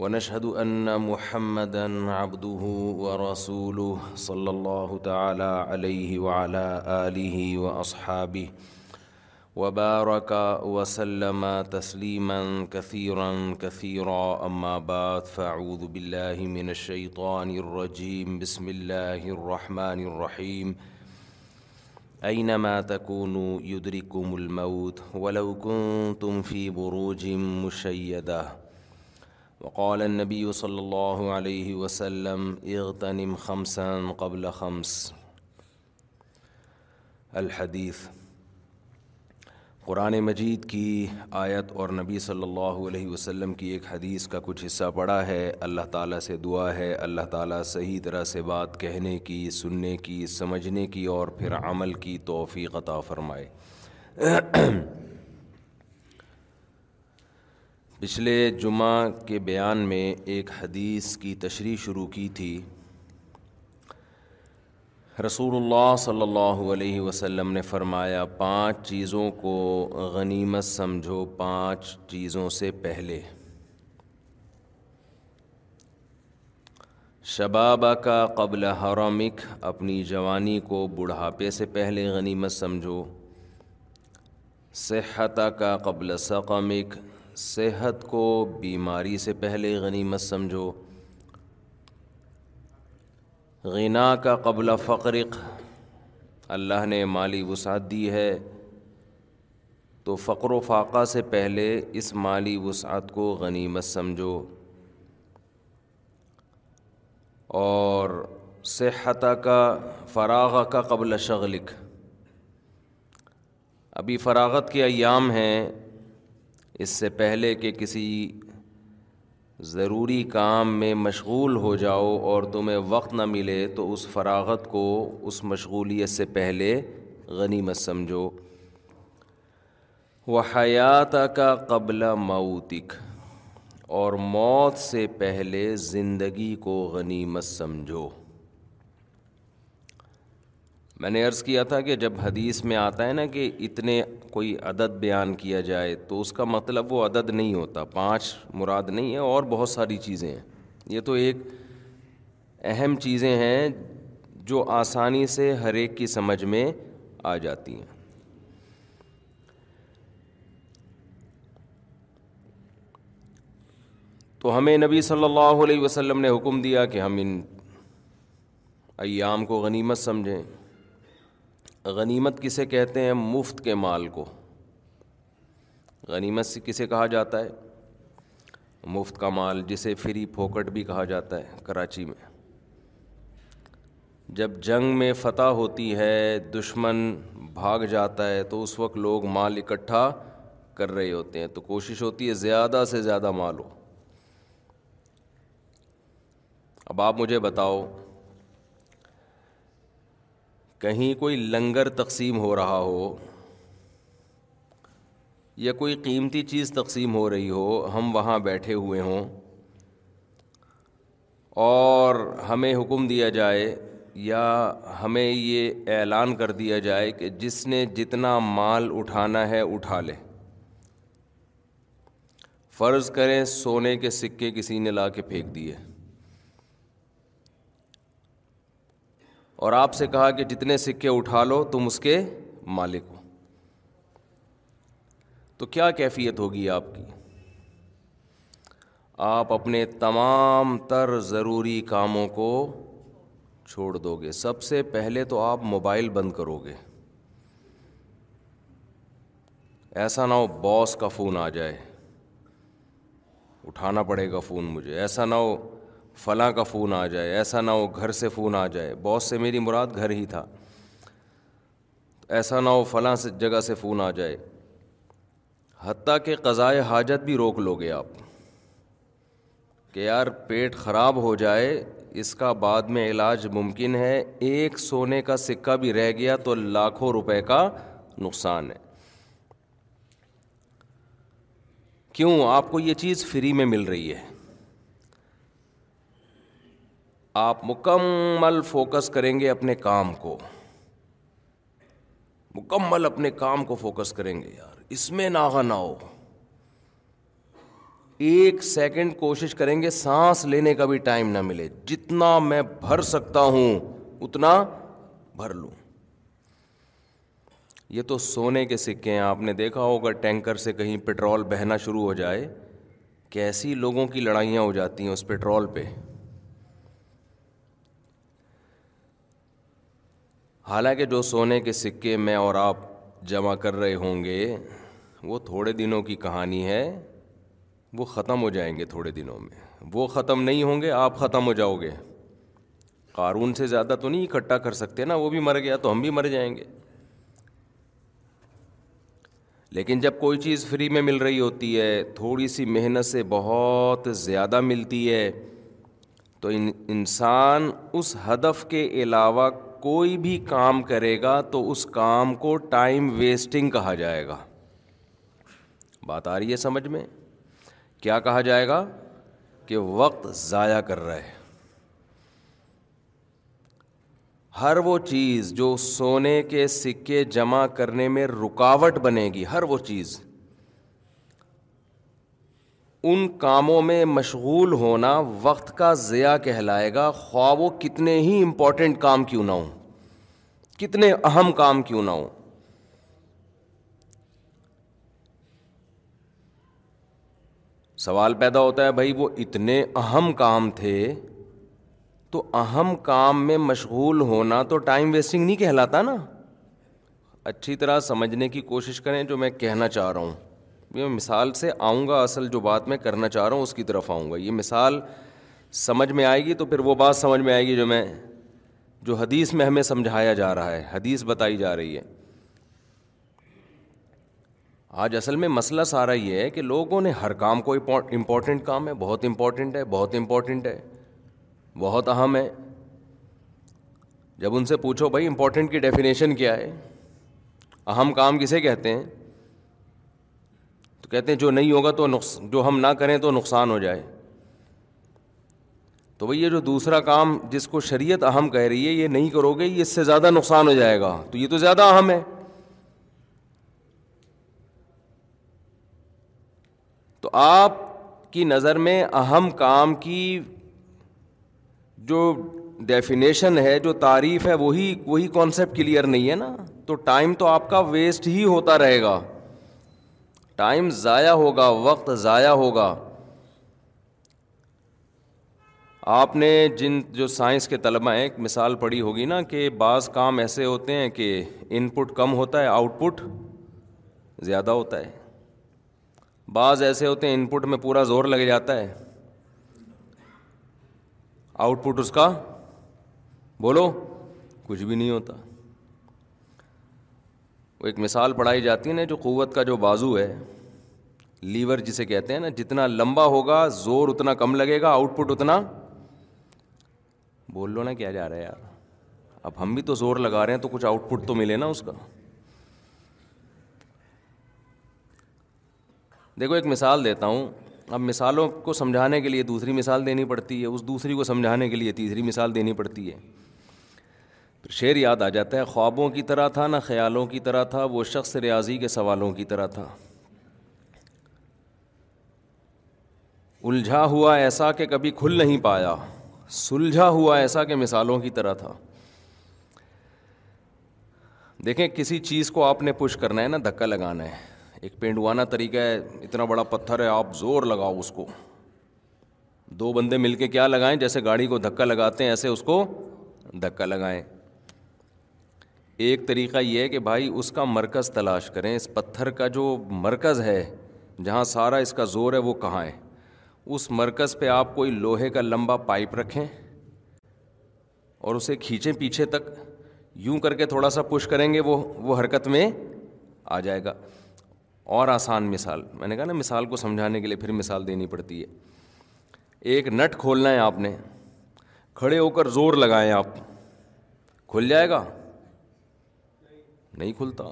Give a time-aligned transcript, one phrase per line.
[0.00, 2.62] ونشهد أن محمدًا عبده
[3.04, 8.48] ورسوله صلى الله تعالى عليه وعلى آله وأصحابه
[9.56, 10.32] وبارك
[10.64, 14.46] وسلم تسليما كثيرا كثيرا.
[14.46, 18.38] أما بعد، فأعوذ بالله من الشيطان الرجيم.
[18.38, 20.76] بسم الله الرحمن الرحيم.
[22.24, 27.26] أينما تكونوا يدرككم الموت، ولو كنتم في بروج
[27.66, 28.59] مشيدة.
[29.60, 35.12] وقال النبي صلى الله عليه وسلم اغتنم خمسا قبل خمس.
[37.32, 37.94] الحدیث
[39.84, 44.66] قرآن مجید کی آیت اور نبی صلی اللہ علیہ وسلم کی ایک حدیث کا کچھ
[44.66, 49.18] حصہ پڑا ہے۔ اللہ تعالیٰ سے دعا ہے۔ اللہ تعالیٰ صحیح طرح سے بات کہنے
[49.18, 53.48] کی، سننے کی، سمجھنے کی اور پھر عمل کی توفیق عطا فرمائے۔
[58.00, 62.62] پچھلے جمعہ کے بیان میں ایک حدیث کی تشریح شروع کی تھی۔
[65.26, 72.48] رسول اللہ صلی اللہ علیہ وسلم نے فرمایا، پانچ چیزوں کو غنیمت سمجھو، پانچ چیزوں
[72.48, 73.20] سے پہلے۔
[77.24, 83.04] شبابہ کا قبل حرمک، اپنی جوانی کو بڑھاپے سے پہلے غنیمت سمجھو۔
[84.74, 86.94] صحت کا قبل سقمک
[87.40, 90.72] صحت کو بیماری سے پہلے غنیمت سمجھو۔
[93.64, 95.36] غنا کا قبل فقرق،
[96.48, 98.38] اللہ نے مالی وسعت دی ہے۔
[100.04, 104.44] تو فقر و فاقہ سے پہلے اس مالی وسعت کو غنیمت سمجھو۔
[107.46, 108.26] اور
[108.64, 109.78] صحت کا،
[110.08, 111.70] فراغ کا قبل شغلک۔
[113.92, 115.89] ابھی فراغت کے ایام ہیں۔
[116.80, 118.32] اس سے پہلے کہ کسی
[119.60, 125.18] ضروری کام میں مشغول ہو جاؤ اور تمہیں وقت نہ ملے تو اس فراغت کو،
[125.22, 126.80] اس مشغولیت سے پہلے
[127.28, 128.30] غنیمت سمجھو۔
[130.26, 132.92] وہ حیات کا قبل موتک
[133.82, 138.08] اور موت سے پہلے زندگی کو غنیمت سمجھو۔
[141.00, 144.56] میں نے عرض کیا تھا کہ جب حدیث میں آتا ہے نا کہ اتنے کوئی
[144.62, 149.12] عدد بیان کیا جائے تو اس کا مطلب وہ عدد نہیں ہوتا، پانچ مراد نہیں
[149.12, 150.40] ہے اور بہت ساری چیزیں ہیں۔
[150.86, 151.36] یہ تو ایک
[152.62, 153.68] اہم چیزیں ہیں
[154.34, 156.72] جو آسانی سے ہر ایک کی سمجھ میں
[157.24, 157.86] آ جاتی ہیں۔
[164.38, 167.40] تو ہمیں نبی صلی اللہ علیہ وسلم نے حکم دیا کہ ہم ان
[168.98, 170.59] ایام کو غنیمت سمجھیں۔
[171.84, 174.24] غنیمت کسے کہتے ہیں؟ مفت کے مال کو۔
[176.08, 177.48] غنیمت سے کسے کہا جاتا ہے؟
[178.84, 182.30] مفت کا مال جسے فری پھوکٹ بھی کہا جاتا ہے کراچی میں۔
[184.28, 187.16] جب جنگ میں فتح ہوتی ہے، دشمن
[187.54, 190.10] بھاگ جاتا ہے، تو اس وقت لوگ مال اکٹھا
[190.74, 193.68] کر رہے ہوتے ہیں۔ تو کوشش ہوتی ہے زیادہ سے زیادہ مال ہو
[196.86, 197.99] اب آپ مجھے بتاؤ
[200.80, 203.16] کہیں کوئی لنگر تقسیم ہو رہا ہو
[205.56, 209.40] یا کوئی قیمتی چیز تقسیم ہو رہی ہو، ہم وہاں بیٹھے ہوئے ہوں
[211.50, 212.14] اور
[212.48, 213.76] ہمیں حکم دیا جائے
[214.14, 214.72] یا
[215.02, 220.14] ہمیں یہ اعلان کر دیا جائے کہ جس نے جتنا مال اٹھانا ہے اٹھا لے۔
[222.70, 225.74] فرض کریں سونے کے سکے کسی نے لا کے پھینک دیے۔
[229.60, 233.14] اور آپ سے کہا کہ جتنے سکے اٹھا لو، تم اس کے مالک ہو۔
[235.56, 237.04] تو کیا کیفیت ہوگی آپ کی؟
[239.16, 242.72] آپ اپنے تمام تر ضروری کاموں کو
[243.66, 246.74] چھوڑ دو گے۔ سب سے پہلے تو آپ موبائل بند کرو گے۔
[249.90, 251.78] ایسا نہ ہو باس کا فون آ جائے۔
[253.66, 255.79] اٹھانا پڑے گا فون مجھے۔ ایسا نہ ہو
[256.24, 259.38] فلاں کا فون آ جائے، ایسا نہ ہو گھر سے فون آ جائے۔ باس سے
[259.38, 260.44] میری مراد گھر ہی تھا۔
[262.28, 264.36] ایسا نہ ہو فلاں سے جگہ سے فون آ جائے۔
[265.80, 268.06] حتیٰ کہ قضائے حاجت بھی روک لو گے آپ۔
[269.92, 275.22] کہ یار پیٹ خراب ہو جائے، اس کا بعد میں علاج ممکن ہے۔ ایک سونے
[275.22, 277.70] کا سکہ بھی رہ گیا تو لاکھوں روپے کا
[278.18, 278.76] نقصان ہے۔
[282.12, 284.29] کیوں؟ آپ کو یہ چیز فری میں مل رہی ہے۔
[287.34, 290.38] آپ مکمل فوکس کریں گے اپنے کام کو۔
[292.54, 295.94] مکمل اپنے کام کو فوکس کریں گے یار۔ اس میں ناغا نہ ہو۔
[298.18, 303.02] ایک سیکنڈ کوشش کریں گے، سانس لینے کا بھی ٹائم نہ ملے۔ جتنا میں بھر
[303.02, 303.80] سکتا ہوں،
[304.20, 304.64] اتنا
[305.36, 305.70] بھر لوں۔
[307.88, 311.76] یہ تو سونے کے سکے ہیں۔ آپ نے دیکھا ہوگا ٹینکر سے کہیں پٹرول بہنا
[311.76, 312.54] شروع ہو جائے۔
[313.30, 315.84] کیسی لوگوں کی لڑائیاں ہو جاتی ہیں اس پٹرول پہ۔
[320.70, 322.76] حالانکہ جو سونے کے سکے میں اور آپ
[323.22, 324.56] جمع کر رہے ہوں گے،
[325.22, 327.06] وہ تھوڑے دنوں کی کہانی ہے۔
[327.92, 331.46] وہ ختم ہو جائیں گے تھوڑے دنوں میں۔ وہ ختم نہیں ہوں گے، آپ ختم
[331.46, 331.90] ہو جاؤ گے۔
[333.12, 336.00] قارون سے زیادہ تو نہیں اکٹھا کر سکتے نا، وہ بھی مر گیا تو ہم
[336.00, 336.64] بھی مر جائیں گے۔
[339.70, 344.16] لیکن جب کوئی چیز فری میں مل رہی ہوتی ہے، تھوڑی سی محنت سے بہت
[344.16, 345.32] زیادہ ملتی ہے،
[346.40, 346.48] تو
[346.88, 353.18] انسان اس ہدف کے علاوہ کوئی بھی کام کرے گا تو اس کام کو ٹائم
[353.18, 354.36] ویسٹنگ کہا جائے گا۔
[356.06, 357.06] بات آ رہی ہے سمجھ میں؟
[358.00, 358.88] کیا کہا جائے گا
[359.66, 361.32] کہ وقت ضائع کر رہا ہے۔
[364.60, 369.78] ہر وہ چیز جو سونے کے سکے جمع کرنے میں رکاوٹ بنے گی، ہر وہ
[369.78, 370.20] چیز۔
[373.02, 378.98] ان کاموں میں مشغول ہونا وقت کا ضیاع کہلائے گا، خواہ وہ کتنے ہی امپورٹنٹ
[378.98, 379.70] کام کیوں نہ ہوں۔
[380.78, 382.28] کتنے اہم کام کیوں نہ ہوں۔
[387.96, 391.14] سوال پیدا ہوتا ہے، بھائی وہ اتنے اہم کام تھے
[392.30, 396.16] تو اہم کام میں مشغول ہونا تو ٹائم ویسٹنگ نہیں کہلاتا نا؟
[397.44, 400.49] اچھی طرح سمجھنے کی کوشش کریں جو میں کہنا چاہ رہا ہوں۔
[400.90, 403.82] میں مثال سے آؤں گا، اصل جو بات میں کرنا چاہ رہا ہوں، اس کی
[403.82, 405.00] طرف آؤں گا۔ یہ مثال
[405.72, 408.04] سمجھ میں آئے گی تو پھر وہ بات سمجھ میں آئے گی جو میں،
[409.02, 412.02] جو حدیث میں ہمیں سمجھایا جا رہا ہے، حدیث بتائی جا رہی ہے۔
[414.88, 418.88] آج اصل میں مسئلہ سارا یہ ہے کہ لوگوں نے ہر کام کو امپورٹنٹ کام
[418.88, 420.80] ہے، بہت امپورٹنٹ ہے، بہت امپورٹنٹ ہے،
[421.78, 422.50] بہت اہم ہے۔
[424.38, 426.70] جب ان سے پوچھو بھائی امپورٹنٹ کی ڈیفینیشن کیا ہے،
[427.86, 429.02] اہم کام کسے کہتے ہیں؟
[431.10, 434.02] کہتے ہیں جو نہیں ہوگا تو نقص، جو ہم نہ کریں تو نقصان ہو جائے۔
[436.18, 439.28] تو بھائی یہ جو دوسرا کام جس کو شریعت اہم کہہ رہی ہے، یہ نہیں
[439.28, 442.10] کرو گے، یہ اس سے زیادہ نقصان ہو جائے گا۔ تو یہ تو زیادہ اہم
[442.10, 442.20] ہے۔
[447.20, 447.76] تو آپ
[448.32, 450.40] کی نظر میں اہم کام کی
[451.98, 452.34] جو
[452.80, 456.56] ڈیفینیشن ہے، جو تعریف ہے، وہی وہی کانسیپٹ کلیئر نہیں ہے نا؟
[456.86, 459.20] تو ٹائم تو آپ کا ویسٹ ہی ہوتا رہے گا۔
[460.60, 462.96] ٹائم ضائع ہوگا، وقت ضائع ہوگا۔
[466.02, 470.08] آپ نے جن جو سائنس کے طلبہ ہیں، ایک مثال پڑھی ہوگی نا کہ بعض
[470.08, 473.22] کام ایسے ہوتے ہیں کہ ان پٹ کم ہوتا ہے آؤٹ پٹ
[474.42, 475.10] زیادہ ہوتا ہے۔
[476.52, 478.94] بعض ایسے ہوتے ہیں ان پٹ میں پورا زور لگ جاتا ہے۔
[481.54, 482.42] آؤٹ پٹ اس کا،
[483.60, 484.06] بولو،
[484.66, 485.32] کچھ بھی نہیں ہوتا۔
[487.80, 490.38] وہ ایک مثال پڑھائی جاتی ہے نا، جو قوت کا جو بازو ہے،
[491.40, 495.30] لیور جسے کہتے ہیں نا، جتنا لمبا ہوگا، زور اتنا کم لگے گا آؤٹ پٹ
[495.30, 495.62] اتنا
[497.48, 498.60] بول لو نا کیا جا رہا ہے یار۔
[499.42, 501.66] اب ہم بھی تو زور لگا رہے ہیں، تو کچھ آؤٹ پٹ تو ملے نا
[501.66, 501.92] اس کا۔
[506.40, 507.48] دیکھو، ایک مثال دیتا ہوں۔
[507.88, 511.68] اب مثالوں کو سمجھانے کے لیے دوسری مثال دینی پڑتی ہے، اس دوسری کو سمجھانے
[511.68, 513.18] کے لیے تیسری مثال دینی پڑتی ہے۔
[514.68, 518.04] شعر یاد آ جاتا ہے، خوابوں کی طرح تھا، نہ خیالوں کی طرح تھا، وہ
[518.04, 519.86] شخص ریاضی کے سوالوں کی طرح تھا۔
[523.64, 525.94] الجھا ہوا ایسا کہ کبھی کھل نہیں پایا،
[526.48, 528.72] سلجھا ہوا ایسا کہ مثالوں کی طرح تھا۔
[531.64, 534.36] دیکھیں، کسی چیز کو آپ نے پش کرنا ہے نا دھکا لگانا ہے۔
[534.82, 538.26] ایک پینڈوانا طریقہ ہے، اتنا بڑا پتھر ہے، آپ زور لگاؤ اس کو۔
[539.66, 542.84] دو بندے مل کے کیا لگائیں، جیسے گاڑی کو دھکا لگاتے ہیں، ایسے اس کو
[543.52, 544.22] دھکا لگائیں۔
[546.00, 549.84] ایک طریقہ یہ ہے کہ بھائی اس کا مرکز تلاش کریں، اس پتھر کا جو
[549.90, 550.76] مرکز ہے،
[551.24, 552.92] جہاں سارا اس کا زور ہے، وہ کہاں ہے؟
[553.66, 556.46] اس مرکز پہ آپ کوئی لوہے کا لمبا پائپ رکھیں
[558.18, 559.50] اور اسے کھینچیں پیچھے تک۔
[560.14, 562.70] یوں کر کے تھوڑا سا پش کریں گے، وہ وہ حرکت میں
[563.44, 563.92] آ جائے گا۔
[564.84, 568.06] اور آسان مثال، میں نے کہا نا مثال کو سمجھانے کے لیے پھر مثال دینی
[568.06, 568.46] پڑتی ہے۔
[569.60, 570.96] ایک نٹ کھولنا ہے آپ نے،
[571.94, 573.26] کھڑے ہو کر زور لگائیں آپ،
[574.46, 575.04] کھل جائے گا؟
[577.00, 577.44] نہیں کھلتا۔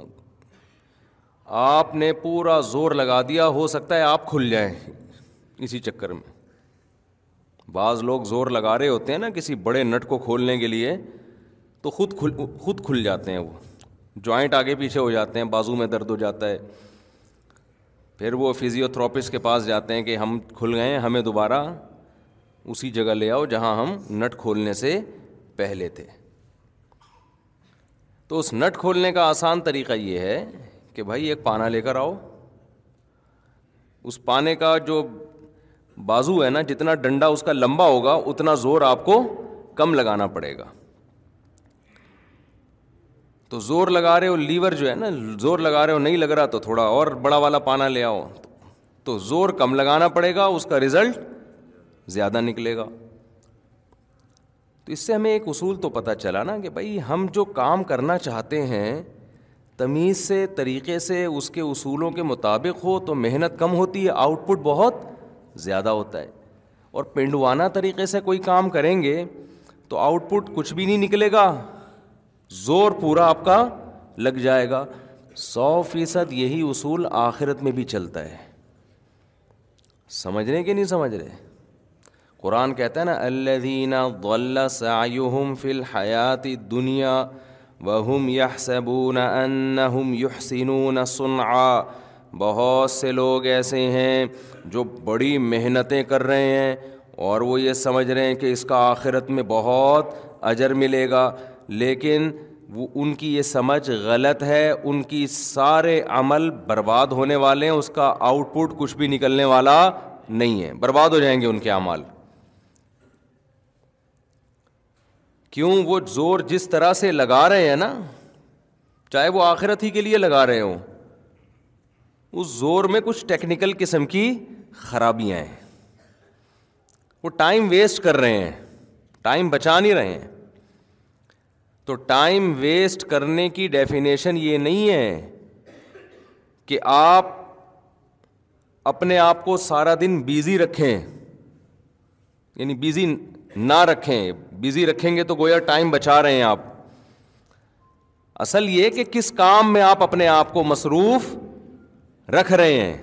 [1.44, 4.74] آپ نے پورا زور لگا دیا، ہو سکتا ہے آپ کھل جائیں۔
[5.58, 6.48] اسی چکر میں۔
[7.70, 10.96] بعض لوگ زور لگا رہے ہوتے ہیں نا کسی بڑے نٹ کو کھولنے کے لیے،
[11.82, 13.50] تو خود کھل خود کھل جاتے ہیں وہ۔
[14.16, 16.58] جوائنٹ آگے پیچھے ہو جاتے ہیں، بازو میں درد ہو جاتا ہے۔
[18.18, 21.74] پھر وہ فزیوتھراپسٹ کے پاس جاتے ہیں کہ ہم کھل گئے ہیں، ہمیں دوبارہ
[22.64, 25.00] اسی جگہ لے آؤ جہاں ہم نٹ کھولنے سے
[25.56, 26.17] پہلے تھے۔
[28.28, 30.50] تو اس نٹ کھولنے کا آسان طریقہ یہ ہے
[30.94, 32.14] کہ بھائی ایک پانا لے کر آؤ۔
[34.04, 35.08] اس پانے کا جو
[36.06, 39.42] بازو ہے نا، جتنا ڈنڈا اس کا لمبا ہوگا، اتنا زور آپ کو
[39.74, 40.64] کم لگانا پڑے گا۔
[43.48, 45.06] تو زور لگا رہے ہو، لیور جو ہے نا،
[45.40, 48.28] زور لگا رہے ہو، نہیں لگ رہا تو تھوڑا اور بڑا والا پانا لے آؤ۔
[49.04, 51.18] تو زور کم لگانا پڑے گا، اس کا رزلٹ
[52.06, 52.84] زیادہ نکلے گا۔
[54.88, 57.84] تو اس سے ہمیں ایک اصول تو پتہ چلا نا کہ بھائی ہم جو کام
[57.84, 59.02] کرنا چاہتے ہیں،
[59.76, 64.10] تمیز سے، طریقے سے، اس کے اصولوں کے مطابق ہو تو محنت کم ہوتی ہے
[64.10, 64.94] آؤٹ پٹ بہت
[65.54, 66.30] زیادہ ہوتا ہے۔
[66.90, 69.24] اور پنڈوانہ طریقے سے کوئی کام کریں گے
[69.88, 71.62] تو آؤٹ پٹ کچھ بھی نہیں نکلے گا،
[72.50, 73.68] زور پورا آپ کا
[74.18, 74.84] لگ جائے گا۔
[75.36, 78.36] سو فیصد یہی اصول آخرت میں بھی چلتا ہے۔
[80.08, 81.47] سمجھ رہے کہ نہیں سمجھ رہے؟
[82.42, 87.26] قرآن کہتا ہے نا الدین ضل سعیہم فی الحیات دنیا
[87.80, 91.82] وہم یحسبون انہم یحسنون صنعا۔
[92.38, 94.26] بہت سے لوگ ایسے ہیں
[94.64, 96.76] جو بڑی محنتیں کر رہے ہیں
[97.16, 101.30] اور وہ یہ سمجھ رہے ہیں کہ اس کا آخرت میں بہت اجر ملے گا،
[101.68, 102.30] لیکن
[102.74, 107.72] وہ ان کی یہ سمجھ غلط ہے، ان کی سارے عمل برباد ہونے والے ہیں،
[107.72, 109.90] اس کا آؤٹ پٹ کچھ بھی نکلنے والا
[110.28, 112.02] نہیں ہے۔ برباد ہو جائیں گے ان کے اعمال۔
[115.58, 118.00] کیوں وہ زور جس طرح سے لگا رہے ہیں نا،
[119.10, 120.78] چاہے وہ آخرت ہی کے لیے لگا رہے ہوں،
[122.32, 124.38] اس زور میں کچھ ٹیکنیکل قسم کی
[124.72, 125.56] خرابیاں ہیں۔
[127.24, 128.50] وہ ٹائم ویسٹ کر رہے ہیں،
[129.22, 130.28] ٹائم بچا نہیں رہے ہیں۔
[131.84, 135.30] تو ٹائم ویسٹ کرنے کی ڈیفینیشن یہ نہیں ہے
[136.66, 137.26] کہ آپ
[138.84, 141.00] اپنے آپ کو سارا دن بیزی رکھیں
[142.56, 143.16] یعنی بیزی
[143.56, 146.58] نہ رکھیں بزی رکھیں گے تو گویا ٹائم بچا رہے ہیں آپ۔
[148.34, 151.36] اصل یہ کہ کس کام میں آپ اپنے آپ کو مصروف
[152.30, 152.96] رکھ رہے ہیں۔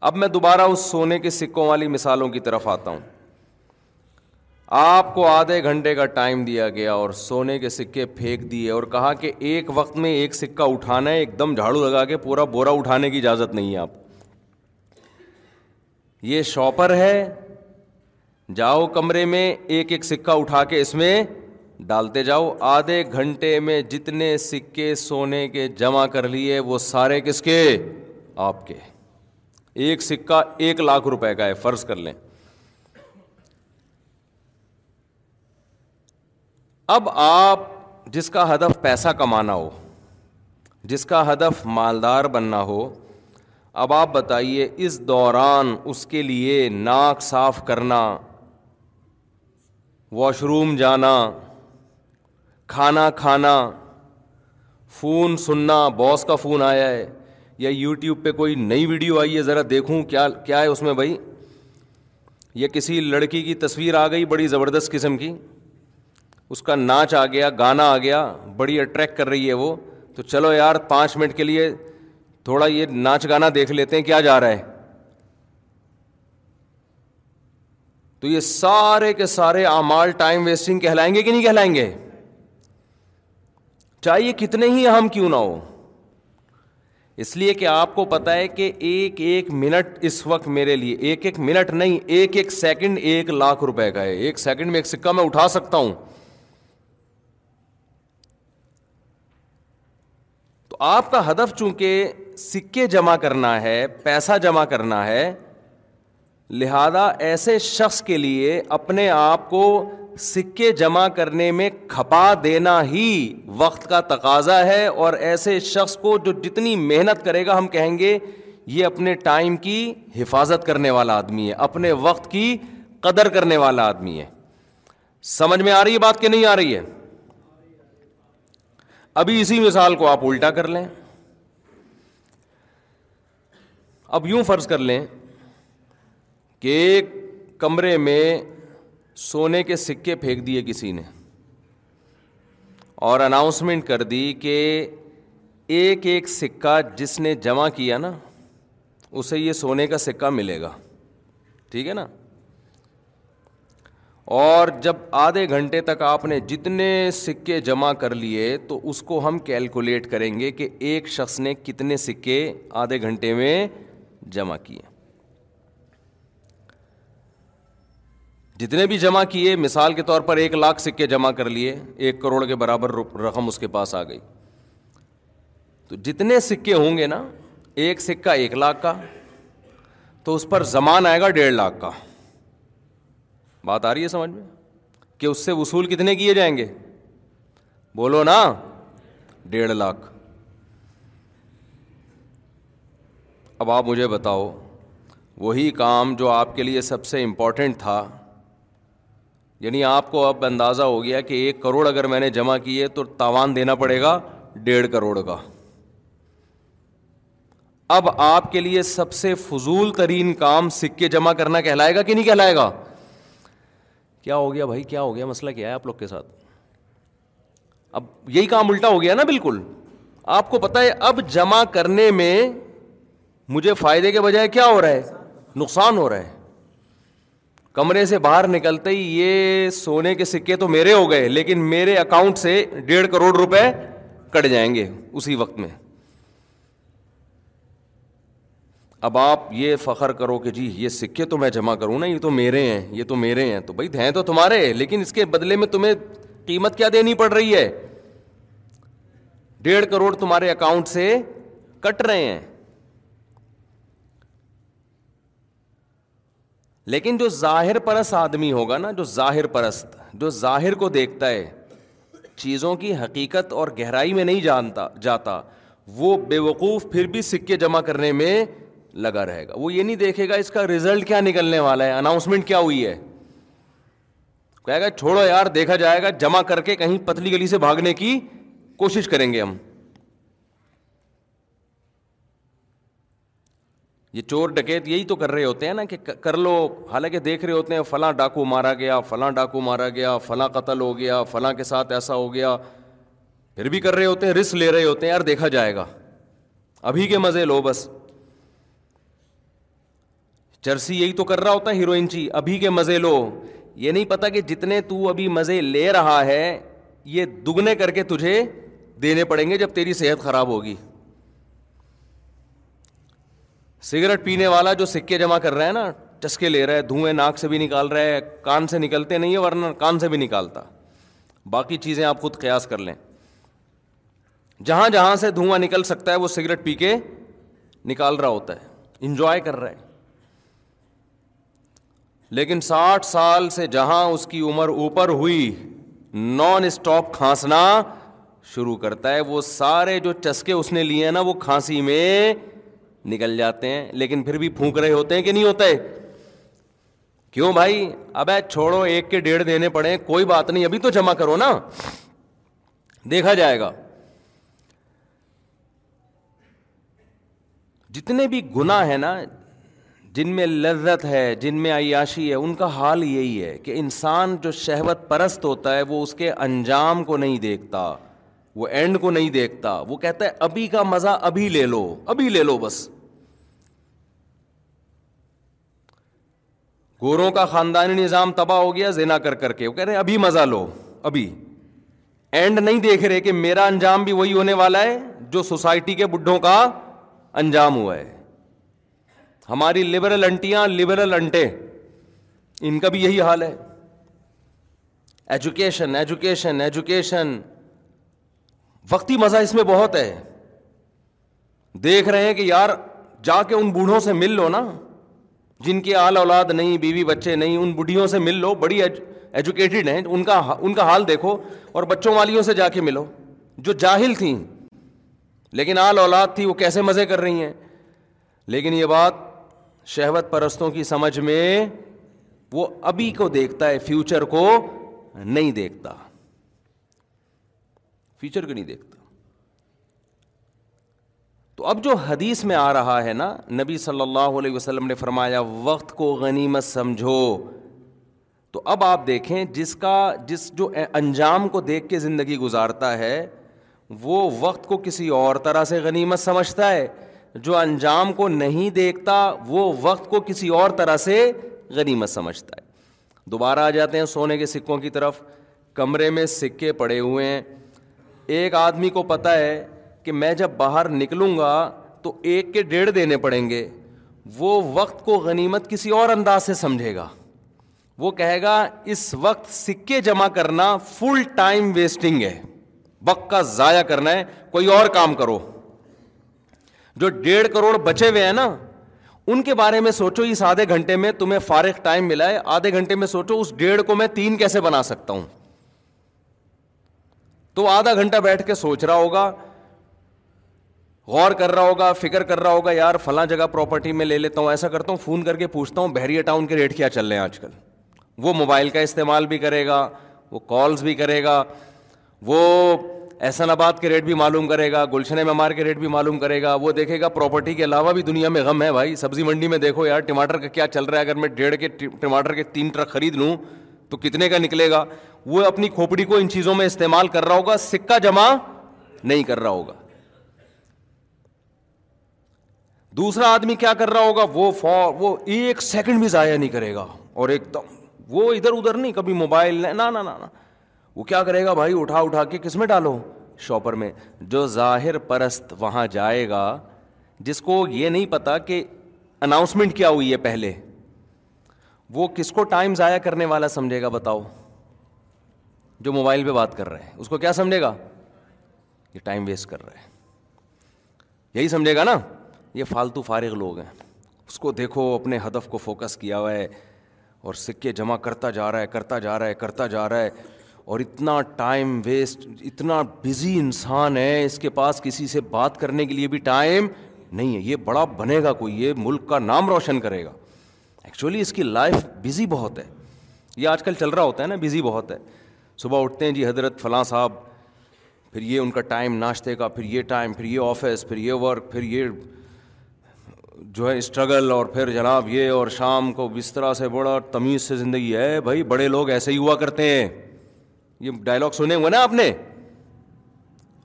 [0.00, 2.98] اب میں دوبارہ اس سونے کے سکوں والی مثالوں کی طرف آتا ہوں۔
[4.66, 8.82] آپ کو آدھے گھنٹے کا ٹائم دیا گیا اور سونے کے سکے پھینک دیے اور
[8.82, 12.44] کہا کہ ایک وقت میں ایک سکہ اٹھانا ہے، ایک دم جھاڑو لگا کے پورا
[12.44, 13.90] بورا اٹھانے کی اجازت نہیں ہے آپ۔
[16.22, 17.34] یہ شاپر ہے
[18.54, 21.24] جاؤ کمرے میں ایک ایک سکہ اٹھا کے اس میں
[21.80, 27.42] ڈالتے جاؤ۔ آدھے گھنٹے میں جتنے سکے سونے کے جمع کر لیے، وہ سارے کس
[27.42, 27.78] کے؟
[28.36, 28.74] آپ کے۔
[29.74, 32.12] ایک سکہ ایک لاکھ روپے کا ہے، فرض کر لیں۔
[36.86, 37.60] اب آپ
[38.06, 39.70] جس کا ہدف پیسہ کمانا ہو،
[40.84, 42.94] جس کا ہدف مالدار بننا ہو،
[43.72, 48.18] اب آپ بتائیے، اس دوران اس کے لیے ناک صاف کرنا
[50.16, 51.30] واش روم جانا،
[52.66, 53.70] کھانا کھانا،
[54.92, 57.06] فون سننا، باس کا فون آیا ہے،
[57.58, 60.92] یا یوٹیوب پہ کوئی نئی ویڈیو آئی ہے، ذرا دیکھوں کیا کیا ہے اس میں
[60.92, 61.16] بھائی؟
[62.54, 65.32] یا کسی لڑکی کی تصویر آ گئی بڑی زبردست قسم کی،
[66.50, 69.76] اس کا ناچ آ گیا، گانا آ گیا، بڑی اٹریکٹ کر رہی ہے وہ،
[70.14, 71.70] تو چلو یار، پانچ منٹ کے لیے
[72.44, 74.62] تھوڑا یہ ناچ گانا دیکھ لیتے ہیں، کیا جا رہا ہے؟
[78.26, 81.94] تو یہ سارے کے سارے اعمال ٹائم ویسٹنگ کہلائیں گے کہ نہیں کہلائیں گے؟
[84.00, 85.60] چاہیے کتنے ہی اہم کیوں نہ ہو۔
[87.16, 90.96] اس لیے کہ آپ کو پتا ہے کہ ایک ایک منٹ اس وقت میرے لیے،
[90.96, 94.76] ایک ایک منٹ نہیں، ایک ایک سیکنڈ ایک لاکھ روپے کا ہے۔ ایک سیکنڈ میں
[94.76, 95.92] ایک سکہ میں اٹھا سکتا ہوں۔
[100.68, 105.34] تو تو آپ کا ہدف چونکہ سکے جمع کرنا ہے، پیسہ جمع کرنا ہے
[106.50, 113.34] لہذا ایسے شخص کے لیے اپنے آپ کو سکے جمع کرنے میں کھپا دینا ہی
[113.46, 117.98] وقت کا تقاضا ہے اور ایسے شخص کو جو جتنی محنت کرے گا، ہم کہیں
[117.98, 118.18] گے،
[118.66, 122.56] یہ اپنے ٹائم کی حفاظت کرنے والا آدمی ہے، اپنے وقت کی
[123.00, 124.26] قدر کرنے والا آدمی ہے۔
[125.22, 126.80] سمجھ میں آ رہی ہے بات کہ نہیں آ رہی ہے؟
[129.14, 130.84] ابھی اسی مثال کو آپ الٹا کر لیں۔
[134.08, 135.06] اب یوں فرض کر لیں
[136.66, 137.06] کہ ایک
[137.58, 138.38] کمرے میں
[139.14, 141.02] سونے کے سکے پھینک دیے کسی نے
[142.94, 144.86] اور اناؤنسمنٹ کر دی کہ
[145.66, 148.18] ایک ایک سکہ جس نے جمع کیا نا،
[149.12, 150.70] اسے یہ سونے کا سکہ ملے گا۔
[151.70, 152.06] ٹھیک ہے نا؟
[154.24, 159.28] اور جب آدھے گھنٹے تک آپ نے جتنے سکے جمع کر لیے تو اس کو
[159.28, 163.68] ہم کیلکولیٹ کریں گے کہ ایک شخص نے کتنے سکے آدھے گھنٹے میں
[164.30, 164.95] جمع کیے۔
[168.58, 172.22] جتنے بھی جمع کیے، مثال کے طور پر ایک لاکھ سکے جمع کر لیے، ایک
[172.22, 174.18] کروڑ کے برابر رقم اس کے پاس آ گئی۔
[175.88, 177.24] تو جتنے سکے ہوں گے نا،
[177.74, 178.94] ایک سکہ ایک لاکھ کا،
[180.24, 181.90] تو اس پر زمان آئے گا ڈیڑھ لاکھ کا۔
[183.64, 184.42] بات آ رہی ہے سمجھ میں؟
[185.18, 186.66] کہ اس سے وصول کتنے کیے جائیں گے؟
[187.94, 188.54] بولو نا،
[189.46, 190.12] ڈیڑھ لاکھ۔
[193.58, 194.66] اب آپ مجھے بتاؤ،
[195.36, 198.08] وہی کام جو آپ کے لیے سب سے امپورٹنٹ تھا
[199.60, 202.88] یعنی آپ کو اب اندازہ ہو گیا کہ ایک کروڑ اگر میں نے جمع کیے
[202.88, 204.20] تو تاوان دینا پڑے گا
[204.54, 205.36] ڈیڑھ کروڑ کا۔
[207.88, 212.14] اب آپ کے لیے سب سے فضول ترین کام سکے جمع کرنا کہلائے گا کہ
[212.14, 212.70] نہیں کہلائے گا؟
[214.22, 216.26] کیا ہو گیا بھائی؟ کیا ہو گیا؟ مسئلہ کیا ہے آپ لوگ کے ساتھ؟
[217.92, 219.62] اب یہی کام الٹا ہو گیا نا بالکل۔
[220.24, 222.50] آپ کو پتا ہے، اب جمع کرنے میں
[223.48, 225.02] مجھے فائدے کے بجائے کیا ہو رہا ہے؟
[225.56, 226.35] نقصان ہو رہا ہے۔
[227.76, 231.96] کمرے سے باہر نکلتے ہی یہ سونے کے سکے تو میرے ہو گئے، لیکن میرے
[231.96, 233.60] اکاؤنٹ سے ڈیڑھ کروڑ روپے
[234.30, 235.68] کٹ جائیں گے اسی وقت میں۔
[239.00, 242.18] اب آپ یہ فخر کرو کہ جی یہ سکے تو میں جمع کروں نا، یہ
[242.18, 245.24] تو میرے ہیں، یہ تو میرے ہیں۔ تو بھائی، ہیں تو تمہارے، لیکن اس کے
[245.24, 245.94] بدلے میں تمہیں
[246.46, 247.68] قیمت کیا دینی پڑ رہی ہے؟
[249.60, 251.18] ڈیڑھ کروڑ تمہارے اکاؤنٹ سے
[251.80, 252.40] کٹ رہے ہیں۔
[256.86, 261.50] لیکن جو ظاہر پرست آدمی ہوگا نا، جو ظاہر پرست، جو ظاہر کو دیکھتا ہے،
[262.36, 265.40] چیزوں کی حقیقت اور گہرائی میں نہیں جانتا، جاتا،
[265.86, 268.44] وہ بے وقوف پھر بھی سکے جمع کرنے میں
[268.94, 271.92] لگا رہے گا۔ وہ یہ نہیں دیکھے گا اس کا ریزلٹ کیا نکلنے والا ہے
[271.92, 272.94] اناؤنسمنٹ کیا ہوئی ہے۔
[274.66, 277.94] کہے گا، چھوڑو یار، دیکھا جائے گا، جمع کر کے کہیں پتلی گلی سے بھاگنے
[277.94, 278.20] کی
[278.76, 279.56] کوشش کریں گے ہم۔
[284.16, 287.44] یہ چور ڈکیت یہی تو کر رہے ہوتے ہیں نا کہ کر لو، حالانکہ دیکھ
[287.44, 291.22] رہے ہوتے ہیں فلاں ڈاکو مارا گیا، فلاں ڈاکو مارا گیا، فلاں قتل ہو گیا،
[291.22, 292.56] فلاں کے ساتھ ایسا ہو گیا۔
[293.54, 295.84] پھر بھی کر رہے ہوتے ہیں، رسک لے رہے ہوتے ہیں، یار دیکھا جائے گا۔
[296.82, 297.88] ابھی کے مزے لو بس۔
[300.60, 303.42] چرسی یہی تو کر رہا ہوتا ہے ہیروئن چی ابھی کے مزے لو۔
[303.74, 306.58] یہ نہیں پتا کہ جتنے تو ابھی مزے لے رہا ہے،
[307.04, 308.42] یہ دگنے کر کے تجھے
[309.02, 310.74] دینے پڑیں گے جب تیری صحت خراب ہوگی۔
[313.86, 317.12] سگریٹ پینے والا جو سکے جمع کر رہا ہے نا، چسکے لے رہا ہے، دھوئیں
[317.12, 320.18] ناک سے بھی نکال رہا ہے، کان سے نکلتے نہیں ہے، ورنہ کان سے بھی
[320.18, 320.62] نکالتا۔
[321.50, 322.94] باقی چیزیں آپ خود قیاس کر لیں۔
[324.64, 326.94] جہاں جہاں سے دھواں نکل سکتا ہے، وہ سگریٹ پی کے
[327.84, 328.60] نکال رہا ہوتا ہے،
[329.00, 329.76] انجوائے کر رہا ہے۔
[332.30, 335.54] لیکن ساٹھ سال سے جہاں اس کی عمر اوپر ہوئی
[336.14, 337.82] نان اسٹاپ کھانسنا
[338.54, 342.34] شروع کرتا ہے۔ وہ سارے جو چسکے اس نے لیے ہیں نا، وہ کھانسی میں
[343.06, 345.76] نکل جاتے ہیں، لیکن پھر بھی پھونک رہے ہوتے ہیں کہ نہیں ہوتے؟
[347.30, 351.12] کیوں بھائی؟ اب چھوڑو، ایک کے ڈیڑھ دینے پڑے، کوئی بات نہیں، ابھی تو جمع
[351.12, 351.58] کرو نا۔
[353.10, 353.72] دیکھا جائے گا۔
[357.90, 359.22] جتنے بھی گنا ہے نا،
[360.12, 364.36] جن میں لذت ہے، جن میں عیاشی ہے، ان کا حال یہی ہے کہ انسان
[364.42, 367.94] جو شہوت پرست ہوتا ہے، وہ اس کے انجام کو نہیں دیکھتا،
[368.56, 372.28] وہ اینڈ کو نہیں دیکھتا۔ وہ کہتا ہے، ابھی کا مزہ ابھی لے لو، ابھی
[372.28, 372.88] لے لو بس۔
[377.02, 379.98] گوروں کا خاندانی نظام تباہ ہو گیا زینا کر کر کے۔ وہ کہہ رہے ہیں،
[379.98, 380.70] ابھی مزہ لو،
[381.02, 381.34] ابھی۔
[382.32, 386.06] اینڈ نہیں دیکھ رہے کہ میرا انجام بھی وہی ہونے والا ہے جو سوسائٹی کے
[386.06, 386.70] بڈھوں کا
[387.32, 388.16] انجام ہوا ہے۔
[389.50, 391.48] ہماری لبرل انٹیاں لبرل انٹے
[392.60, 393.56] ان کا بھی یہی حال ہے۔
[395.26, 397.40] ایجوکیشن ایجوکیشن ایجوکیشن
[398.90, 400.22] وقتی مزہ اس میں بہت ہے۔
[401.74, 402.70] دیکھ رہے ہیں کہ یار،
[403.22, 404.85] جا کے ان بوڑھوں سے مل لو نا۔
[405.60, 408.82] جن کی آل اولاد نہیں، بیوی، بچے نہیں، ان بڑھیوں سے مل لو، بڑی
[409.32, 411.36] ایجوکیٹڈ ہیں، ان کا ان کا حال دیکھو
[411.72, 413.04] اور بچوں والیوں سے جا کے ملو،
[413.58, 414.44] جو جاہل تھیں۔
[415.52, 417.52] لیکن آل اولاد تھی، وہ کیسے مزے کر رہی ہیں؟
[418.46, 419.14] لیکن یہ بات
[419.86, 421.66] شہوت پرستوں کی سمجھ میں
[422.52, 424.66] وہ ابھی کو دیکھتا ہے فیوچر کو
[425.14, 425.94] نہیں دیکھتا۔
[428.20, 428.95] فیوچر کو نہیں دیکھتا۔
[431.56, 434.94] تو اب جو حدیث میں آ رہا ہے نا، نبی صلی اللہ علیہ وسلم نے
[434.94, 437.38] فرمایا، وقت کو غنیمت سمجھو۔
[438.50, 443.26] تو اب آپ دیکھیں، جس کا، جس جو انجام کو دیکھ کے زندگی گزارتا ہے،
[443.90, 446.86] وہ وقت کو کسی اور طرح سے غنیمت سمجھتا ہے۔
[447.34, 451.32] جو انجام کو نہیں دیکھتا، وہ وقت کو کسی اور طرح سے
[451.70, 452.66] غنیمت سمجھتا ہے۔
[453.24, 455.22] دوبارہ آ جاتے ہیں سونے کے سکوں کی طرف۔
[455.74, 457.42] کمرے میں سکے پڑے ہوئے ہیں۔
[458.26, 459.66] ایک آدمی کو پتہ ہے
[460.06, 461.70] کہ میں جب باہر نکلوں گا
[462.02, 463.68] تو ایک کے ڈیڑھ دینے پڑیں گے۔
[464.36, 467.08] وہ وقت کو غنیمت کسی اور انداز سے سمجھے گا۔
[467.98, 472.42] وہ کہے گا، اس وقت سکے جمع کرنا فل ٹائم ویسٹنگ ہے۔
[473.02, 475.50] وقت کا ضائع کرنا ہے، کوئی اور کام کرو۔
[476.96, 478.56] جو ڈیڑھ کروڑ بچے ہوئے ہیں نا،
[479.26, 482.72] ان کے بارے میں سوچو، اس آدھے گھنٹے میں تمہیں فارغ ٹائم ملا ہے۔ آدھے
[482.72, 485.22] گھنٹے میں سوچو، اس ڈیڑھ کو میں تین کیسے بنا سکتا ہوں؟
[487.54, 489.32] تو آدھا گھنٹہ بیٹھ کے سوچ رہا ہوگا
[491.08, 494.40] غور کر رہا ہوگا، فکر کر رہا ہوگا، یار فلاں جگہ پراپرٹی میں لے لیتا
[494.40, 497.06] ہوں، ایسا کرتا ہوں، فون کر کے پوچھتا ہوں بحریہ ٹاؤن کے ریٹ کیا چل
[497.06, 497.48] رہے ہیں آج کل؟
[498.18, 499.88] وہ موبائل کا استعمال بھی کرے گا،
[500.30, 501.44] وہ کالز بھی کرے گا،
[502.22, 502.76] وہ
[503.20, 506.42] احسن آباد کے ریٹ بھی معلوم کرے گا، گلشن معمار کے ریٹ بھی معلوم کرے
[506.42, 509.48] گا، وہ دیکھے گا پراپرٹی کے علاوہ بھی دنیا میں غم ہے بھائی۔ سبزی منڈی
[509.48, 511.68] میں دیکھو یار، ٹماٹر کا کیا چل رہا ہے؟ اگر میں ڈیڑھ کے
[512.00, 513.36] ٹماٹر کے تین ٹرک خرید لوں،
[513.88, 514.84] تو کتنے کا نکلے گا؟
[515.26, 518.34] وہ اپنی کھوپڑی کو ان چیزوں میں استعمال کر رہا ہوگا، سکہ جمع
[519.04, 519.72] نہیں کر رہا ہوگا۔
[522.96, 526.74] دوسرا آدمی کیا کر رہا ہوگا؟ وہ فور وہ ایک سیکنڈ بھی ضائع نہیں کرے
[526.74, 527.60] گا۔ اور ایک دم
[528.08, 530.26] وہ ادھر ادھر نہیں، کبھی موبائل نہ
[530.96, 532.98] وہ کیا کرے گا؟ بھائی، اٹھا اٹھا کے کس میں ڈالو؟
[533.38, 536.58] شاپر میں۔ جو ظاہر پرست وہاں جائے گا،
[537.20, 538.64] جس کو یہ نہیں پتا کہ
[539.20, 540.52] اناؤنسمنٹ کیا ہوئی ہے پہلے۔
[541.90, 544.20] وہ کس کو ٹائم ضائع کرنے والا سمجھے گا؟ بتاؤ۔
[545.80, 547.74] جو موبائل پہ بات کر رہے ہیں اس کو کیا سمجھے گا؟
[548.94, 549.90] یہ ٹائم ویسٹ کر رہے ہیں
[551.34, 551.98] یہی سمجھے گا نا؟
[552.56, 553.70] یہ فالتو فارغ لوگ ہیں۔
[554.28, 556.48] اس کو دیکھو، اپنے ہدف کو فوکس کیا ہوا ہے۔
[557.20, 560.10] اور سکے جمع کرتا جا رہا ہے، کرتا جا رہا ہے، کرتا جا رہا ہے۔
[560.64, 565.86] اور اتنا ٹائم ویسٹ، اتنا بزی انسان ہے۔ اس کے پاس کسی سے بات کرنے
[565.86, 566.68] کے لیے بھی ٹائم
[567.12, 570.12] نہیں ہے۔ یہ بڑا بنے گا کوئی، یہ ملک کا نام روشن کرے گا۔
[570.84, 572.64] ایکچولی اس کی لائف بزی بہت ہے۔
[573.36, 574.96] یہ آج کل چل رہا ہوتا ہے نا بزی بہت ہے۔
[575.56, 577.12] صبح اٹھتے ہیں جی حضرت فلاں صاحب،
[578.12, 581.12] پھر یہ ان کا ٹائم ناشتے کا، پھر یہ ٹائم، پھر یہ آفس، پھر یہ
[581.12, 581.86] ورک، پھر یہ
[583.40, 587.56] جو ہے اسٹرگل اور پھر جناب یہ اور شام کو بسترا سے بڑا تمیز سے
[587.56, 589.88] زندگی ہے، بھائی بڑے لوگ ایسے ہی ہوا کرتے ہیں۔
[590.80, 592.12] یہ ڈائلاگ سنے ہوئے نا آپ نے؟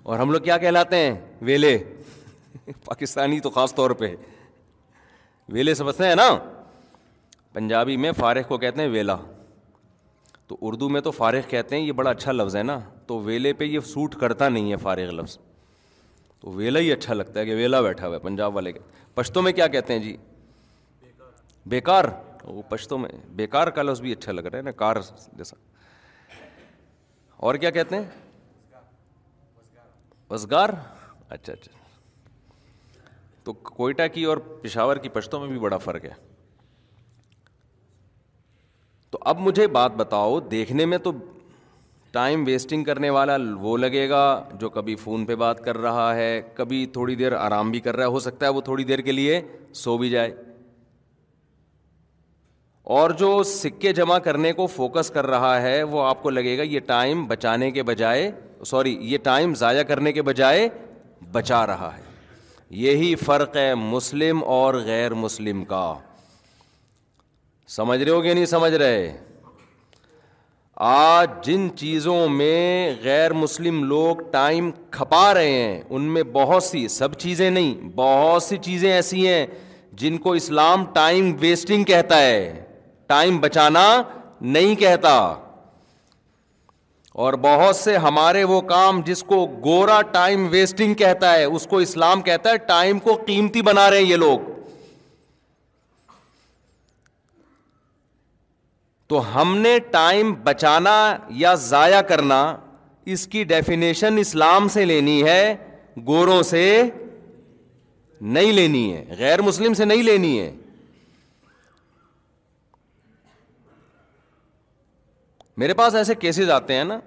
[0.04, 1.78] اور ہم لوگ کیا کہلاتے ہیں؟ ویلے۔
[2.86, 4.16] پاکستانی تو خاص طور پہ۔
[5.50, 6.38] ویلے سمجھتے ہیں نا؟
[7.54, 9.18] پنجابی میں فارغ کو کہتے ہیں ویلا۔
[10.48, 13.54] تو اردو میں تو فارغ کہتے ہیں، یہ بڑا اچھا لفظ ہے نا۔ تو ویلے
[13.54, 15.38] پہ یہ سوٹ کرتا نہیں ہے فارغ لفظ۔
[16.40, 18.80] تو ویلا ہی اچھا لگتا ہے کہ ویلا بیٹھا ہوا ہے، پنجاب والے کے۔
[19.16, 20.18] پشتوں میں کیا کہتے ہیں جی؟
[21.66, 22.06] بیکار.
[22.44, 24.96] وہ پشتوں میں بیکار کا لفظ بھی اچھا لگ رہا ہے نا، کار
[25.34, 25.56] جیسا.
[27.38, 28.04] اور کیا کہتے ہیں؟
[30.30, 30.70] وزگار
[31.30, 31.72] اچھا اچھا.
[33.44, 36.14] تو کوئٹہ کی اور پشاور کی پشتوں میں بھی بڑا فرق ہے۔
[39.10, 41.12] تو اب مجھے بات بتاؤ، دیکھنے میں تو
[42.12, 46.42] ٹائم ویسٹنگ کرنے والا وہ لگے گا جو کبھی فون پہ بات کر رہا ہے،
[46.56, 49.12] کبھی تھوڑی دیر آرام بھی کر رہا ہے، ہو سکتا ہے وہ تھوڑی دیر کے
[49.12, 49.42] لیے
[49.74, 50.36] سو بھی جائے۔
[52.84, 56.64] اور جو سکے جمع کرنے کو فوکس کر رہا ہے، وہ آپ کو لگے گا
[56.64, 58.32] یہ ٹائم بچانے کے بجائے،
[58.66, 60.70] سوری، یہ ٹائم ضائع کرنے کے بجائے
[61.32, 62.02] بچا رہا ہے۔
[62.70, 65.94] یہی فرق ہے مسلم اور غیر مسلم کا۔
[67.68, 69.18] سمجھ رہے ہو کہ نہیں سمجھ رہے؟
[70.84, 76.88] آج جن چیزوں میں غیر مسلم لوگ ٹائم کھپا رہے ہیں، ان میں بہت سی،
[76.88, 79.48] سب چیزیں نہیں، بہت سی چیزیں ایسی ہیں
[79.94, 82.64] جن کو اسلام ٹائم ویسٹنگ کہتا ہے۔
[83.08, 84.02] ٹائم بچانا
[84.42, 85.36] نہیں کہتا۔
[87.14, 91.78] اور بہت سے ہمارے وہ کام جس کو گورا ٹائم ویسٹنگ کہتا ہے، اس کو
[91.78, 94.51] اسلام کہتا ہے، ٹائم کو قیمتی بنا رہے ہیں یہ لوگ۔
[99.12, 102.58] تو ہم نے ٹائم بچانا یا ضائع کرنا
[103.06, 105.56] اس کی ڈیفینیشن اسلام سے لینی ہے،
[106.08, 106.82] گوروں سے
[108.22, 110.52] نہیں لینی ہے، غیر مسلم سے نہیں لینی ہے۔
[115.58, 117.00] میرے پاس ایسے کیسز آتے ہیں نا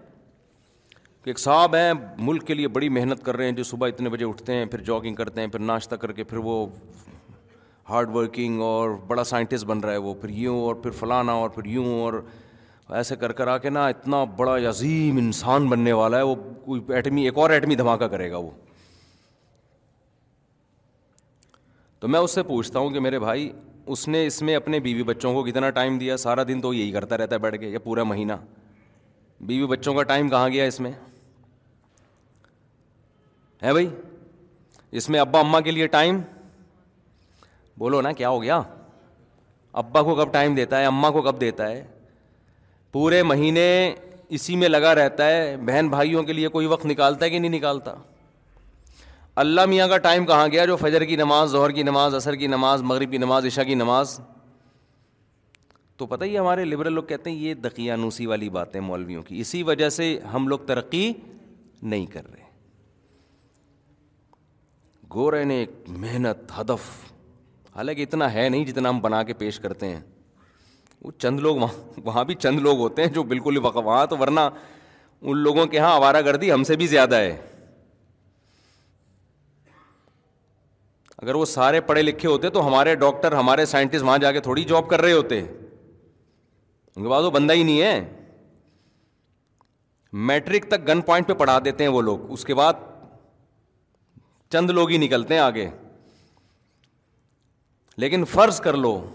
[1.23, 4.09] کہ ایک صاحب ہیں، ملک کے لیے بڑی محنت کر رہے ہیں، جو صبح اتنے
[4.09, 6.67] بجے اٹھتے ہیں، پھر جاگنگ کرتے ہیں، پھر ناشتہ کر کے پھر وہ
[7.89, 11.51] ہارڈ ورکنگ اور بڑا سائنٹسٹ بن رہا ہے وہ، پھر یوں اور پھر فلانا اور
[11.51, 12.13] پھر یوں اور
[12.89, 16.81] ایسے کر کر آ کے نا اتنا بڑا عظیم انسان بننے والا ہے، وہ کوئی
[16.89, 18.51] ایٹمی، ایک اور ایٹمی دھماکہ کرے گا وہ۔
[21.99, 23.53] تو میں اس سے پوچھتا ہوں کہ میرے بھائی،
[23.87, 26.93] اس نے اس میں اپنے بیوی بچوں کو کتنا ٹائم دیا؟ سارا دن تو یہی
[26.93, 28.33] کرتا رہتا ہے بیٹھ کے، یا پورا مہینہ؟
[29.41, 30.93] بیوی بچوں کا ٹائم کہاں گیا اس میں؟
[33.63, 33.89] ہے بھائی،
[34.91, 36.21] اس میں ابا اماں کے لیے ٹائم؟
[37.79, 38.63] بولو نا، کیا ہو گیا؟
[39.73, 41.87] ابا کو کب ٹائم دیتا ہے، اماں کو کب دیتا ہے؟
[42.93, 43.95] پورے مہینے
[44.29, 47.51] اسی میں لگا رہتا ہے، بہن بھائیوں کے لیے کوئی وقت نکالتا ہے کہ نہیں
[47.51, 47.95] نکالتا؟
[49.37, 52.47] اللہ میاں کا ٹائم کہاں گیا؟ جو فجر کی نماز، ظہر کی نماز، عصر کی
[52.47, 54.21] نماز، مغرب کی نماز، عشاء کی نماز۔
[55.97, 59.63] تو پتہ ہی ہمارے لبرل لوگ کہتے ہیں، یہ دقیانوسی والی باتیں مولویوں کی۔ اسی
[59.63, 61.13] وجہ سے ہم لوگ ترقی
[61.83, 62.45] نہیں کر رہے۔
[65.15, 67.14] گورے نے ایک محنت، ہدف۔
[67.77, 70.01] حالانکہ اتنا ہے نہیں جتنا ہم بنا کے پیش کرتے ہیں۔
[71.03, 74.41] وہ چند لوگ وہاں وہاں بھی چند لوگ ہوتے ہیں جو بالکل وہاں تو ورنہ
[75.21, 77.43] ان لوگوں کے یہاں آوارہ گردی ہم سے بھی زیادہ ہے۔
[81.19, 84.65] اگر وہ سارے پڑھے لکھے ہوتے تو ہمارے ڈاکٹر، ہمارے سائنٹسٹ وہاں جا کے تھوڑی
[84.65, 85.41] جاب کر رہے ہوتے۔
[86.97, 88.23] ان کے بعد وہ بندہ ہی نہیں ہے۔
[90.13, 92.75] میٹرک تک گن پوائنٹ پہ پڑھا دیتے ہیں وہ لوگ۔ اس کے بعد
[94.51, 95.69] چند لوگ ہی نکلتے ہیں آگے۔
[97.97, 99.09] لیکن فرض کر لو۔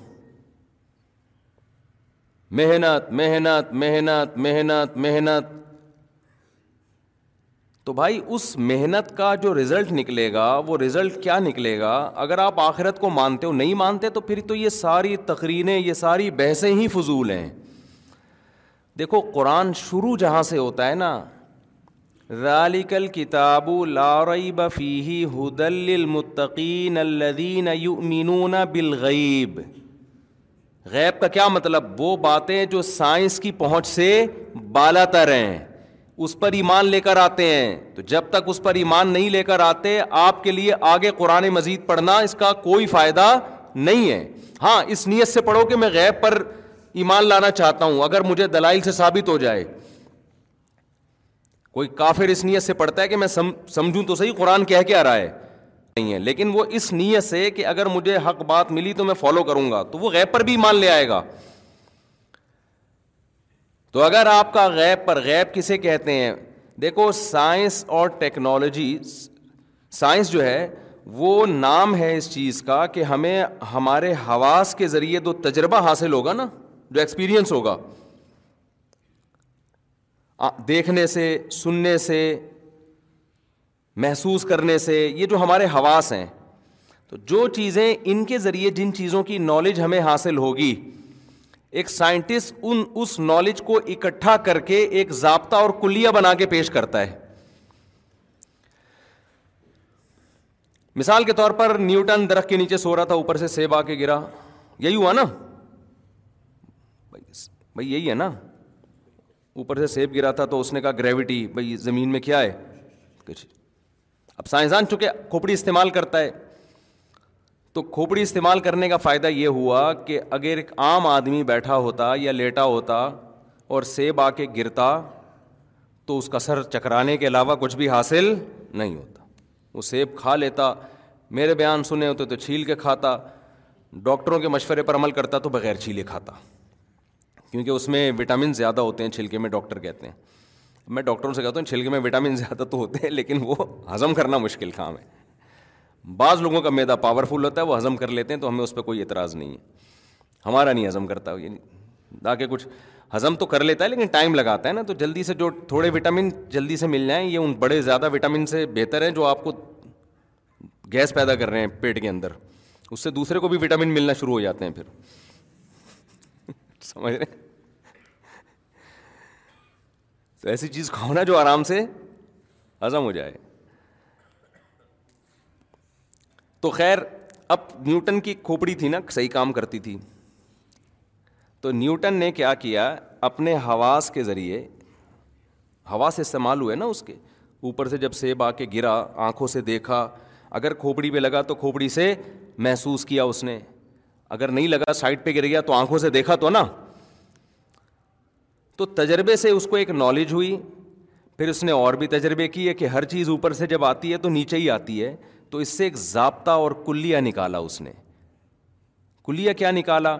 [2.51, 5.59] محنت محنت محنت محنت محنت۔
[7.83, 12.37] تو بھائی اس محنت کا جو رزلٹ نکلے گا، وہ رزلٹ کیا نکلے گا؟ اگر
[12.37, 16.31] آپ آخرت کو مانتے ہو، نہیں مانتے، تو پھر تو یہ ساری تقریریں، یہ ساری
[16.31, 17.49] بحثیں ہی فضول ہیں۔
[18.99, 21.25] دیکھو، قرآن شروع جہاں سے ہوتا ہے نا
[22.29, 29.59] ذالک الکتاب لا ریب فیہ ہدل للمتقین الذین یؤمنون بالغیب
[30.85, 34.25] غیب کا کیا مطلب؟ وہ باتیں جو سائنس کی پہنچ سے
[34.71, 35.57] بالا تر ہیں،
[36.17, 39.43] اس پر ایمان لے کر آتے ہیں۔ تو جب تک اس پر ایمان نہیں لے
[39.43, 43.39] کر آتے، آپ کے لیے آگے قرآن مزید پڑھنا اس کا کوئی فائدہ
[43.75, 46.43] نہیں ہے۔ ہاں اس نیت سے پڑھو کہ میں غیب پر
[46.93, 49.63] ایمان لانا چاہتا ہوں، اگر مجھے دلائل سے ثابت ہو جائے۔
[51.71, 53.27] کوئی کافر اس نیت سے پڑھتا ہے کہ میں
[53.67, 55.31] سمجھوں تو صحیح قرآن کہہ کے آ رہا ہے۔
[55.97, 59.13] نہیں ہے، لیکن وہ اس نیت سے کہ اگر مجھے حق بات ملی تو میں
[59.13, 61.21] فالو کروں گا، تو وہ غیب پر بھی ایمان لے آئے گا۔
[63.91, 66.33] تو اگر آپ کا غیب پر غیب کسے کہتے ہیں،
[66.81, 68.97] دیکھو سائنس اور ٹیکنالوجی،
[69.91, 70.67] سائنس جو ہے،
[71.05, 76.13] وہ نام ہے اس چیز کا کہ ہمیں ہمارے حواس کے ذریعے جو تجربہ حاصل
[76.13, 76.45] ہوگا نا،
[76.91, 77.77] جو ایکسپیرئنس ہوگا۔
[80.67, 82.47] دیکھنے سے، سننے سے،
[83.95, 86.25] محسوس کرنے سے، یہ جو ہمارے حواس ہیں،
[87.07, 90.91] تو جو چیزیں ان کے ذریعے، جن چیزوں کی نالج ہمیں حاصل ہوگی،
[91.71, 96.45] ایک سائنٹسٹ ان، اس نالج کو اکٹھا کر کے ایک ضابطہ اور کلیا بنا کے
[96.45, 97.19] پیش کرتا ہے۔
[100.95, 103.81] مثال کے طور پر نیوٹن درخت کے نیچے سو رہا تھا، اوپر سے سیب آ
[103.81, 104.21] کے گرا۔
[104.79, 105.23] یہی ہوا نا؟
[107.09, 108.31] بھائی، یہی ہے نا؟
[109.59, 112.51] اوپر سے سیب گرا تھا تو اس نے کہا گریوٹی بھائی زمین میں کیا ہے؟
[113.25, 113.45] کچھ
[114.37, 116.29] اب سائنسدان چونکہ کھوپڑی استعمال کرتا ہے،
[117.75, 122.11] تو کھوپڑی استعمال کرنے کا فائدہ یہ ہوا کہ اگر ایک عام آدمی بیٹھا ہوتا
[122.15, 122.97] یا لیٹا ہوتا
[123.67, 125.01] اور سیب آ کے گرتا،
[126.05, 128.33] تو اس کا سر چکرانے کے علاوہ کچھ بھی حاصل
[128.73, 129.23] نہیں ہوتا۔
[129.73, 130.73] وہ سیب کھا لیتا،
[131.31, 133.17] میرے بیان سنے ہوتے تو چھیل کے کھاتا،
[133.93, 136.33] ڈاکٹروں کے مشورے پر عمل کرتا تو بغیر چھیلے کھاتا۔
[137.51, 140.13] کیونکہ اس میں وٹامن زیادہ ہوتے ہیں، چھلکے میں ڈاکٹر کہتے ہیں۔
[140.87, 143.55] میں ڈاکٹروں سے کہتا ہوں، چھلکے میں وٹامن زیادہ تو ہوتے ہیں، لیکن وہ
[143.93, 145.19] ہضم کرنا مشکل کام ہے۔
[146.17, 148.75] بعض لوگوں کا میدا پاورفل ہوتا ہے، وہ ہضم کر لیتے ہیں، تو ہمیں اس
[148.75, 149.57] پہ کوئی اعتراض نہیں ہے۔
[150.45, 151.57] ہمارا نہیں ہضم کرتا یعنی
[152.23, 152.67] تاکہ کچھ
[153.15, 155.89] ہضم تو کر لیتا ہے، لیکن ٹائم لگاتا ہے نا۔ تو جلدی سے جو تھوڑے
[155.89, 159.43] وٹامن جلدی سے مل جائیں، یہ ان بڑے زیادہ وٹامن سے بہتر ہیں جو آپ
[159.43, 159.51] کو
[160.93, 162.27] گیس پیدا کر رہے ہیں پیٹ کے اندر۔
[162.91, 164.83] اس سے دوسرے کو بھی وٹامن ملنا شروع ہو جاتے ہیں پھر۔
[166.89, 167.25] سمجھ رہے
[170.41, 171.79] تو ایسی چیز کھاؤ نا جو آرام سے
[172.81, 173.31] ہضم ہو جائے۔
[176.59, 176.97] تو خیر،
[177.47, 179.97] اب نیوٹن کی کھوپڑی تھی نا، صحیح کام کرتی تھی۔
[181.61, 184.67] تو نیوٹن نے کیا کیا، اپنے حواس کے ذریعے
[185.89, 187.15] ہوا سے استعمال ہوئے نا اس کے۔
[187.61, 190.09] اوپر سے جب سیب آ کے گرا، آنکھوں سے دیکھا،
[190.49, 192.15] اگر کھوپڑی پہ لگا تو کھوپڑی سے
[192.57, 193.59] محسوس کیا اس نے۔
[194.29, 196.63] اگر نہیں لگا سائڈ پہ گر گیا تو آنکھوں سے دیکھا تو نا۔
[198.75, 200.57] تو تجربے سے اس کو ایک نالج ہوئی،
[201.37, 204.17] پھر اس نے اور بھی تجربے کیے کہ ہر چیز اوپر سے جب آتی ہے
[204.17, 205.15] تو نیچے ہی آتی ہے۔
[205.49, 207.91] تو اس سے ایک ضابطہ اور کلیا نکالا اس نے۔
[209.25, 210.17] کلیا کیا نکالا؟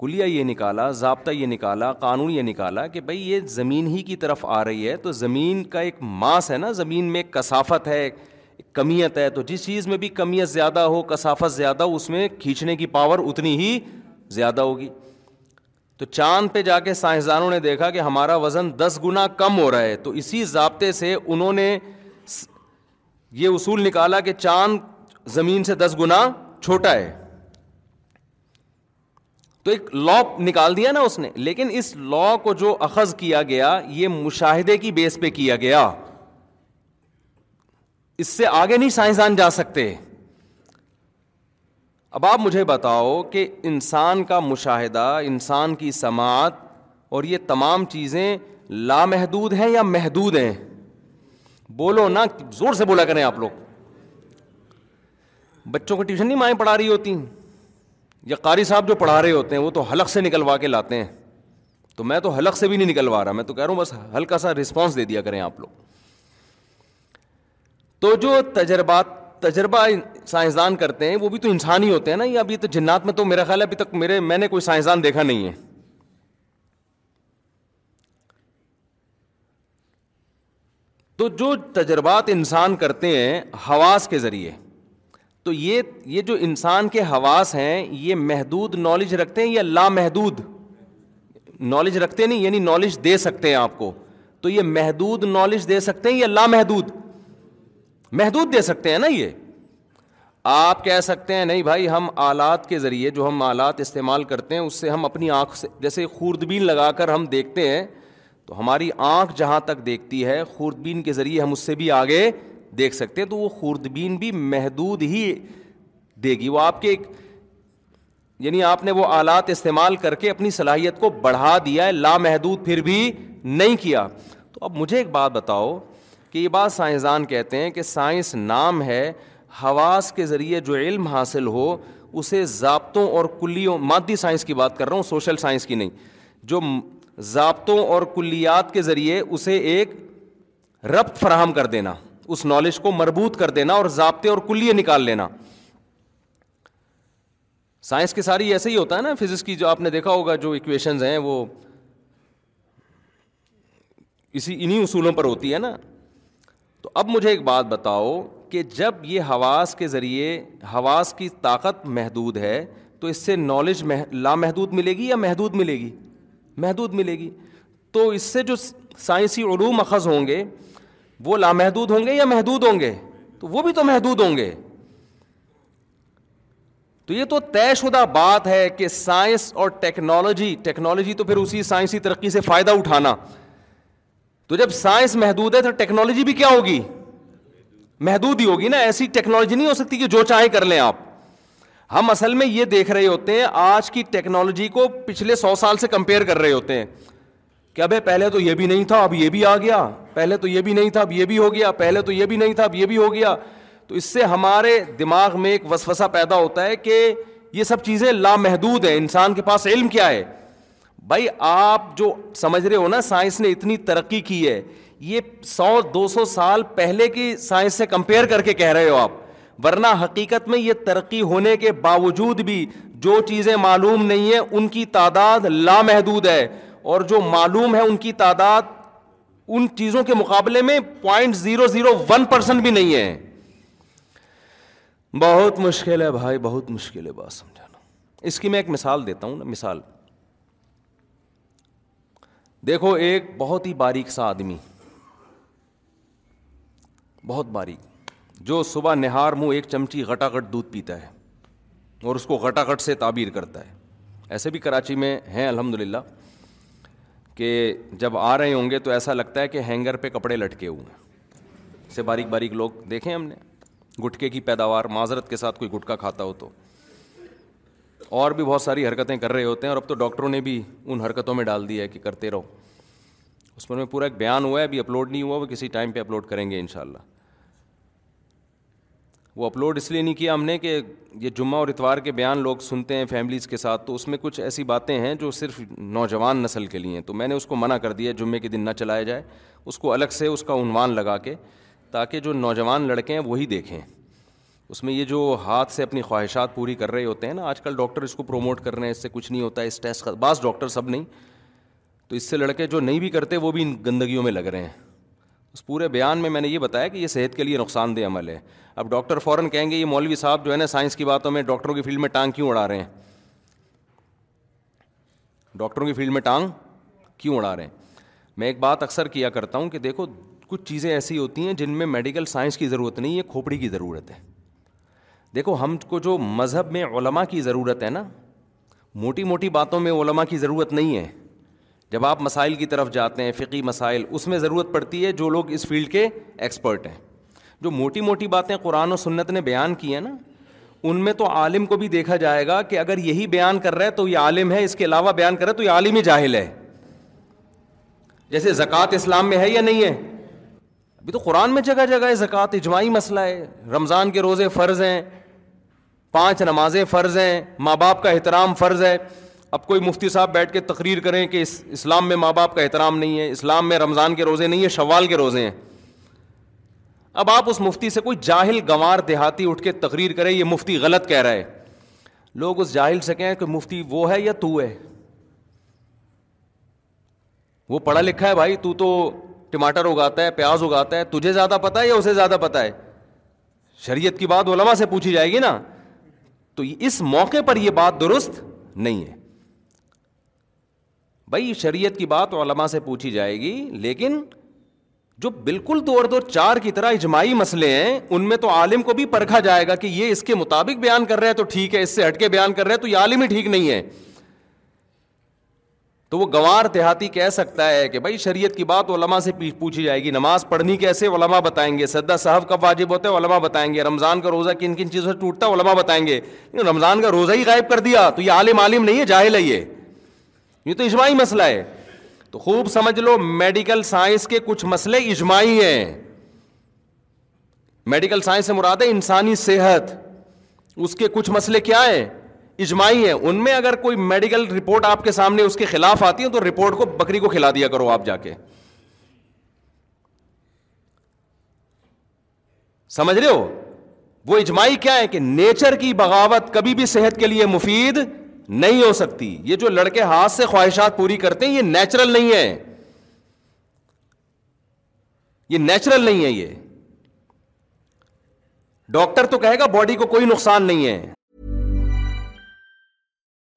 [0.00, 4.16] کلیا یہ نکالا، ضابطہ یہ نکالا، قانون یہ نکالا کہ بھائی یہ زمین ہی کی
[4.16, 7.88] طرف آ رہی ہے۔ تو زمین کا ایک ماس ہے نا، زمین میں ایک کثافت
[7.88, 8.10] ہے
[8.76, 12.28] کمیت ہے تو جس چیز میں بھی کمیت زیادہ ہو، کثافت زیادہ ہو، اس میں
[12.40, 13.80] کھینچنے کی پاور اتنی ہی
[14.28, 14.88] زیادہ ہوگی۔
[15.98, 19.70] تو چاند پہ جا کے سائنسدانوں نے دیکھا کہ ہمارا وزن دس گنا کم ہو
[19.70, 21.78] رہا ہے۔ تو اسی ضابطے سے انہوں نے
[23.32, 24.78] یہ اصول نکالا کہ چاند
[25.26, 27.24] زمین سے دس گنا چھوٹا ہے۔
[29.62, 33.42] تو ایک لا نکال دیا نا اس نے، لیکن اس لا کو جو اخذ کیا
[33.42, 35.92] گیا، یہ مشاہدے کی بیس پہ کیا گیا۔
[38.18, 39.94] اس سے آگے نہیں سائنسدان جا سکتے۔
[42.10, 46.52] اب آپ مجھے بتاؤ کہ انسان کا مشاہدہ، انسان کی سماعت
[47.08, 48.38] اور یہ تمام چیزیں
[48.70, 50.52] لامحدود ہیں یا محدود ہیں؟
[51.68, 53.48] بولو نا، زور سے بولا کریں آپ لوگ۔
[55.70, 57.14] بچوں کو ٹیوشن نہیں مائیں پڑھا رہی ہوتی۔
[58.22, 60.94] یا قاری صاحب جو پڑھا رہے ہوتے ہیں، وہ تو حلق سے نکلوا کے لاتے
[60.94, 61.12] ہیں۔
[61.96, 63.92] تو میں تو حلق سے بھی نہیں نکلوا رہا، میں تو کہہ رہا ہوں بس
[63.92, 65.68] ہلکا سا رسپانس دے دیا کریں آپ لوگ۔
[67.98, 69.86] تو جو تجربات تجربہ
[70.26, 73.04] سائنسدان کرتے ہیں، وہ بھی تو انسان ہی ہوتے ہیں نا۔ یا ابھی تو جنات
[73.04, 75.52] میں تو میرا خیال ہے ابھی تک میرے میں نے کوئی سائنسدان دیکھا نہیں ہے۔
[81.16, 84.50] تو جو تجربات انسان کرتے ہیں حواس کے ذریعے،
[85.42, 90.40] تو یہ یہ جو انسان کے حواس ہیں، یہ محدود نالج رکھتے ہیں یا لامحدود؟
[91.60, 93.92] نالج رکھتے نہیں یعنی نالج دے سکتے ہیں آپ کو۔
[94.40, 96.90] تو یہ محدود نالج دے سکتے ہیں یا لامحدود؟
[98.16, 99.28] محدود دے سکتے ہیں نا یہ؟
[100.44, 104.54] آپ کہہ سکتے ہیں نہیں بھائی، ہم آلات کے ذریعے جو ہم آلات استعمال کرتے
[104.54, 107.86] ہیں، اس سے ہم اپنی آنکھ سے، جیسے خوردبین لگا کر ہم دیکھتے ہیں،
[108.46, 112.30] تو ہماری آنکھ جہاں تک دیکھتی ہے، خوردبین کے ذریعے ہم اس سے بھی آگے
[112.78, 115.34] دیکھ سکتے ہیں، تو وہ خوردبین بھی محدود ہی
[116.16, 117.02] دے گی۔ وہ آپ کے ایک
[118.38, 122.64] یعنی آپ نے وہ آلات استعمال کر کے اپنی صلاحیت کو بڑھا دیا ہے لامحدود
[122.64, 123.12] پھر بھی
[123.44, 124.06] نہیں کیا۔
[124.52, 125.78] تو اب مجھے ایک بات بتاؤ
[126.30, 129.12] کہ یہ بات سائنسدان کہتے ہیں کہ سائنس نام ہے،
[129.62, 131.76] حواس کے ذریعے جو علم حاصل ہو،
[132.12, 135.90] اسے ضابطوں اور کلیوں، مادی سائنس کی بات کر رہا ہوں، سوشل سائنس کی نہیں،
[136.42, 136.60] جو
[137.18, 139.90] ضابطوں اور کلیات کے ذریعے اسے ایک
[140.84, 141.94] ربط فراہم کر دینا،
[142.28, 145.28] اس نالج کو مربوط کر دینا اور ضابطے اور کلیے نکال لینا۔
[147.82, 150.34] سائنس کی ساری ایسے ہی ہوتا ہے نا فزکس کی جو آپ نے دیکھا ہوگا،
[150.34, 151.44] جو اکویشنز ہیں، وہ
[154.32, 155.76] اسی انہیں اصولوں پر ہوتی ہے نا۔
[156.86, 160.44] تو اب مجھے ایک بات بتاؤ کہ جب یہ حواس کے ذریعے
[160.74, 162.66] حواس کی طاقت محدود ہے
[163.00, 165.96] تو اس سے نالج لامحدود ملے گی یا محدود ملے گی؟
[166.56, 167.30] محدود ملے گی۔
[167.92, 168.54] تو اس سے جو
[168.98, 170.44] سائنسی علوم اخذ ہوں گے،
[171.24, 172.94] وہ لامحدود ہوں گے یا محدود ہوں گے؟
[173.40, 174.54] تو وہ بھی تو محدود ہوں گے۔
[177.06, 181.62] تو یہ تو طے شدہ بات ہے کہ سائنس اور ٹیکنالوجی ٹیکنالوجی تو پھر اسی
[181.62, 183.14] سائنسی ترقی سے فائدہ اٹھانا۔
[184.46, 186.80] تو جب سائنس محدود ہے تو ٹیکنالوجی بھی کیا ہوگی؟
[188.00, 190.96] محدود ہی ہوگی نا، ایسی ٹیکنالوجی نہیں ہو سکتی کہ جو چاہے کر لیں آپ۔
[191.92, 195.76] ہم اصل میں یہ دیکھ رہے ہوتے ہیں، آج کی ٹیکنالوجی کو پچھلے سو سال
[195.76, 196.84] سے کمپیئر کر رہے ہوتے ہیں۔
[197.74, 200.48] کہ ابھی پہلے تو یہ بھی نہیں تھا، اب یہ بھی آ گیا۔ پہلے تو
[200.48, 202.64] یہ بھی نہیں تھا، اب یہ بھی ہو گیا۔ پہلے تو یہ بھی نہیں تھا،
[202.64, 203.36] اب یہ بھی ہو گیا۔
[203.86, 207.14] تو اس سے ہمارے دماغ میں ایک وسوسہ پیدا ہوتا ہے کہ
[207.52, 210.24] یہ سب چیزیں لامحدود ہیں۔ انسان کے پاس علم کیا ہے؟
[211.06, 214.62] بھائی آپ جو سمجھ رہے ہو نا، سائنس نے اتنی ترقی کی ہے،
[215.00, 218.96] یہ سو، دو سو سال پہلے کی سائنس سے کمپیئر کر کے کہہ رہے ہو
[218.96, 219.10] آپ۔
[219.64, 224.68] ورنہ حقیقت میں یہ ترقی ہونے کے باوجود بھی جو چیزیں معلوم نہیں ہیں، ان
[224.68, 226.48] کی تعداد لامحدود ہے۔
[226.82, 228.62] اور جو معلوم ہے، ان کی تعداد
[229.48, 233.34] ان چیزوں کے مقابلے میں point zero zero one percent بھی نہیں ہے۔
[235.12, 237.78] بہت مشکل ہے بھائی، بہت مشکل ہے، بات سمجھانا۔
[238.22, 239.80] اس کی میں ایک مثال دیتا ہوں نا، مثال۔
[242.66, 244.56] دیکھو، ایک بہت ہی باریک سا آدمی،
[247.26, 248.10] بہت باریک،
[248.40, 251.08] جو صبح نہار منہ ایک چمچی گٹا گٹ دودھ پیتا ہے
[252.02, 253.74] اور اس کو گٹا گٹ سے تعبیر کرتا ہے۔
[254.28, 255.96] ایسے بھی کراچی میں ہیں الحمد للہ
[257.34, 260.66] کہ جب آ رہے ہوں گے تو ایسا لگتا ہے کہ ہینگر پہ کپڑے لٹکے
[260.66, 263.34] ہوئے ہیں۔ سے باریک باریک لوگ دیکھیں ہم نے،
[264.04, 266.48] گٹکے کی پیداوار، معذرت کے ساتھ کوئی گٹکا کھاتا ہو تو۔
[268.08, 270.62] اور بھی بہت ساری حرکتیں کر رہے ہوتے ہیں اور اب تو ڈاکٹروں نے بھی
[270.84, 272.42] ان حرکتوں میں ڈال دیا ہے کہ کرتے رہو۔
[273.56, 275.92] اس پر میں پورا ایک بیان ہوا ہے، ابھی اپلوڈ نہیں ہوا، وہ کسی ٹائم
[275.92, 276.98] پہ اپلوڈ کریں گے ان شاء اللہ
[279.36, 280.80] وہ اپلوڈ اس لیے نہیں کیا ہم نے کہ
[281.14, 284.18] یہ جمعہ اور اتوار کے بیان لوگ سنتے ہیں فیملیز کے ساتھ، تو اس میں
[284.20, 287.46] کچھ ایسی باتیں ہیں جو صرف نوجوان نسل کے لیے ہیں۔ تو میں نے اس
[287.46, 289.22] کو منع کر دیا، جمعے کے دن نہ چلایا جائے،
[289.64, 291.34] اس کو الگ سے اس کا عنوان لگا کے،
[291.90, 293.80] تاکہ جو نوجوان لڑکے ہیں وہی دیکھیں۔
[294.68, 297.60] اس میں یہ جو ہاتھ سے اپنی خواہشات پوری کر رہے ہوتے ہیں نا، آج
[297.60, 299.80] کل ڈاکٹر اس کو پروموٹ کر رہے ہیں، اس سے کچھ نہیں ہوتا ہے اس
[299.80, 301.04] ٹیسٹ بعض ڈاکٹر سب نہیں۔
[302.08, 304.62] تو اس سے لڑکے جو نہیں بھی کرتے، وہ بھی ان گندگیوں میں لگ رہے
[304.62, 304.72] ہیں۔
[305.52, 308.06] اس پورے بیان میں میں نے یہ بتایا کہ یہ صحت کے لیے نقصان دہ
[308.06, 308.38] عمل ہے۔
[308.76, 311.42] اب ڈاکٹر فوراً کہیں گے، یہ مولوی صاحب جو ہے نا، سائنس کی باتوں میں
[311.42, 313.02] ڈاکٹروں کی فیلڈ میں ٹانگ کیوں اڑا رہے ہیں؟
[315.54, 316.48] ڈاکٹروں کی فیلڈ میں ٹانگ
[317.18, 317.70] کیوں اڑا رہے ہیں؟
[318.36, 320.06] میں ایک بات اکثر کیا کرتا ہوں کہ دیکھو،
[320.46, 323.68] کچھ چیزیں ایسی ہوتی ہیں جن میں میڈیکل سائنس کی ضرورت نہیں ہے، کھوپڑی کی
[323.68, 324.35] ضرورت ہے۔
[325.36, 328.02] دیکھو، ہم کو جو مذہب میں علماء کی ضرورت ہے نا،
[328.94, 331.08] موٹی موٹی باتوں میں علماء کی ضرورت نہیں ہے۔
[331.90, 335.28] جب آپ مسائل کی طرف جاتے ہیں فقی مسائل، اس میں ضرورت پڑتی ہے جو
[335.28, 336.08] لوگ اس فیلڈ کے
[336.38, 336.94] ایکسپرٹ ہیں۔
[337.60, 340.16] جو موٹی موٹی باتیں قرآن و سنت نے بیان کی ہیں نا،
[340.82, 343.86] ان میں تو عالم کو بھی دیکھا جائے گا کہ اگر یہی بیان کر رہا
[343.86, 345.96] ہے تو یہ عالم ہے، اس کے علاوہ بیان کر رہا ہے تو یہ عالم
[345.96, 346.54] ہی جاہل ہے۔
[348.30, 349.88] جیسے زکوٰۃ اسلام میں ہے یا نہیں ہے؟
[350.98, 354.82] ابھی تو قرآن میں جگہ جگہ ہے، زکوٰۃ اجماعی مسئلہ ہے۔ رمضان کے روزے فرض
[354.82, 355.02] ہیں۔
[356.16, 358.96] پانچ نمازیں فرض ہیں، ماں باپ کا احترام فرض ہے۔
[359.50, 362.62] اب کوئی مفتی صاحب بیٹھ کے تقریر کریں کہ اس اسلام میں ماں باپ کا
[362.62, 365.50] احترام نہیں ہے، اسلام میں رمضان کے روزے نہیں ہے شوال کے روزے ہیں۔
[367.12, 370.78] اب آپ اس مفتی سے کوئی جاہل گنوار دیہاتی اٹھ کے تقریر کرے یہ مفتی
[370.78, 371.44] غلط کہہ رہا ہے۔
[372.34, 374.78] لوگ اس جاہل سے کہیں کہ مفتی وہ ہے یا تو ہے؟
[377.68, 379.10] وہ پڑھا لکھا ہے بھائی، تو تو
[379.50, 382.70] ٹماٹر اگاتا ہے، پیاز اگاتا ہے، تجھے زیادہ پتا ہے یا اسے زیادہ پتا ہے؟
[383.86, 385.62] شریعت کی بات علماء سے پوچھی جائے گی نا۔
[386.56, 388.30] تو اس موقع پر یہ بات درست
[388.76, 389.14] نہیں ہے۔
[391.28, 394.20] بھائی شریعت کی بات علماء سے پوچھی جائے گی، لیکن
[395.18, 398.82] جو بالکل دو اور دو چار کی طرح اجماعی مسئلے ہیں، ان میں تو عالم
[398.82, 401.42] کو بھی پرکھا جائے گا کہ یہ اس کے مطابق بیان کر رہے ہیں تو
[401.42, 403.46] ٹھیک ہے، اس سے ہٹ کے بیان کر رہے ہیں تو یہ عالم ہی ٹھیک
[403.46, 403.82] نہیں ہے۔
[406.08, 409.84] تو وہ گوار دیہاتی کہہ سکتا ہے کہ بھائی شریعت کی بات علماء سے پوچھی
[409.84, 413.38] جائے گی۔ نماز پڑھنی کیسے علماء بتائیں گے؟ سدا صاحب کب واجب ہوتے ہیں علماء
[413.38, 416.20] بتائیں گے۔ رمضان کا روزہ کن کن چیزوں سے ٹوٹتا ہے؟ علماء بتائیں گے۔
[416.54, 419.40] رمضان کا روزہ ہی غائب کر دیا۔ تو یہ عالم عالم نہیں ہے، جاہل ہے
[419.40, 419.64] یہ۔
[420.64, 421.64] یہ تو اجماعی مسئلہ ہے۔
[422.30, 426.02] تو خوب سمجھ لو، میڈیکل سائنس کے کچھ مسئلے اجماعی ہیں۔
[427.86, 429.82] میڈیکل سائنس سے مراد ہے انسانی صحت۔
[430.76, 432.25] اس کے کچھ مسئلے کیا ہیں؟
[432.58, 436.22] اجماعی ہیں، ان میں اگر کوئی میڈیکل رپورٹ آپ کے سامنے اس کے خلاف آتی
[436.22, 438.34] ہے تو رپورٹ کو بکری کو کھلا دیا کرو آپ جا کے۔
[442.88, 443.60] سمجھ رہے ہو؟
[444.26, 447.98] وہ اجماعی کیا ہے کہ نیچر کی بغاوت کبھی بھی صحت کے لیے مفید
[448.48, 452.32] نہیں ہو سکتی۔ یہ جو لڑکے ہاتھ سے خواہشات پوری کرتے ہیں، یہ نیچرل نہیں
[452.32, 452.64] ہے۔
[455.48, 456.46] یہ نیچرل نہیں ہے یہ۔
[458.88, 461.15] ڈاکٹر تو کہے گا، باڈی کو کوئی نقصان نہیں ہے۔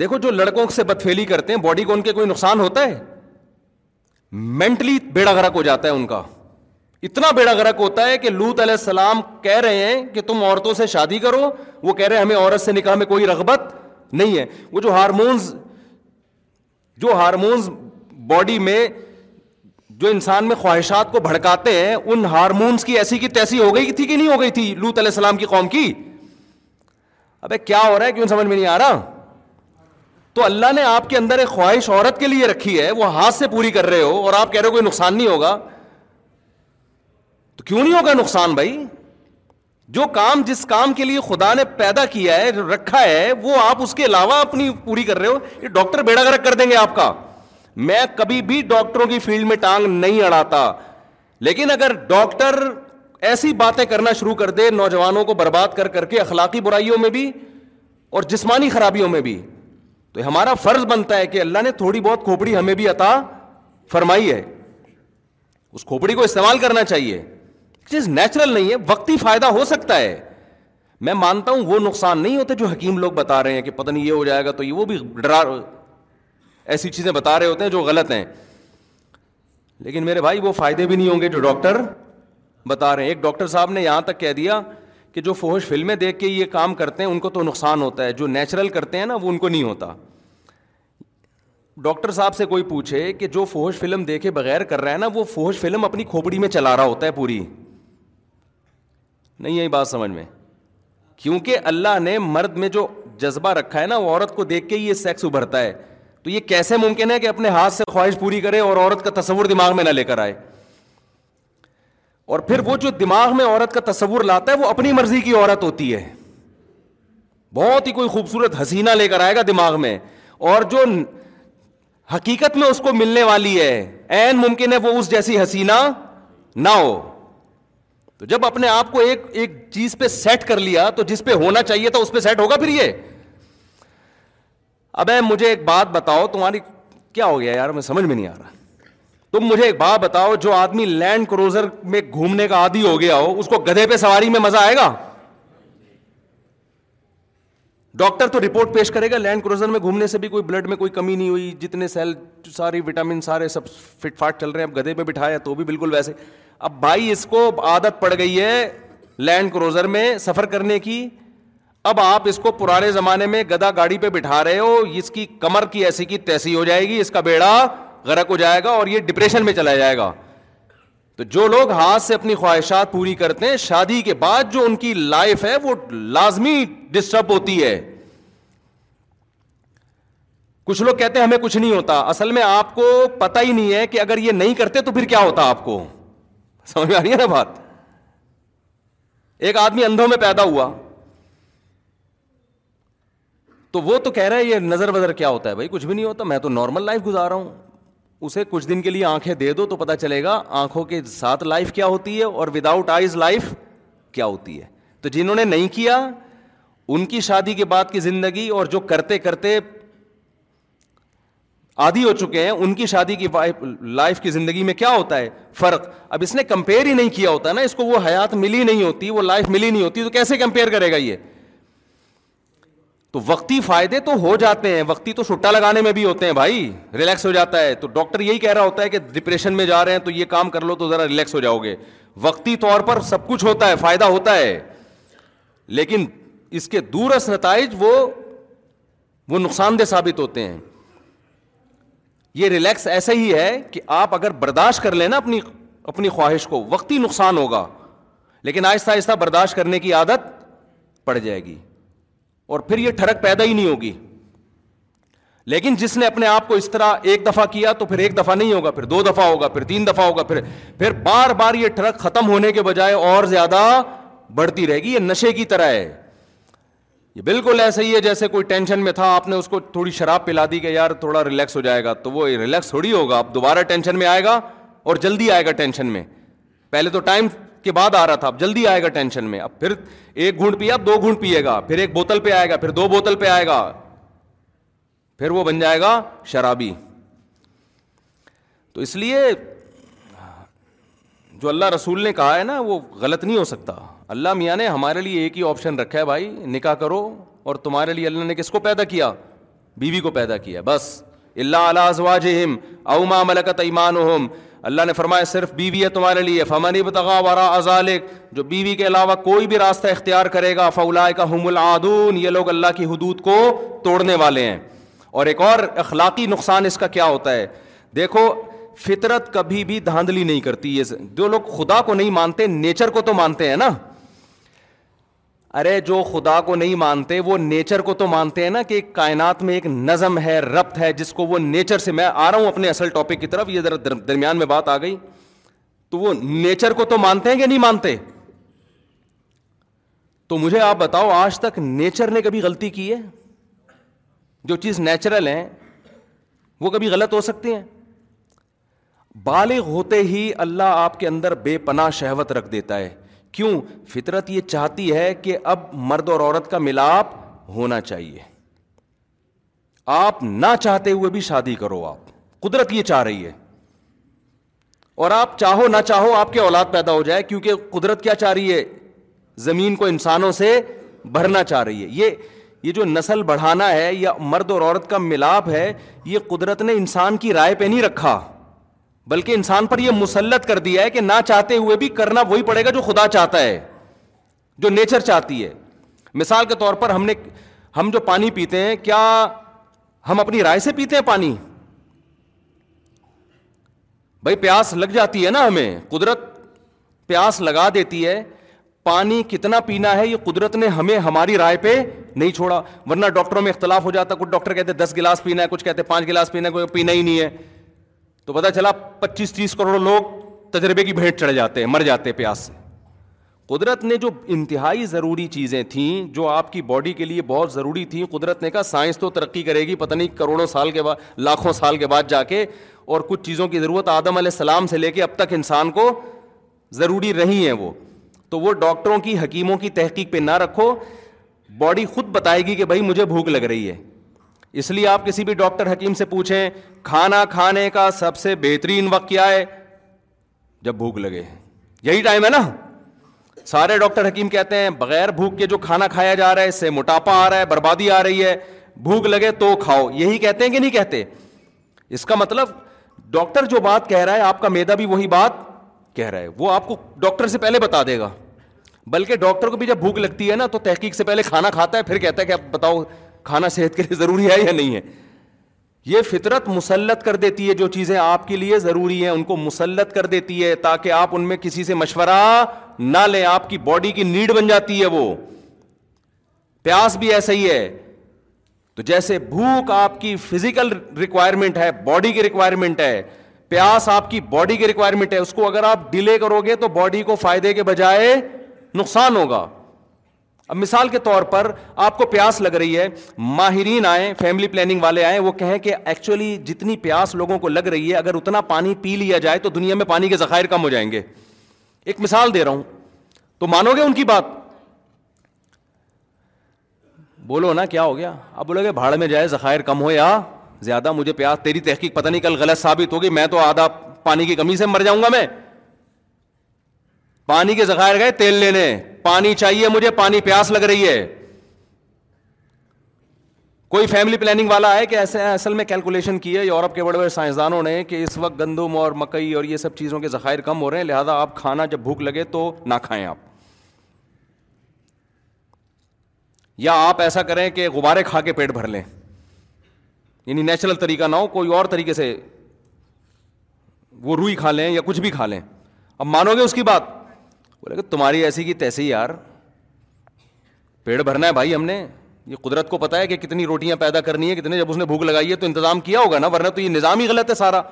[0.00, 3.02] دیکھو جو لڑکوں سے بدفیلی کرتے ہیں باڈی کو ان کے کوئی نقصان ہوتا ہے؟
[4.32, 6.22] مینٹلی بیڑا گرک ہو جاتا ہے ان کا۔
[7.02, 10.74] اتنا بیڑا گرک ہوتا ہے کہ لوت علیہ السلام کہہ رہے ہیں کہ تم عورتوں
[10.74, 11.50] سے شادی کرو،
[11.82, 13.60] وہ کہہ رہے ہیں، ہمیں عورت سے نکاح میں کوئی رغبت
[14.12, 15.54] نہیں ہے۔ وہ جو ہارمونز
[16.96, 17.70] جو ہارمونز
[18.26, 18.88] باڈی میں،
[19.90, 23.92] جو انسان میں خواہشات کو بھڑکاتے ہیں، ان ہارمونس کی ایسی کی تیسی ہو گئی
[23.92, 25.92] تھی کہ نہیں ہو گئی تھی لوت علیہ السلام کی قوم کی؟
[27.42, 29.19] ابے کیا ہو رہا ہے کیوں سمجھ میں نہیں آ رہا؟
[30.32, 33.34] تو اللہ نے آپ کے اندر ایک خواہش عورت کے لیے رکھی ہے، وہ ہاتھ
[33.34, 35.58] سے پوری کر رہے ہو اور آپ کہہ رہے ہو کوئی نقصان نہیں ہوگا۔
[37.56, 38.84] تو کیوں نہیں ہوگا نقصان بھائی؟
[39.88, 43.82] جو کام، جس کام کے لیے خدا نے پیدا کیا ہے، رکھا ہے، وہ آپ
[43.82, 46.76] اس کے علاوہ اپنی پوری کر رہے ہو۔ یہ ڈاکٹر بیڑا گرک کر دیں گے
[46.76, 47.12] آپ کا۔
[47.76, 50.72] میں کبھی بھی ڈاکٹروں کی فیلڈ میں ٹانگ نہیں اڑاتا۔
[51.40, 52.70] لیکن اگر ڈاکٹر
[53.20, 57.10] ایسی باتیں کرنا شروع کر دے، نوجوانوں کو برباد کر کر کے اخلاقی برائیوں میں
[57.10, 57.32] بھی
[58.10, 59.46] اور جسمانی خرابیوں میں بھی
[60.20, 63.22] تو ہمارا فرض بنتا ہے کہ اللہ نے تھوڑی بہت کھوپڑی ہمیں بھی عطا
[63.92, 64.42] فرمائی ہے۔
[65.72, 67.22] اس کھوپڑی کو استعمال کرنا چاہیے۔
[67.90, 70.28] چیز نیچرل نہیں ہے، وقتی فائدہ ہو سکتا ہے۔
[71.00, 73.90] میں مانتا ہوں وہ نقصان نہیں ہوتے جو حکیم لوگ بتا رہے ہیں کہ پتہ
[73.90, 75.42] نہیں یہ ہو جائے گا تو یہ وہ بھی ڈرا،
[76.64, 78.24] ایسی چیزیں بتا رہے ہوتے ہیں جو غلط ہیں۔
[79.78, 81.82] لیکن میرے بھائی، وہ فائدے بھی نہیں ہوں گے جو ڈاکٹر
[82.66, 84.60] بتا رہے ہیں۔ ایک ڈاکٹر صاحب نے یہاں تک کہہ دیا
[85.12, 88.04] کہ جو فوج فلمیں دیکھ کے یہ کام کرتے ہیں، ان کو تو نقصان ہوتا
[88.04, 89.92] ہے، جو نیچرل کرتے ہیں نا، وہ ان کو نہیں ہوتا۔
[91.76, 95.08] ڈاکٹر صاحب سے کوئی پوچھے کہ جو فوج فلم دیکھے بغیر کر رہا ہے نا،
[95.14, 97.46] وہ فوج فلم اپنی کھوپڑی میں چلا رہا ہوتا ہے پوری۔
[99.40, 100.24] نہیں یہی بات سمجھ میں۔
[101.16, 102.86] کیونکہ اللہ نے مرد میں جو
[103.18, 105.72] جذبہ رکھا ہے نا، وہ عورت کو دیکھ کے یہ سیکس ابھرتا ہے۔
[106.22, 109.20] تو یہ کیسے ممکن ہے کہ اپنے ہاتھ سے خواہش پوری کرے اور عورت کا
[109.20, 110.34] تصور دماغ میں نہ لے کر آئے؟
[112.30, 115.34] اور پھر وہ جو دماغ میں عورت کا تصور لاتا ہے وہ اپنی مرضی کی
[115.34, 116.08] عورت ہوتی ہے۔
[117.54, 119.98] بہت ہی کوئی خوبصورت حسینہ لے کر آئے گا دماغ میں
[120.38, 120.84] اور جو
[122.14, 125.88] حقیقت میں اس کو ملنے والی ہے، این ممکن ہے وہ اس جیسی حسینہ
[126.56, 127.20] نہ ہو۔
[128.18, 131.32] تو جب اپنے آپ کو ایک ایک چیز پہ سیٹ کر لیا تو جس پہ
[131.32, 132.92] ہونا چاہیے تھا اس پہ سیٹ ہوگا پھر یہ۔
[134.92, 136.58] اب مجھے ایک بات بتاؤ، تمہاری
[137.12, 138.59] کیا ہو گیا یار؟ میں سمجھ میں نہیں آ رہا۔
[139.32, 143.16] تم مجھے ایک بات بتاؤ، جو آدمی لینڈ کروزر میں گھومنے کا عادی ہو گیا
[143.16, 144.94] ہو، اس کو گدھے پہ سواری میں مزہ آئے گا؟
[147.94, 150.76] ڈاکٹر تو رپورٹ پیش کرے گا، لینڈ کروزر میں گھومنے سے بھی کوئی بلڈ میں
[150.76, 152.14] کوئی کمی نہیں ہوئی، جتنے سیل،
[152.56, 153.66] ساری وٹامن، سارے سب
[154.02, 156.12] فٹ فاٹ چل رہے ہیں، اب گدھے پہ بٹھایا تو بھی بالکل ویسے۔
[156.58, 158.68] اب بھائی، اس کو عادت پڑ گئی ہے
[159.18, 161.08] لینڈ کروزر میں سفر کرنے کی۔
[161.84, 165.26] اب آپ اس کو پرانے زمانے میں گدا گاڑی پہ بٹھا رہے ہو، اس کی
[165.40, 167.66] کمر کی ایسی کی تیسی ہو جائے گی، اس کا بیڑا
[168.04, 170.12] غرق ہو جائے گا اور یہ ڈپریشن میں چلا جائے گا۔
[171.16, 174.76] تو جو لوگ ہاتھ سے اپنی خواہشات پوری کرتے ہیں، شادی کے بعد جو ان
[174.76, 177.94] کی لائف ہے، وہ لازمی ڈسٹرب ہوتی ہے۔
[180.64, 183.74] کچھ لوگ کہتے ہیں، ہمیں کچھ نہیں ہوتا۔ اصل میں آپ کو پتا ہی نہیں
[183.74, 185.86] ہے کہ اگر یہ نہیں کرتے تو پھر کیا ہوتا آپ کو؟
[186.66, 187.48] سمجھ میں آ رہی ہے نا بات؟
[189.38, 190.72] ایک آدمی اندھوں میں پیدا ہوا۔
[193.70, 195.94] تو وہ تو کہہ رہا ہے، یہ نظر وزر کیا ہوتا ہے؟ بھائی کچھ بھی
[195.94, 197.69] نہیں ہوتا، میں تو نارمل لائف گزار رہا ہوں۔
[198.20, 201.44] اسے کچھ دن کے لیے آنکھیں دے دو تو پتا چلے گا آنکھوں کے ساتھ
[201.44, 203.54] لائف کیا ہوتی ہے اور وداؤٹ آئیز لائف
[204.12, 204.66] کیا ہوتی ہے۔
[205.00, 206.10] تو جنہوں نے نہیں کیا،
[206.88, 209.58] ان کی شادی کے بعد کی زندگی اور جو کرتے کرتے
[211.76, 213.26] آدھی ہو چکے ہیں، ان کی شادی کی
[213.80, 217.30] لائف کی زندگی میں کیا ہوتا ہے؟ فرق۔ اب اس نے کمپیئر ہی نہیں کیا
[217.30, 220.10] ہوتا نا، اس کو وہ حیات ملی نہیں ہوتی، وہ لائف ملی نہیں ہوتی، تو
[220.10, 221.16] کیسے کمپیئر کرے گا یہ؟
[223.10, 226.32] تو وقتی فائدے تو ہو جاتے ہیں، وقتی تو چھٹا لگانے میں بھی ہوتے ہیں
[226.32, 229.66] بھائی ریلیکس ہو جاتا ہے۔ تو ڈاکٹر یہی کہہ رہا ہوتا ہے کہ ڈپریشن میں
[229.66, 231.76] جا رہے ہیں تو یہ کام کر لو تو ذرا ریلیکس ہو جاؤ گے۔
[232.16, 234.60] وقتی طور پر سب کچھ ہوتا ہے، فائدہ ہوتا ہے۔
[235.66, 236.06] لیکن
[236.50, 238.06] اس کے دورس نتائج وہ
[239.28, 240.58] وہ نقصان دہ ثابت ہوتے ہیں۔
[242.34, 245.40] یہ ریلیکس ایسا ہی ہے کہ آپ اگر برداشت کر لیں نا اپنی
[245.82, 247.66] اپنی خواہش کو، وقتی نقصان ہوگا۔
[248.42, 250.44] لیکن آہستہ آہستہ برداشت کرنے کی عادت
[251.04, 251.54] پڑ جائے گی۔
[252.50, 253.92] اور پھر یہ ٹھڑک پیدا ہی نہیں ہوگی۔
[255.46, 258.34] لیکن جس نے اپنے آپ کو اس طرح ایک دفعہ کیا تو پھر ایک دفعہ
[258.34, 260.40] نہیں ہوگا، پھر دو دفعہ ہوگا، پھر تین دفعہ ہوگا، پھر
[260.78, 263.82] پھر بار بار یہ ٹھڑک ختم ہونے کے بجائے اور زیادہ
[264.34, 266.00] بڑھتی رہے گی، یہ نشے کی طرح ہے۔
[267.14, 269.90] یہ بالکل ایسا ہی ہے جیسے کوئی ٹینشن میں تھا، آپ نے اس کو تھوڑی
[269.90, 273.18] شراب پلا دی کہ یار تھوڑا ریلیکس ہو جائے گا، تو وہ ریلیکس تھوڑی ہوگا،
[273.18, 274.40] اب دوبارہ ٹینشن میں آئے گا
[274.82, 276.04] اور جلدی آئے گا ٹینشن میں۔
[276.70, 277.26] پہلے تو ٹائم
[277.64, 279.74] کے بعد آ رہا تھا، اب جلدی آئے گا ٹینشن میں۔ اب پھر
[280.14, 282.70] ایک گھونٹ پیا اب دو گھونٹ پیے گا۔ پھر ایک بوتل پہ آئے گا، پھر
[282.70, 283.72] دو بوتل پہ آئے گا۔
[285.18, 286.72] پھر وہ بن جائے گا شرابی۔
[288.72, 289.16] تو اس لیے
[291.32, 293.72] جو اللہ رسول نے کہا ہے نا، وہ غلط نہیں ہو سکتا۔
[294.08, 297.92] اللہ میاں نے ہمارے لیے ایک ہی آپشن رکھا ہے بھائی، نکاح کرو اور تمہارے
[297.92, 299.12] لیے اللہ نے کس کو پیدا کیا؟
[299.76, 301.02] بیوی کو پیدا کیا۔ بس۔
[301.36, 302.46] اللہ علیہ
[302.82, 303.96] اوما ملکت ایمان
[304.62, 308.86] اللہ نے فرمایا، صرف بیوی ہے تمہارے لیے۔ فمن بتغا ورا ازالک جو بیوی کے
[308.86, 312.84] علاوہ کوئی بھی راستہ اختیار کرے گا فولا کا ہم العادون۔ یہ لوگ اللہ کی
[312.84, 314.58] حدود کو توڑنے والے ہیں۔
[315.10, 317.46] اور ایک اور اخلاقی نقصان اس کا کیا ہوتا ہے؟
[317.96, 318.42] دیکھو،
[318.78, 323.00] فطرت کبھی بھی دھاندلی نہیں کرتی۔ یہ جو لوگ خدا کو نہیں مانتے، نیچر کو
[323.00, 323.68] تو مانتے ہیں نا۔
[325.54, 329.42] ارے، جو خدا کو نہیں مانتے، وہ نیچر کو تو مانتے ہیں نا کہ کائنات
[329.42, 332.46] میں ایک نظم ہے، ربط ہے، جس کو وہ نیچر سے، میں آ رہا ہوں
[332.46, 333.76] اپنے اصل ٹاپک کی طرف، یہ ذرا
[334.08, 334.96] درمیان میں بات آ گئی۔
[335.88, 337.96] تو وہ نیچر کو تو مانتے ہیں کہ نہیں مانتے؟
[340.26, 343.00] تو مجھے آپ بتاؤ، آج تک نیچر نے کبھی غلطی کی ہے؟
[344.44, 345.48] جو چیز نیچرل ہے
[346.60, 347.62] وہ کبھی غلط ہو سکتے ہیں؟
[349.24, 352.99] بالغ ہوتے ہی اللہ آپ کے اندر بے پناہ شہوت رکھ دیتا ہے۔
[353.32, 357.06] کیوں؟ فطرت یہ چاہتی ہے کہ اب مرد اور عورت کا ملاپ
[357.48, 358.18] ہونا چاہیے۔
[359.86, 361.96] آپ نہ چاہتے ہوئے بھی شادی کرو آپ۔
[362.40, 363.32] قدرت یہ چاہ رہی ہے۔
[364.94, 368.32] اور آپ چاہو نہ چاہو آپ کے اولاد پیدا ہو جائے، کیونکہ قدرت کیا چاہ
[368.32, 368.64] رہی ہے؟
[369.36, 370.60] زمین کو انسانوں سے
[371.04, 372.10] بھرنا چاہ رہی ہے۔ یہ
[372.62, 375.72] یہ جو نسل بڑھانا ہے یا مرد اور عورت کا ملاپ ہے،
[376.04, 378.39] یہ قدرت نے انسان کی رائے پہ نہیں رکھا۔
[379.10, 382.42] بلکہ انسان پر یہ مسلط کر دیا ہے کہ نہ چاہتے ہوئے بھی کرنا وہی
[382.42, 383.66] پڑے گا جو خدا چاہتا ہے،
[384.58, 385.52] جو نیچر چاہتی ہے۔
[386.14, 387.14] مثال کے طور پر ہم نے،
[387.76, 389.26] ہم جو پانی پیتے ہیں، کیا
[390.08, 391.36] ہم اپنی رائے سے پیتے ہیں پانی؟
[394.22, 396.18] بھائی پیاس لگ جاتی ہے نا ہمیں، قدرت
[397.06, 398.22] پیاس لگا دیتی ہے۔
[398.82, 401.82] پانی کتنا پینا ہے، یہ قدرت نے ہمیں ہماری رائے پہ
[402.16, 405.48] نہیں چھوڑا۔ ورنہ ڈاکٹروں میں اختلاف ہو جاتا، کچھ ڈاکٹر کہتے دس گلاس پینا ہے،
[405.48, 407.30] کچھ کہتے پانچ گلاس پینا ہے، کوئی پینا ہی نہیں ہے۔
[408.24, 410.02] تو پتا چلا پچیس تیس کروڑ لوگ
[410.50, 412.52] تجربے کی بھیٹ چڑھ جاتے ہیں، مر جاتے ہیں پیاس سے۔
[413.46, 417.84] قدرت نے جو انتہائی ضروری چیزیں تھیں، جو آپ کی باڈی کے لیے بہت ضروری
[417.84, 420.96] تھیں، قدرت نے کہا سائنس تو ترقی کرے گی، پتہ نہیں کروڑوں سال کے بعد،
[421.18, 422.46] لاکھوں سال کے بعد جا کے
[422.84, 426.00] اور کچھ چیزوں کی ضرورت آدم علیہ السلام سے لے کے اب تک انسان کو
[426.70, 427.72] ضروری رہی ہیں وہ۔
[428.28, 430.74] تو وہ ڈاکٹروں کی، حکیموں کی تحقیق پہ نہ رکھو،
[431.58, 433.76] باڈی خود بتائے گی کہ بھائی مجھے بھوک لگ رہی ہے۔
[434.52, 436.50] اس لیے آپ کسی بھی ڈاکٹر حکیم سے پوچھیں،
[436.82, 439.44] کھانا کھانے کا سب سے بہترین وقت کیا ہے؟
[440.62, 441.22] جب بھوک لگے۔
[441.82, 442.50] یہی ٹائم ہے نا۔
[443.46, 446.54] سارے ڈاکٹر حکیم کہتے ہیں، بغیر بھوک کے جو کھانا کھایا جا رہا ہے، اس
[446.54, 448.36] سے موٹاپا آ رہا ہے، بربادی آ رہی ہے۔
[448.76, 451.04] بھوک لگے تو کھاؤ۔ یہی کہتے ہیں کہ نہیں کہتے؟
[451.90, 452.48] اس کا مطلب
[452.98, 455.32] ڈاکٹر جو بات کہہ رہا ہے، آپ کا میدا بھی وہی بات
[455.96, 458.08] کہہ رہا ہے۔ وہ آپ کو ڈاکٹر سے پہلے بتا دے گا۔
[458.86, 461.78] بلکہ ڈاکٹر کو بھی جب بھوک لگتی ہے نا، تو تحقیق سے پہلے کھانا کھاتا
[461.78, 462.82] ہے، پھر کہتا ہے کہ اب بتاؤ
[463.22, 464.80] کھانا صحت کے لیے ضروری ہے یا نہیں ہے؟
[465.84, 469.36] یہ فطرت مسلط کر دیتی ہے جو چیزیں آپ کے لیے ضروری ہیں، ان کو
[469.36, 472.44] مسلط کر دیتی ہے تاکہ آپ ان میں کسی سے مشورہ
[472.78, 475.14] نہ لیں۔ آپ کی باڈی کی نیڈ بن جاتی ہے وہ۔
[476.62, 477.76] پیاس بھی ایسا ہی ہے۔
[478.74, 483.02] تو جیسے بھوک آپ کی فزیکل ریکوائرمنٹ ہے، باڈی کی ریکوائرمنٹ ہے،
[483.48, 486.68] پیاس آپ کی باڈی کی ریکوائرمنٹ ہے، اس کو اگر آپ ڈیلے کرو گے تو
[486.68, 488.16] باڈی کو فائدے کے بجائے
[488.74, 489.48] نقصان ہوگا۔
[490.50, 492.86] اب مثال کے طور پر آپ کو پیاس لگ رہی ہے،
[493.18, 497.60] ماہرین آئیں فیملی پلاننگ والے آئیں، وہ کہیں کہ ایکچولی جتنی پیاس لوگوں کو لگ
[497.60, 500.62] رہی ہے، اگر اتنا پانی پی لیا جائے تو دنیا میں پانی کے ذخائر کم
[500.62, 501.02] ہو جائیں گے۔
[501.84, 502.62] ایک مثال دے رہا ہوں۔
[503.38, 504.24] تو مانو گے ان کی بات؟
[507.18, 510.20] بولو نا، کیا ہو گیا؟ اب بولو گے، بھاڑ میں جائے، ذخائر کم ہو یا
[510.60, 513.68] زیادہ مجھے پیاس، تیری تحقیق پتہ نہیں، کل غلط ثابت ہوگی، میں تو آدھا
[514.02, 515.26] پانی کی کمی سے مر جاؤں گا میں۔
[517.30, 521.26] پانی کے ذخائر گئے، تیل لینے پانی چاہیے مجھے، پانی پیاس لگ رہی ہے۔
[523.68, 526.98] کوئی فیملی پلاننگ والا ہے کہ ایسے اصل میں کیلکولیشن کی ہے، یورپ کے بڑے
[526.98, 530.38] بڑے سائنسدانوں نے کہ اس وقت گندم اور مکئی اور یہ سب چیزوں کے ذخائر
[530.38, 533.16] کم ہو رہے ہیں، لہٰذا آپ کھانا جب بھوک لگے تو نہ کھائیں آپ۔
[536.58, 538.82] یا آپ ایسا کریں کہ غبارے کھا کے پیٹ بھر لیں۔
[540.26, 542.20] یعنی نیچرل طریقہ نہ ہو، کوئی اور طریقے سے
[543.92, 545.40] وہ روئی کھا لیں یا کچھ بھی کھا لیں۔
[545.98, 546.99] اب مانو گے اس کی بات؟
[547.62, 549.10] بولے کہ تمہاری ایسی کی تیسی یار
[550.84, 551.86] پیڑ بھرنا ہے بھائی ہم نے۔
[552.26, 554.84] یہ قدرت کو پتا ہے کہ کتنی روٹیاں پیدا کرنی ہے کتنے جب اس نے
[554.84, 557.34] بھوک لگائی ہے تو انتظام کیا ہوگا نا، ورنہ تو یہ نظام ہی غلط ہے
[557.34, 557.62] سارا۔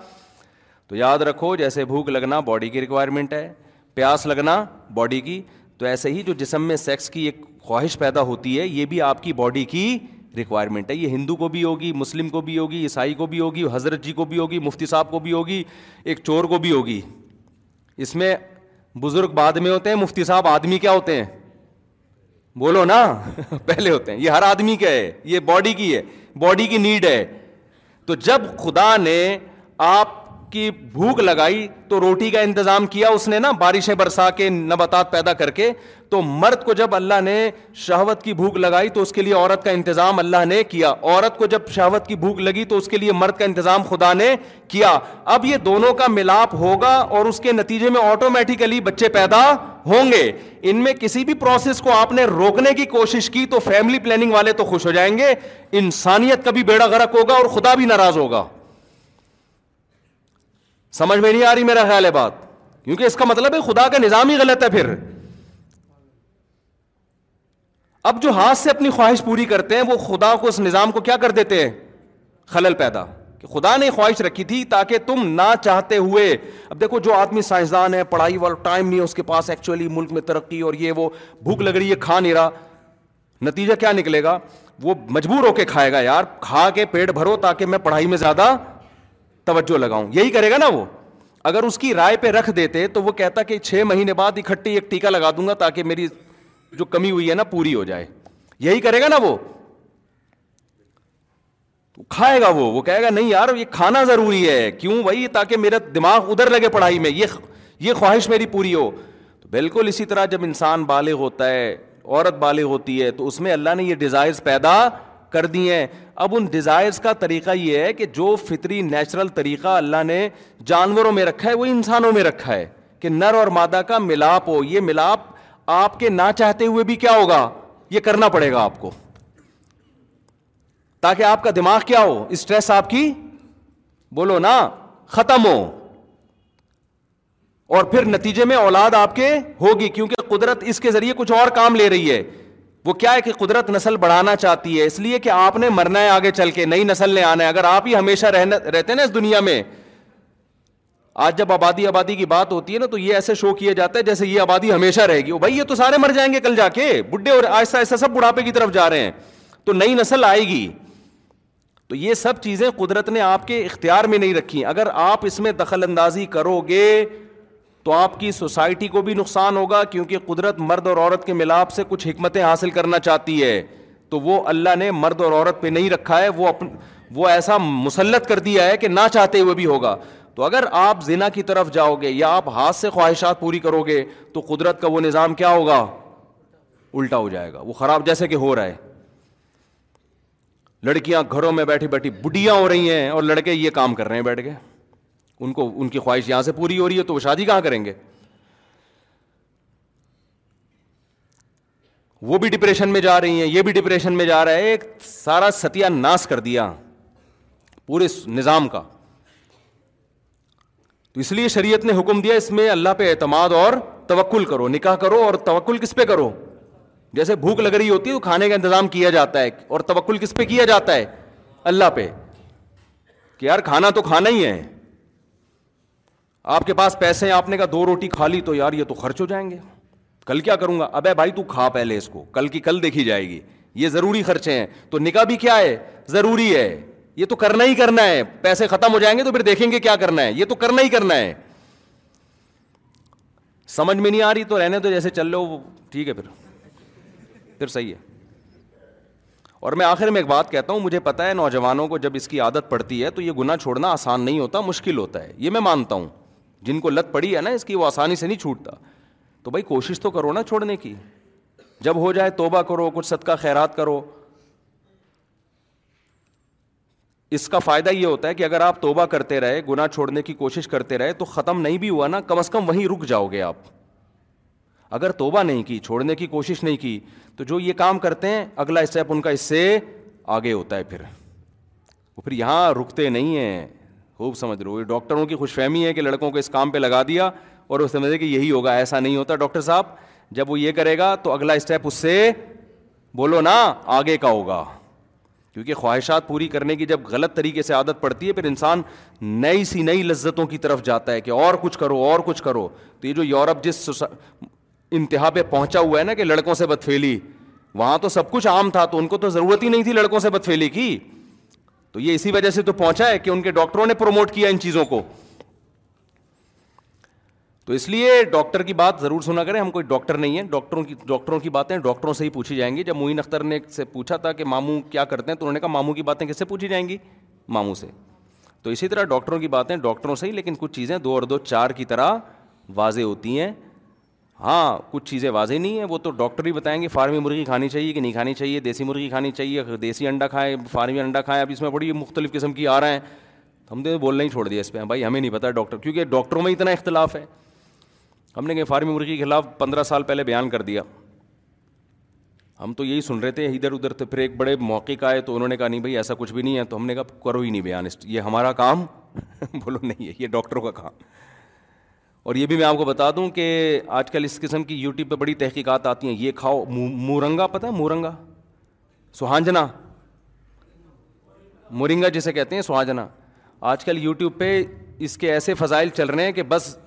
[0.86, 3.52] تو یاد رکھو، جیسے بھوک لگنا باڈی کی ریکوائرمنٹ ہے،
[3.94, 4.64] پیاس لگنا
[4.94, 5.42] باڈی کی۔
[5.78, 9.00] تو ایسے ہی جو جسم میں سیکس کی ایک خواہش پیدا ہوتی ہے، یہ بھی
[9.00, 9.98] آپ کی باڈی کی
[10.36, 13.64] ریکوائرمنٹ ہے۔ یہ ہندو کو بھی ہوگی، مسلم کو بھی ہوگی، عیسائی کو بھی ہوگی،
[13.72, 15.64] حضرت جی کو بھی ہوگی، مفتی صاحب کو بھی ہوگی،
[16.04, 17.00] ایک چور کو بھی ہوگی۔
[17.96, 18.36] اس میں
[19.00, 21.24] بزرگ بعد میں ہوتے ہیں، مفتی صاحب آدمی کیا ہوتے ہیں؟
[22.56, 23.22] بولو نا،
[23.66, 26.02] پہلے ہوتے ہیں، یہ ہر آدمی کا ہے، یہ باڈی کی ہے،
[26.36, 27.38] باڈی کی نیڈ ہے۔
[28.06, 29.38] تو جب خدا نے
[29.78, 34.48] آپ کی بھوک لگائی تو روٹی کا انتظام کیا اس نے نا، بارشیں برسا کے
[34.48, 35.70] نباتات پیدا کر کے۔
[36.08, 39.64] تو مرد کو جب اللہ نے شہوت کی بھوک لگائی تو اس کے لیے عورت
[39.64, 42.96] کا انتظام اللہ نے کیا۔ عورت کو جب شہوت کی بھوک لگی تو اس کے
[42.96, 44.34] لیے مرد کا انتظام خدا نے
[44.68, 49.52] کیا۔ اب یہ دونوں کا ملاپ ہوگا اور اس کے نتیجے میں آٹومیٹیکلی بچے پیدا
[49.86, 50.32] ہوں گے۔
[50.62, 54.32] ان میں کسی بھی پروسیس کو آپ نے روکنے کی کوشش کی تو فیملی پلاننگ
[54.32, 55.34] والے تو خوش ہو جائیں گے۔
[55.72, 58.44] انسانیت کا بھی بیڑا غرق ہوگا اور خدا بھی ناراض ہوگا۔
[60.92, 62.32] سمجھ میں نہیں آ رہی میرا خیال ہے بات؟
[62.84, 64.94] کیونکہ اس کا مطلب ہے خدا کا نظام ہی غلط ہے پھر۔
[68.04, 71.00] اب جو ہاتھ سے اپنی خواہش پوری کرتے ہیں، وہ خدا کو اس نظام کو
[71.00, 71.78] کیا کر دیتے ہیں؟
[72.46, 73.04] خلل پیدا۔
[73.40, 76.36] کہ خدا نے خواہش رکھی تھی تاکہ تم نہ چاہتے ہوئے۔
[76.70, 79.88] اب دیکھو، جو آدمی سائنسدان ہے، پڑھائی والا، ٹائم نہیں ہے اس کے پاس ایکچولی
[79.88, 81.10] ملک میں ترقی اور یہ وہ
[81.42, 82.50] بھوک لگ رہی ہے، کھا نہیں رہا۔
[83.42, 84.38] نتیجہ کیا نکلے گا؟
[84.82, 88.18] وہ مجبور ہو کے کھائے گا، یار، کھا کے پیٹ بھرو تاکہ میں پڑھائی میں
[88.18, 88.56] زیادہ
[89.48, 90.84] توجہ لگاؤں۔ یہی کرے گا نا وہ۔
[91.44, 94.74] اگر اس کی رائے پہ رکھ دیتے تو وہ کہتا کہ چھ مہینے بعد اکٹھی
[94.74, 96.06] ایک ٹیکا لگا دوں گا تاکہ میری
[96.72, 98.06] جو کمی ہوئی ہے نا پوری ہو جائے۔
[98.58, 99.36] یہی کرے گا نا وہ۔
[102.08, 105.56] کھائے گا وہ۔ وہ کہے گا نہیں یار، یہ کھانا ضروری ہے۔ کیوں بھائی؟ تاکہ
[105.56, 107.26] میرا دماغ ادھر لگے پڑھائی میں۔ یہ
[107.78, 108.90] یہ خواہش میری پوری ہو۔
[109.40, 113.40] تو بالکل اسی طرح جب انسان بالغ ہوتا ہے، عورت بالغ ہوتی ہے، تو اس
[113.40, 114.88] میں اللہ نے یہ ڈیزائرز پیدا
[115.30, 119.68] کر دی ہیں۔ اب ان ڈیزائرز کا طریقہ یہ ہے کہ جو فطری نیچرل طریقہ
[119.68, 120.28] اللہ نے
[120.64, 122.66] جانوروں میں رکھا ہے، وہ انسانوں میں رکھا ہے۔
[123.00, 125.20] کہ نر اور مادہ کا ملاپ ہو، یہ ملاپ
[125.66, 127.50] آپ کے نہ چاہتے ہوئے بھی کیا ہوگا؟
[127.90, 128.90] یہ کرنا پڑے گا آپ کو۔
[131.00, 133.12] تاکہ آپ کا دماغ کیا ہو اسٹریس آپ کی
[134.12, 134.70] بولو نا،
[135.06, 135.88] ختم ہو۔
[137.66, 141.48] اور پھر نتیجے میں اولاد آپ کے ہوگی، کیونکہ قدرت اس کے ذریعے کچھ اور
[141.48, 142.22] کام لے رہی ہے۔
[142.88, 146.00] وہ کیا ہے کہ قدرت نسل بڑھانا چاہتی ہے، اس لیے کہ آپ نے مرنا
[146.00, 148.94] ہے، آگے چل کے نئی نسل نے آنا ہے۔ اگر آپ ہی ہمیشہ رہنا رہتے
[148.94, 149.62] نا اس دنیا میں،
[151.14, 153.98] آج جب آبادی آبادی کی بات ہوتی ہے نا، تو یہ ایسے شو کیا جاتا
[153.98, 156.56] ہے جیسے یہ آبادی ہمیشہ رہے گی۔ بھائی، یہ تو سارے مر جائیں گے کل
[156.56, 159.10] جا کے۔ بڈھے اور آہستہ آہستہ سب بڑھاپے کی طرف جا رہے ہیں۔
[159.64, 160.68] تو نئی نسل آئے گی۔
[161.86, 165.40] تو یہ سب چیزیں قدرت نے آپ کے اختیار میں نہیں رکھی۔ اگر آپ اس
[165.40, 167.04] میں دخل اندازی کرو گے
[167.88, 171.70] تو آپ کی سوسائٹی کو بھی نقصان ہوگا کیونکہ قدرت مرد اور عورت کے ملاپ
[171.70, 173.62] سے کچھ حکمتیں حاصل کرنا چاہتی ہے۔
[174.08, 176.68] تو وہ اللہ نے مرد اور عورت پہ نہیں رکھا ہے، وہ اپن،
[177.14, 179.96] وہ ایسا مسلط کر دیا ہے کہ نہ چاہتے ہوئے بھی ہوگا۔
[180.34, 183.82] تو اگر آپ زنا کی طرف جاؤ گے یا آپ ہاتھ سے خواہشات پوری کرو
[183.82, 185.86] گے، تو قدرت کا وہ نظام کیا ہوگا؟
[186.94, 188.74] الٹا ہو جائے گا۔ وہ خراب جیسے کہ ہو رہا ہے۔
[190.82, 194.14] لڑکیاں گھروں میں بیٹھی بیٹھی بڈیاں ہو رہی ہیں اور لڑکے یہ کام کر رہے
[194.14, 194.77] ہیں بیٹھ کے۔
[195.40, 197.60] ان کو ان کی خواہش یہاں سے پوری ہو رہی ہے تو وہ شادی کہاں
[197.60, 197.92] کریں گے؟
[202.22, 204.84] وہ بھی ڈپریشن میں جا رہی ہیں، یہ بھی ڈپریشن میں جا رہا ہے، ایک
[205.00, 206.74] سارا ستیا ناس کر دیا
[207.86, 208.82] پورے نظام کا۔
[211.12, 213.72] تو اس لیے شریعت نے حکم دیا، اس میں اللہ پہ اعتماد اور
[214.06, 216.44] توکل کرو، نکاح کرو اور توکل کس پہ کرو؟
[217.12, 220.18] جیسے بھوک لگ رہی ہوتی ہے تو کھانے کا انتظام کیا جاتا ہے اور توکل
[220.18, 221.04] کس پہ کیا جاتا ہے؟
[221.64, 222.08] اللہ پہ۔
[223.38, 224.77] کہ یار کھانا تو کھانا ہی ہے۔
[226.48, 228.84] آپ کے پاس پیسے ہیں، آپ نے کہا دو روٹی کھا لی تو یار یہ
[228.84, 229.58] تو خرچ ہو جائیں گے۔
[230.26, 233.04] کل کیا کروں گا؟ ابے بھائی تو کھا پہلے اس کو، کل کی کل دیکھی
[233.04, 233.40] جائے گی۔
[233.74, 235.76] یہ ضروری خرچے ہیں۔ تو نکاح بھی کیا ہے؟
[236.06, 236.86] ضروری ہے۔
[237.16, 239.80] یہ تو کرنا ہی کرنا ہے۔ پیسے ختم ہو جائیں گے تو پھر دیکھیں گے
[239.80, 241.34] کیا کرنا ہے۔ یہ تو کرنا ہی کرنا ہے۔
[243.66, 245.58] سمجھ میں نہیں آ رہی تو رہنے تو جیسے چل لو،
[245.90, 246.28] ٹھیک ہے پھر۔
[247.58, 247.98] پھر صحیح ہے۔
[249.60, 252.28] اور میں آخر میں ایک بات کہتا ہوں، مجھے پتا ہے نوجوانوں کو جب اس
[252.28, 255.50] کی عادت پڑتی ہے تو یہ گناہ چھوڑنا آسان نہیں ہوتا، مشکل ہوتا ہے۔ یہ
[255.50, 256.08] میں مانتا ہوں۔
[256.62, 258.70] جن کو لت پڑی ہے نا اس کی، وہ آسانی سے نہیں چھوٹتا۔
[259.42, 260.94] تو بھائی کوشش تو کرو نا چھوڑنے کی۔
[261.80, 264.00] جب ہو جائے توبہ کرو، کچھ صدقہ خیرات کرو۔
[267.30, 270.34] اس کا فائدہ یہ ہوتا ہے کہ اگر آپ توبہ کرتے رہے، گناہ چھوڑنے کی
[270.34, 273.26] کوشش کرتے رہے، تو ختم نہیں بھی ہوا نا، کم از کم وہیں رک جاؤ
[273.26, 273.56] گے آپ۔
[274.90, 277.00] اگر توبہ نہیں کی، چھوڑنے کی کوشش نہیں کی،
[277.36, 279.78] تو جو یہ کام کرتے ہیں، اگلا اسٹیپ ان کا اس سے
[280.24, 281.02] آگے ہوتا ہے پھر۔
[282.16, 283.68] وہ پھر یہاں رکتے نہیں ہیں۔
[284.18, 286.78] خوب سمجھ رہے ہو۔ ڈاکٹروں کی خوش فہمی ہے کہ لڑکوں کو اس کام پہ
[286.78, 287.30] لگا دیا
[287.66, 289.84] اور وہ سمجھے کہ یہی ہوگا، ایسا نہیں ہوتا۔ ڈاکٹر صاحب،
[290.30, 292.30] جب وہ یہ کرے گا تو اگلا اسٹیپ اس سے
[293.14, 294.64] بولو نا، آگے کا ہوگا۔
[295.54, 298.82] کیونکہ خواہشات پوری کرنے کی جب غلط طریقے سے عادت پڑتی ہے، پھر انسان
[299.20, 302.68] نئی سی نئی لذتوں کی طرف جاتا ہے کہ اور کچھ کرو، اور کچھ کرو۔
[303.00, 303.90] تو یہ جو یورپ جس
[304.90, 307.18] انتہا پہ پہنچا ہوا ہے نا کہ لڑکوں سے بدفیلی،
[307.74, 310.18] وہاں تو سب کچھ عام تھا، تو ان کو تو ضرورت ہی نہیں تھی لڑکوں
[310.18, 310.98] سے بدفیلی کی۔
[311.98, 314.48] تو یہ اسی وجہ سے تو پہنچا ہے کہ ان کے ڈاکٹروں نے پروموٹ کیا
[314.48, 315.02] ان چیزوں کو۔
[317.64, 320.82] تو اس لیے ڈاکٹر کی بات ضرور سنا کریں، ہم کوئی ڈاکٹر نہیں ہے ڈاکٹروں
[320.82, 323.84] کی ڈاکٹروں کی باتیں ڈاکٹروں سے ہی پوچھی جائیں گی۔ جب معین اختر نے سے
[323.84, 326.38] پوچھا تھا کہ ماموں کیا کرتے ہیں، تو انہوں نے کہا ماموں کی باتیں کس
[326.38, 326.96] سے پوچھی جائیں گی؟
[327.48, 327.86] ماموں سے۔
[328.62, 331.38] تو اسی طرح ڈاکٹروں کی باتیں ڈاکٹروں سے ہی، لیکن کچھ چیزیں دو اور دو
[331.38, 332.16] چار کی طرح
[332.74, 333.52] واضح ہوتی ہیں۔
[334.40, 337.68] ہاں کچھ چیزیں واضح نہیں ہیں، وہ تو ڈاکٹر ہی بتائیں گے فارمی مرغی کھانی
[337.68, 341.42] چاہیے کہ نہیں کھانی چاہیے، دیسی مرغی کھانی چاہیے دیسی انڈا کھائیں، فارمی انڈا کھائیں،
[341.42, 343.00] اب اس میں بڑی مختلف قسم کی آ رہے ہیں۔
[343.70, 346.42] ہم نے بولنا ہی چھوڑ دیا اس پہ، بھائی ہمیں نہیں پتا ڈاکٹر، کیونکہ ڈاکٹروں
[346.42, 347.26] میں اتنا اختلاف ہے۔
[348.36, 350.82] ہم نے کہ فارمی مرغی کے خلاف پندرہ سال پہلے بیان کر دیا۔
[352.60, 355.20] ہم تو یہی سن رہے تھے، ادھر ادھر تو پھر ایک بڑے موقع کا ہے
[355.20, 357.02] تو انہوں نے کہا نہیں بھائی ایسا کچھ بھی نہیں ہے، تو ہم نے کہا
[357.02, 358.86] کرو ہی نہیں بیان یہ ہمارا کام؟
[359.54, 360.92] بولو نہیں ہے یہ ڈاکٹروں کا کام۔
[362.28, 365.10] اور یہ بھی میں آپ کو بتا دوں کہ آج کل اس قسم کی یوٹیوب
[365.10, 368.16] پہ بڑی تحقیقات آتی ہیں۔ یہ کھاؤ مورنگا، پتہ ہے مورنگا؟
[369.12, 369.66] سہانجنا۔
[371.70, 373.08] مورنگا جسے کہتے ہیں، سہانجنا۔
[373.60, 374.64] آج کل یوٹیوب پہ
[374.98, 376.78] اس کے ایسے فضائل چل رہے ہیں کہ بس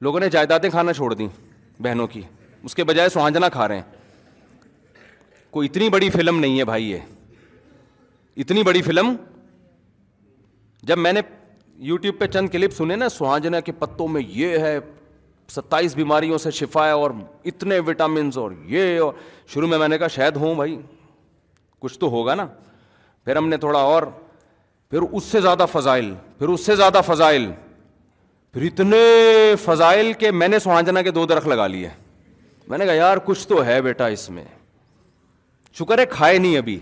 [0.00, 1.28] لوگوں نے جائیدادیں کھانا چھوڑ دیں
[1.80, 2.22] بہنوں کی۔
[2.62, 3.92] اس کے بجائے سہانجنا کھا رہے ہیں۔
[5.50, 6.98] کوئی اتنی بڑی فلم نہیں ہے بھائی یہ۔
[8.36, 9.16] اتنی بڑی فلم۔
[10.82, 11.20] جب میں نے
[11.84, 14.78] یوٹیوب پہ چند کلپ سنے نا سہاجنا کے پتوں میں یہ ہے،
[15.48, 17.10] ستائیس بیماریوں سے شفا ہے اور
[17.44, 19.12] اتنے وٹامنس اور یہ اور
[19.46, 20.80] شروع میں میں نے کہا شاید ہوں بھائی،
[21.78, 22.46] کچھ تو ہوگا نا۔
[23.24, 24.02] پھر ہم نے تھوڑا اور،
[24.90, 27.52] پھر اس سے زیادہ فضائل، پھر اس سے زیادہ فضائل،
[28.52, 29.02] پھر اتنے
[29.62, 31.88] فضائل کے میں نے سہاجنا کے دو درخت لگا لیے۔
[32.68, 34.44] میں نے کہا یار، کچھ تو ہے بیٹا اس میں۔
[35.72, 36.80] شکر ہے، کھائے نہیں ابھی۔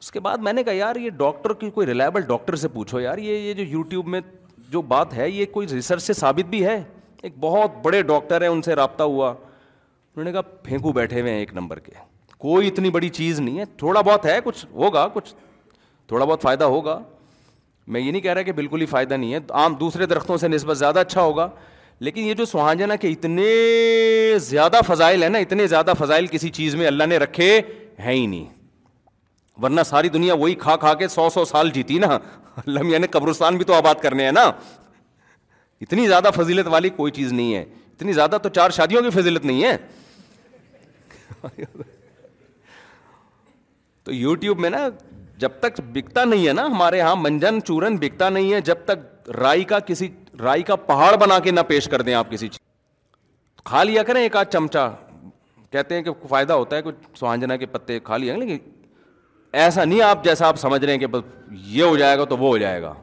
[0.00, 3.00] اس کے بعد میں نے کہا، یار، یہ ڈاکٹر کی کوئی ریلائبل ڈاکٹر سے پوچھو
[3.00, 4.20] یار، یہ یہ جو یوٹیوب میں
[4.68, 6.82] جو بات ہے، یہ کوئی ریسرچ سے ثابت بھی ہے؟
[7.22, 9.30] ایک بہت بڑے ڈاکٹر ہیں، ان سے رابطہ ہوا.
[9.30, 11.92] انہوں نے کہا، پھینکو بیٹھے ہوئے ہیں ایک نمبر کے۔
[12.38, 15.34] کوئی اتنی بڑی چیز نہیں ہے، تھوڑا بہت ہے، کچھ ہوگا، کچھ
[16.06, 17.02] تھوڑا بہت فائدہ ہوگا۔
[17.86, 20.48] میں یہ نہیں کہہ رہا کہ بالکل ہی فائدہ نہیں ہے، عام دوسرے درختوں سے
[20.48, 21.48] نسبت زیادہ اچھا ہوگا،
[22.00, 23.44] لیکن یہ جو سہاجنا کہ اتنے
[24.38, 27.60] زیادہ فضائل ہیں نا، اتنے زیادہ فضائل کسی چیز میں اللہ نے رکھے
[27.98, 28.57] ہیں ہی نہیں۔
[29.62, 32.18] ورنہ ساری دنیا وہی کھا کھا کے سو سو سال جیتی نا۔
[32.56, 34.50] اللہ میاں نے قبرستان بھی تو آباد کرنے ہیں نا۔
[35.80, 39.44] اتنی زیادہ فضیلت والی کوئی چیز نہیں ہے۔ اتنی زیادہ تو چار شادیوں کی فضیلت
[39.44, 39.76] نہیں ہے۔
[44.02, 44.88] تو یوٹیوب میں نا
[45.36, 49.30] جب تک بکتا نہیں ہے نا ہمارے یہاں منجن، چورن بکتا نہیں ہے۔ جب تک
[49.30, 50.08] رائی کا کسی،
[50.40, 52.58] رائی کا پہاڑ بنا کے نہ پیش کر دیں آپ کسی چیز۔
[53.64, 54.88] کھا لیا کریں ایک آدھ چمچا
[55.70, 58.58] کہتے ہیں کہ فائدہ ہوتا ہے کچھ سہانجنا کے پتے کھا لیا لیکن
[59.52, 62.36] ایسا نہیں آپ جیسا آپ سمجھ رہے ہیں کہ بس یہ ہو جائے گا تو
[62.36, 62.94] وہ ہو جائے گا۔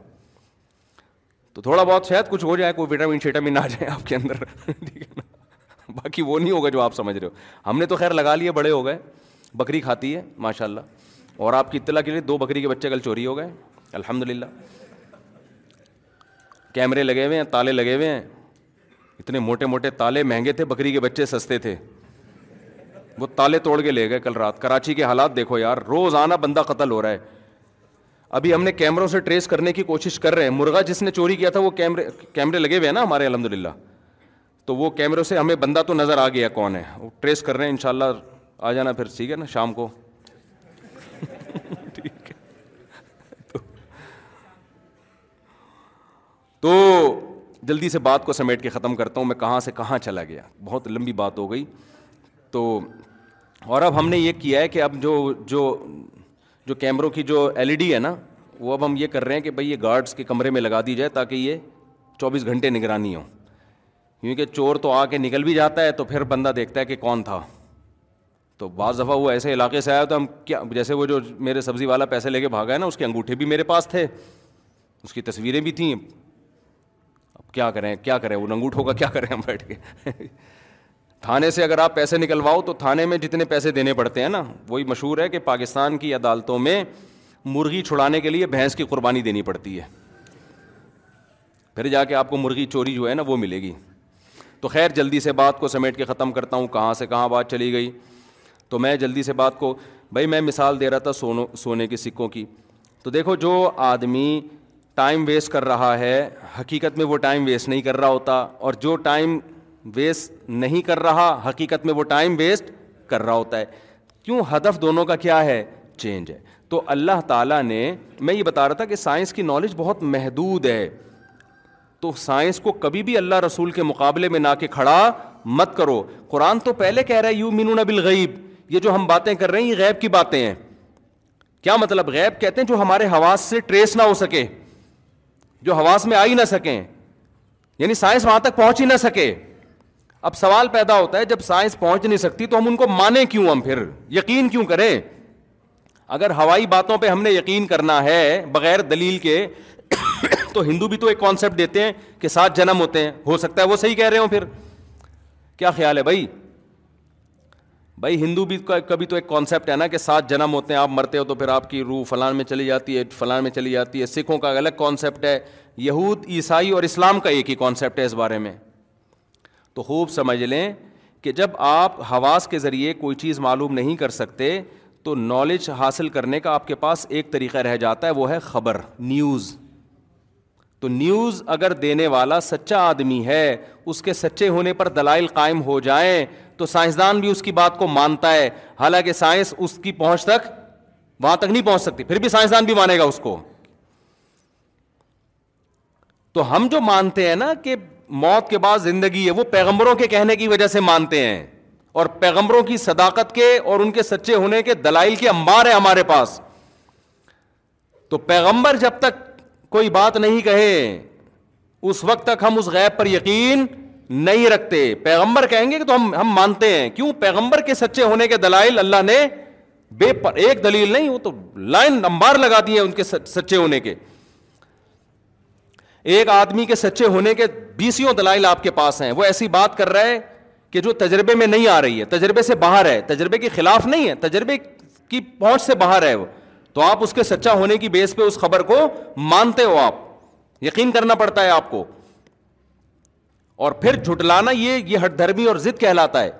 [1.52, 4.44] تو تھوڑا بہت شاید کچھ ہو جائے، کوئی وٹامن شیٹامن آ جائے آپ کے اندر۔
[4.64, 5.22] ٹھیک ہے نا؟
[5.88, 8.52] باقی وہ نہیں ہوگا جو آپ سمجھ رہے ہو۔ ہم نے تو خیر لگا لیے،
[8.52, 8.98] بڑے ہو گئے،
[9.54, 10.80] بکری کھاتی ہے ماشاء اللہ
[11.36, 13.48] اور آپ کی اطلاع کے لیے دو بکری کے بچے کل چوری ہو گئے۔
[13.92, 14.46] الحمد للہ
[16.72, 18.22] کیمرے لگے ہوئے ہیں، تالے لگے ہوئے ہیں۔
[19.18, 21.76] اتنے موٹے موٹے تالے، مہنگے تھے، بکری کے بچے سستے تھے۔
[23.18, 26.36] وہ تالے توڑ کے لے گئے کل رات۔ کراچی کے حالات دیکھو یار روز آنا
[26.36, 27.18] بندہ قتل ہو رہا ہے۔
[28.30, 31.10] ابھی ہم نے کیمروں سے ٹریس کرنے کی کوشش کر رہے ہیں۔ مرغا جس نے
[31.10, 33.68] چوری کیا تھا، وہ کیمرے کیمرے لگے ہوئے ہیں نا ہمارے الحمد للہ
[34.64, 37.56] تو وہ کیمروں سے ہمیں بندہ تو نظر آ گیا کون ہے۔ وہ ٹریس کر
[37.56, 38.04] رہے ہیں ان شاء اللہ
[38.58, 39.88] آ جانا پھر، ٹھیک ہے نا؟ شام کو۔
[41.94, 42.32] ٹھیک ہے۔
[46.60, 46.72] تو
[47.62, 50.42] جلدی سے بات کو سمیٹ کے ختم کرتا ہوں۔ میں کہاں سے کہاں چلا گیا؟
[50.64, 51.64] بہت لمبی بات ہو گئی۔
[52.50, 52.80] تو
[53.66, 55.86] اور اب ہم نے یہ کیا ہے کہ اب جو جو
[56.66, 58.14] جو کیمروں کی جو ایل ای ڈی ہے نا،
[58.60, 60.80] وہ اب ہم یہ کر رہے ہیں کہ بھائی یہ گارڈس کے کمرے میں لگا
[60.80, 61.56] دی جائے تاکہ یہ
[62.20, 63.22] چوبیس گھنٹے نگرانی ہو
[64.20, 66.96] کیونکہ چور تو آ کے نکل بھی جاتا ہے تو پھر بندہ دیکھتا ہے کہ
[66.96, 67.40] کون تھا۔
[68.58, 71.60] تو بعض دفعہ وہ ایسے علاقے سے آیا تو ہم کیا، جیسے وہ جو میرے
[71.60, 74.06] سبزی والا پیسے لے کے بھاگا ہے نا، اس کے انگوٹھے بھی میرے پاس تھے۔
[75.02, 75.94] اس کی تصویریں بھی تھیں۔
[77.34, 79.74] اب کیا کریں کیا کریں؟ وہ انگوٹھوں کا کیا کریں ہم بیٹھ کے؟
[81.20, 84.42] تھانے سے اگر آپ پیسے نکلواؤ تو تھانے میں جتنے پیسے دینے پڑتے ہیں نا،
[84.68, 86.84] وہی مشہور ہے کہ پاکستان کی عدالتوں میں
[87.44, 89.84] مرغی چھڑانے کے لیے بھینس کی قربانی دینی پڑتی ہے۔
[91.74, 93.72] پھر جا کے آپ کو مرغی چوری جو ہے نا، وہ ملے گی۔
[94.60, 97.50] تو خیر، جلدی سے بات کو سمیٹ کے ختم کرتا ہوں۔ کہاں سے کہاں بات
[97.50, 97.90] چلی گئی؟
[98.68, 99.74] تو میں جلدی سے بات کو،
[100.12, 102.44] بھائی میں مثال دے رہا تھا سونو، سونے کے سکوں کی۔
[103.02, 104.40] تو دیکھو، جو آدمی
[104.94, 108.72] ٹائم ویسٹ کر رہا ہے، حقیقت میں وہ ٹائم ویسٹ نہیں کر رہا ہوتا۔ اور
[108.72, 109.38] جو ٹائم
[109.94, 112.64] ویسٹ نہیں کر رہا، حقیقت میں وہ ٹائم ویسٹ
[113.06, 113.64] کر رہا ہوتا ہے۔
[114.22, 115.64] کیوں؟ ہدف دونوں کا کیا ہے؟
[115.96, 119.74] چینج ہے۔ تو اللہ تعالیٰ نے، میں یہ بتا رہا تھا کہ سائنس کی نالج
[119.76, 120.90] بہت محدود ہے۔
[122.00, 125.12] تو سائنس کو کبھی بھی اللہ رسول کے مقابلے میں نہ کے کھڑا
[125.44, 128.30] مت کرو۔ قرآن تو پہلے کہہ رہا ہے یو مینون بالغیب۔
[128.68, 130.54] یہ جو ہم باتیں کر رہے ہیں، یہ غیب کی باتیں ہیں۔
[131.62, 134.46] کیا مطلب غیب؟ کہتے ہیں جو ہمارے حواس سے ٹریس نہ ہو سکے۔
[135.62, 136.84] جو حواس میں آ ہی نہ سکیں۔
[137.78, 139.34] یعنی سائنس وہاں تک پہنچ ہی نہ سکے۔
[140.22, 143.24] اب سوال پیدا ہوتا ہے جب سائنس پہنچ نہیں سکتی تو ہم ان کو مانیں
[143.24, 145.00] کیوں ہم پھر؟ یقین کیوں کریں؟
[146.08, 149.46] اگر ہوائی باتوں پہ ہم نے یقین کرنا ہے بغیر دلیل کے،
[150.52, 153.62] تو ہندو بھی تو ایک کانسیپٹ دیتے ہیں کہ سات جنم ہوتے ہیں۔ ہو سکتا
[153.62, 154.44] ہے وہ صحیح کہہ رہے ہوں پھر۔
[155.56, 156.26] کیا خیال ہے بھائی؟
[157.98, 158.58] بھائی ہندو بھی
[158.88, 161.34] کبھی تو ایک کانسیپٹ ہے نا کہ سات جنم ہوتے ہیں، آپ مرتے ہو تو
[161.34, 164.38] پھر آپ کی روح فلان میں چلی جاتی ہے، فلان میں چلی جاتی ہے۔ سکھوں
[164.38, 165.38] کا الگ کانسیپٹ ہے۔
[165.76, 168.54] یہود، عیسائی اور اسلام کا ایک ہی کانسیپٹ ہے اس بارے میں۔
[169.76, 170.72] تو خوب سمجھ لیں
[171.22, 174.62] کہ جب آپ حواس کے ذریعے کوئی چیز معلوم نہیں کر سکتے،
[175.02, 178.38] تو نالج حاصل کرنے کا آپ کے پاس ایک طریقہ رہ جاتا ہے، وہ ہے
[178.38, 179.56] خبر نیوز
[180.78, 183.56] تو نیوز اگر دینے والا سچا آدمی ہے،
[183.86, 187.78] اس کے سچے ہونے پر دلائل قائم ہو جائیں، تو سائنسدان بھی اس کی بات
[187.78, 188.50] کو مانتا ہے۔
[188.80, 190.48] حالانکہ سائنس اس کی پہنچ تک
[191.20, 193.40] وہاں تک نہیں پہنچ سکتی، پھر بھی سائنسدان بھی مانے گا اس کو۔
[196.32, 197.76] تو ہم جو مانتے ہیں نا کہ
[198.08, 201.46] موت کے بعد زندگی ہے، وہ پیغمبروں کے کہنے کی وجہ سے مانتے ہیں۔
[201.92, 205.72] اور پیغمبروں کی صداقت کے اور ان کے سچے ہونے کے دلائل کے انبار ہے
[205.72, 206.40] ہمارے پاس۔
[208.08, 211.02] تو پیغمبر جب تک کوئی بات نہیں کہے،
[211.82, 213.66] اس وقت تک ہم اس غیب پر یقین
[214.10, 218.02] نہیں رکھتے۔ پیغمبر کہیں گے کہ تو ہم ہم مانتے ہیں۔ کیوں؟ پیغمبر کے سچے
[218.02, 219.26] ہونے کے دلائل اللہ نے
[219.90, 223.80] بے پر، ایک دلیل نہیں، وہ تو لائن نمبر لگا دیے ان کے سچے ہونے
[223.80, 223.94] کے۔
[226.06, 227.46] ایک آدمی کے سچے ہونے کے
[227.76, 230.18] بیسوں دلائل آپ کے پاس ہیں۔ وہ ایسی بات کر رہا ہے
[230.70, 233.86] کہ جو تجربے میں نہیں آ رہی ہے، تجربے سے باہر ہے، تجربے کے خلاف
[233.86, 234.58] نہیں ہے، تجربے
[235.08, 236.26] کی پہنچ سے باہر ہے وہ۔
[236.72, 238.76] تو آپ اس کے سچا ہونے کی بیس پہ اس خبر کو
[239.16, 239.94] مانتے ہو آپ۔
[240.62, 241.84] یقین کرنا پڑتا ہے آپ کو۔
[243.56, 246.30] اور پھر جھٹلانا یہ یہ ہٹ دھرمی اور ضد کہلاتا ہے۔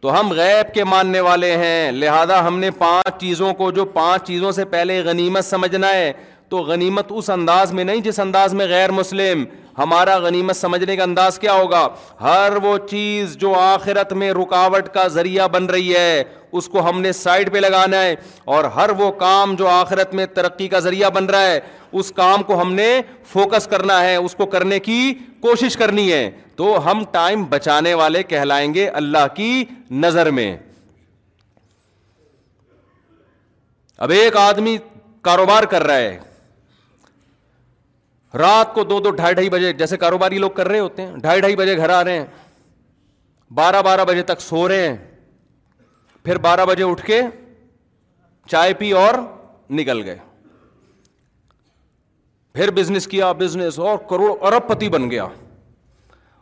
[0.00, 4.26] تو ہم غیب کے ماننے والے ہیں، لہذا ہم نے پانچ چیزوں کو جو پانچ
[4.26, 6.12] چیزوں سے پہلے غنیمت سمجھنا ہے
[6.50, 9.44] تو غنیمت اس انداز میں نہیں جس انداز میں غیر مسلم
[9.78, 11.88] ہمارا غنیمت سمجھنے کا انداز کیا ہوگا؟
[12.20, 17.00] ہر وہ چیز جو آخرت میں رکاوٹ کا ذریعہ بن رہی ہے، اس کو ہم
[17.00, 21.10] نے سائڈ پہ لگانا ہے اور ہر وہ کام جو آخرت میں ترقی کا ذریعہ
[21.10, 21.60] بن رہا ہے،
[21.92, 26.30] اس کام کو ہم نے فوکس کرنا ہے، اس کو کرنے کی کوشش کرنی ہے۔
[26.56, 30.56] تو ہم ٹائم بچانے والے کہلائیں گے اللہ کی نظر میں۔
[33.98, 34.76] اب ایک آدمی
[35.22, 36.18] کاروبار کر رہا ہے۔
[38.34, 41.40] رات کو دو دو ڈھائی ڈھائی بجے، جیسے کاروباری لوگ کر رہے ہوتے ہیں، ڈھائی
[41.40, 42.26] ڈھائی بجے گھر آ رہے ہیں،
[43.50, 44.96] بارہ بارہ بجے تک سو رہے ہیں،
[46.24, 47.20] پھر بارہ بجے اٹھ کے
[48.48, 49.14] چائے پی اور
[49.70, 50.16] نکل گئے۔
[52.54, 55.26] پھر بزنس کیا بزنس اور کروڑ، ارب پتی بن گیا۔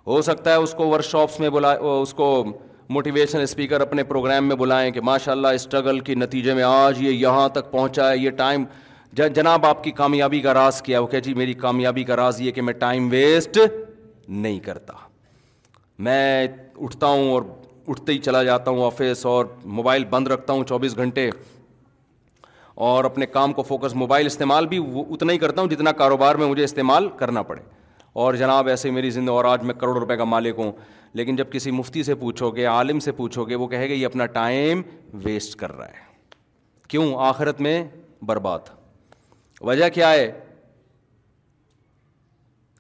[0.07, 2.45] ہو سکتا ہے اس کو ورک شاپس میں بلا، اس کو
[2.89, 7.11] موٹیویشن اسپیکر اپنے پروگرام میں بلائیں کہ ماشاء اللہ اسٹرگل کے نتیجے میں آج یہ
[7.11, 8.65] یہاں تک پہنچا ہے، یہ ٹائم
[9.13, 12.53] جناب آپ کی کامیابی کا راز کیا وہ کہ جی میری کامیابی کا راز یہ
[12.53, 13.59] کہ میں ٹائم ویسٹ
[14.29, 14.93] نہیں کرتا۔
[15.99, 17.43] میں اٹھتا ہوں اور
[17.89, 21.31] اٹھتے ہی چلا جاتا ہوں آفس اور موبائل بند رکھتا ہوں چوبیس گھنٹے۔
[22.75, 24.81] اور اپنے کام کو فوکس، موبائل استعمال بھی
[25.11, 27.61] اتنا ہی کرتا ہوں جتنا کاروبار میں مجھے استعمال کرنا پڑے۔
[28.13, 30.73] اور جناب، ایسے میری زندگی اور آج میں کروڑ روپے کا مالک ہوں۔
[31.13, 34.07] لیکن جب کسی مفتی سے پوچھو گے عالم سے پوچھو گے وہ کہے گا، یہ
[34.07, 34.83] اپنا ٹائم
[35.15, 36.09] ویسٹ کر رہا ہے۔
[36.89, 37.85] کیوں؟ آخرت میں
[38.23, 38.78] برباد۔
[39.61, 40.41] وجہ کیا ہے؟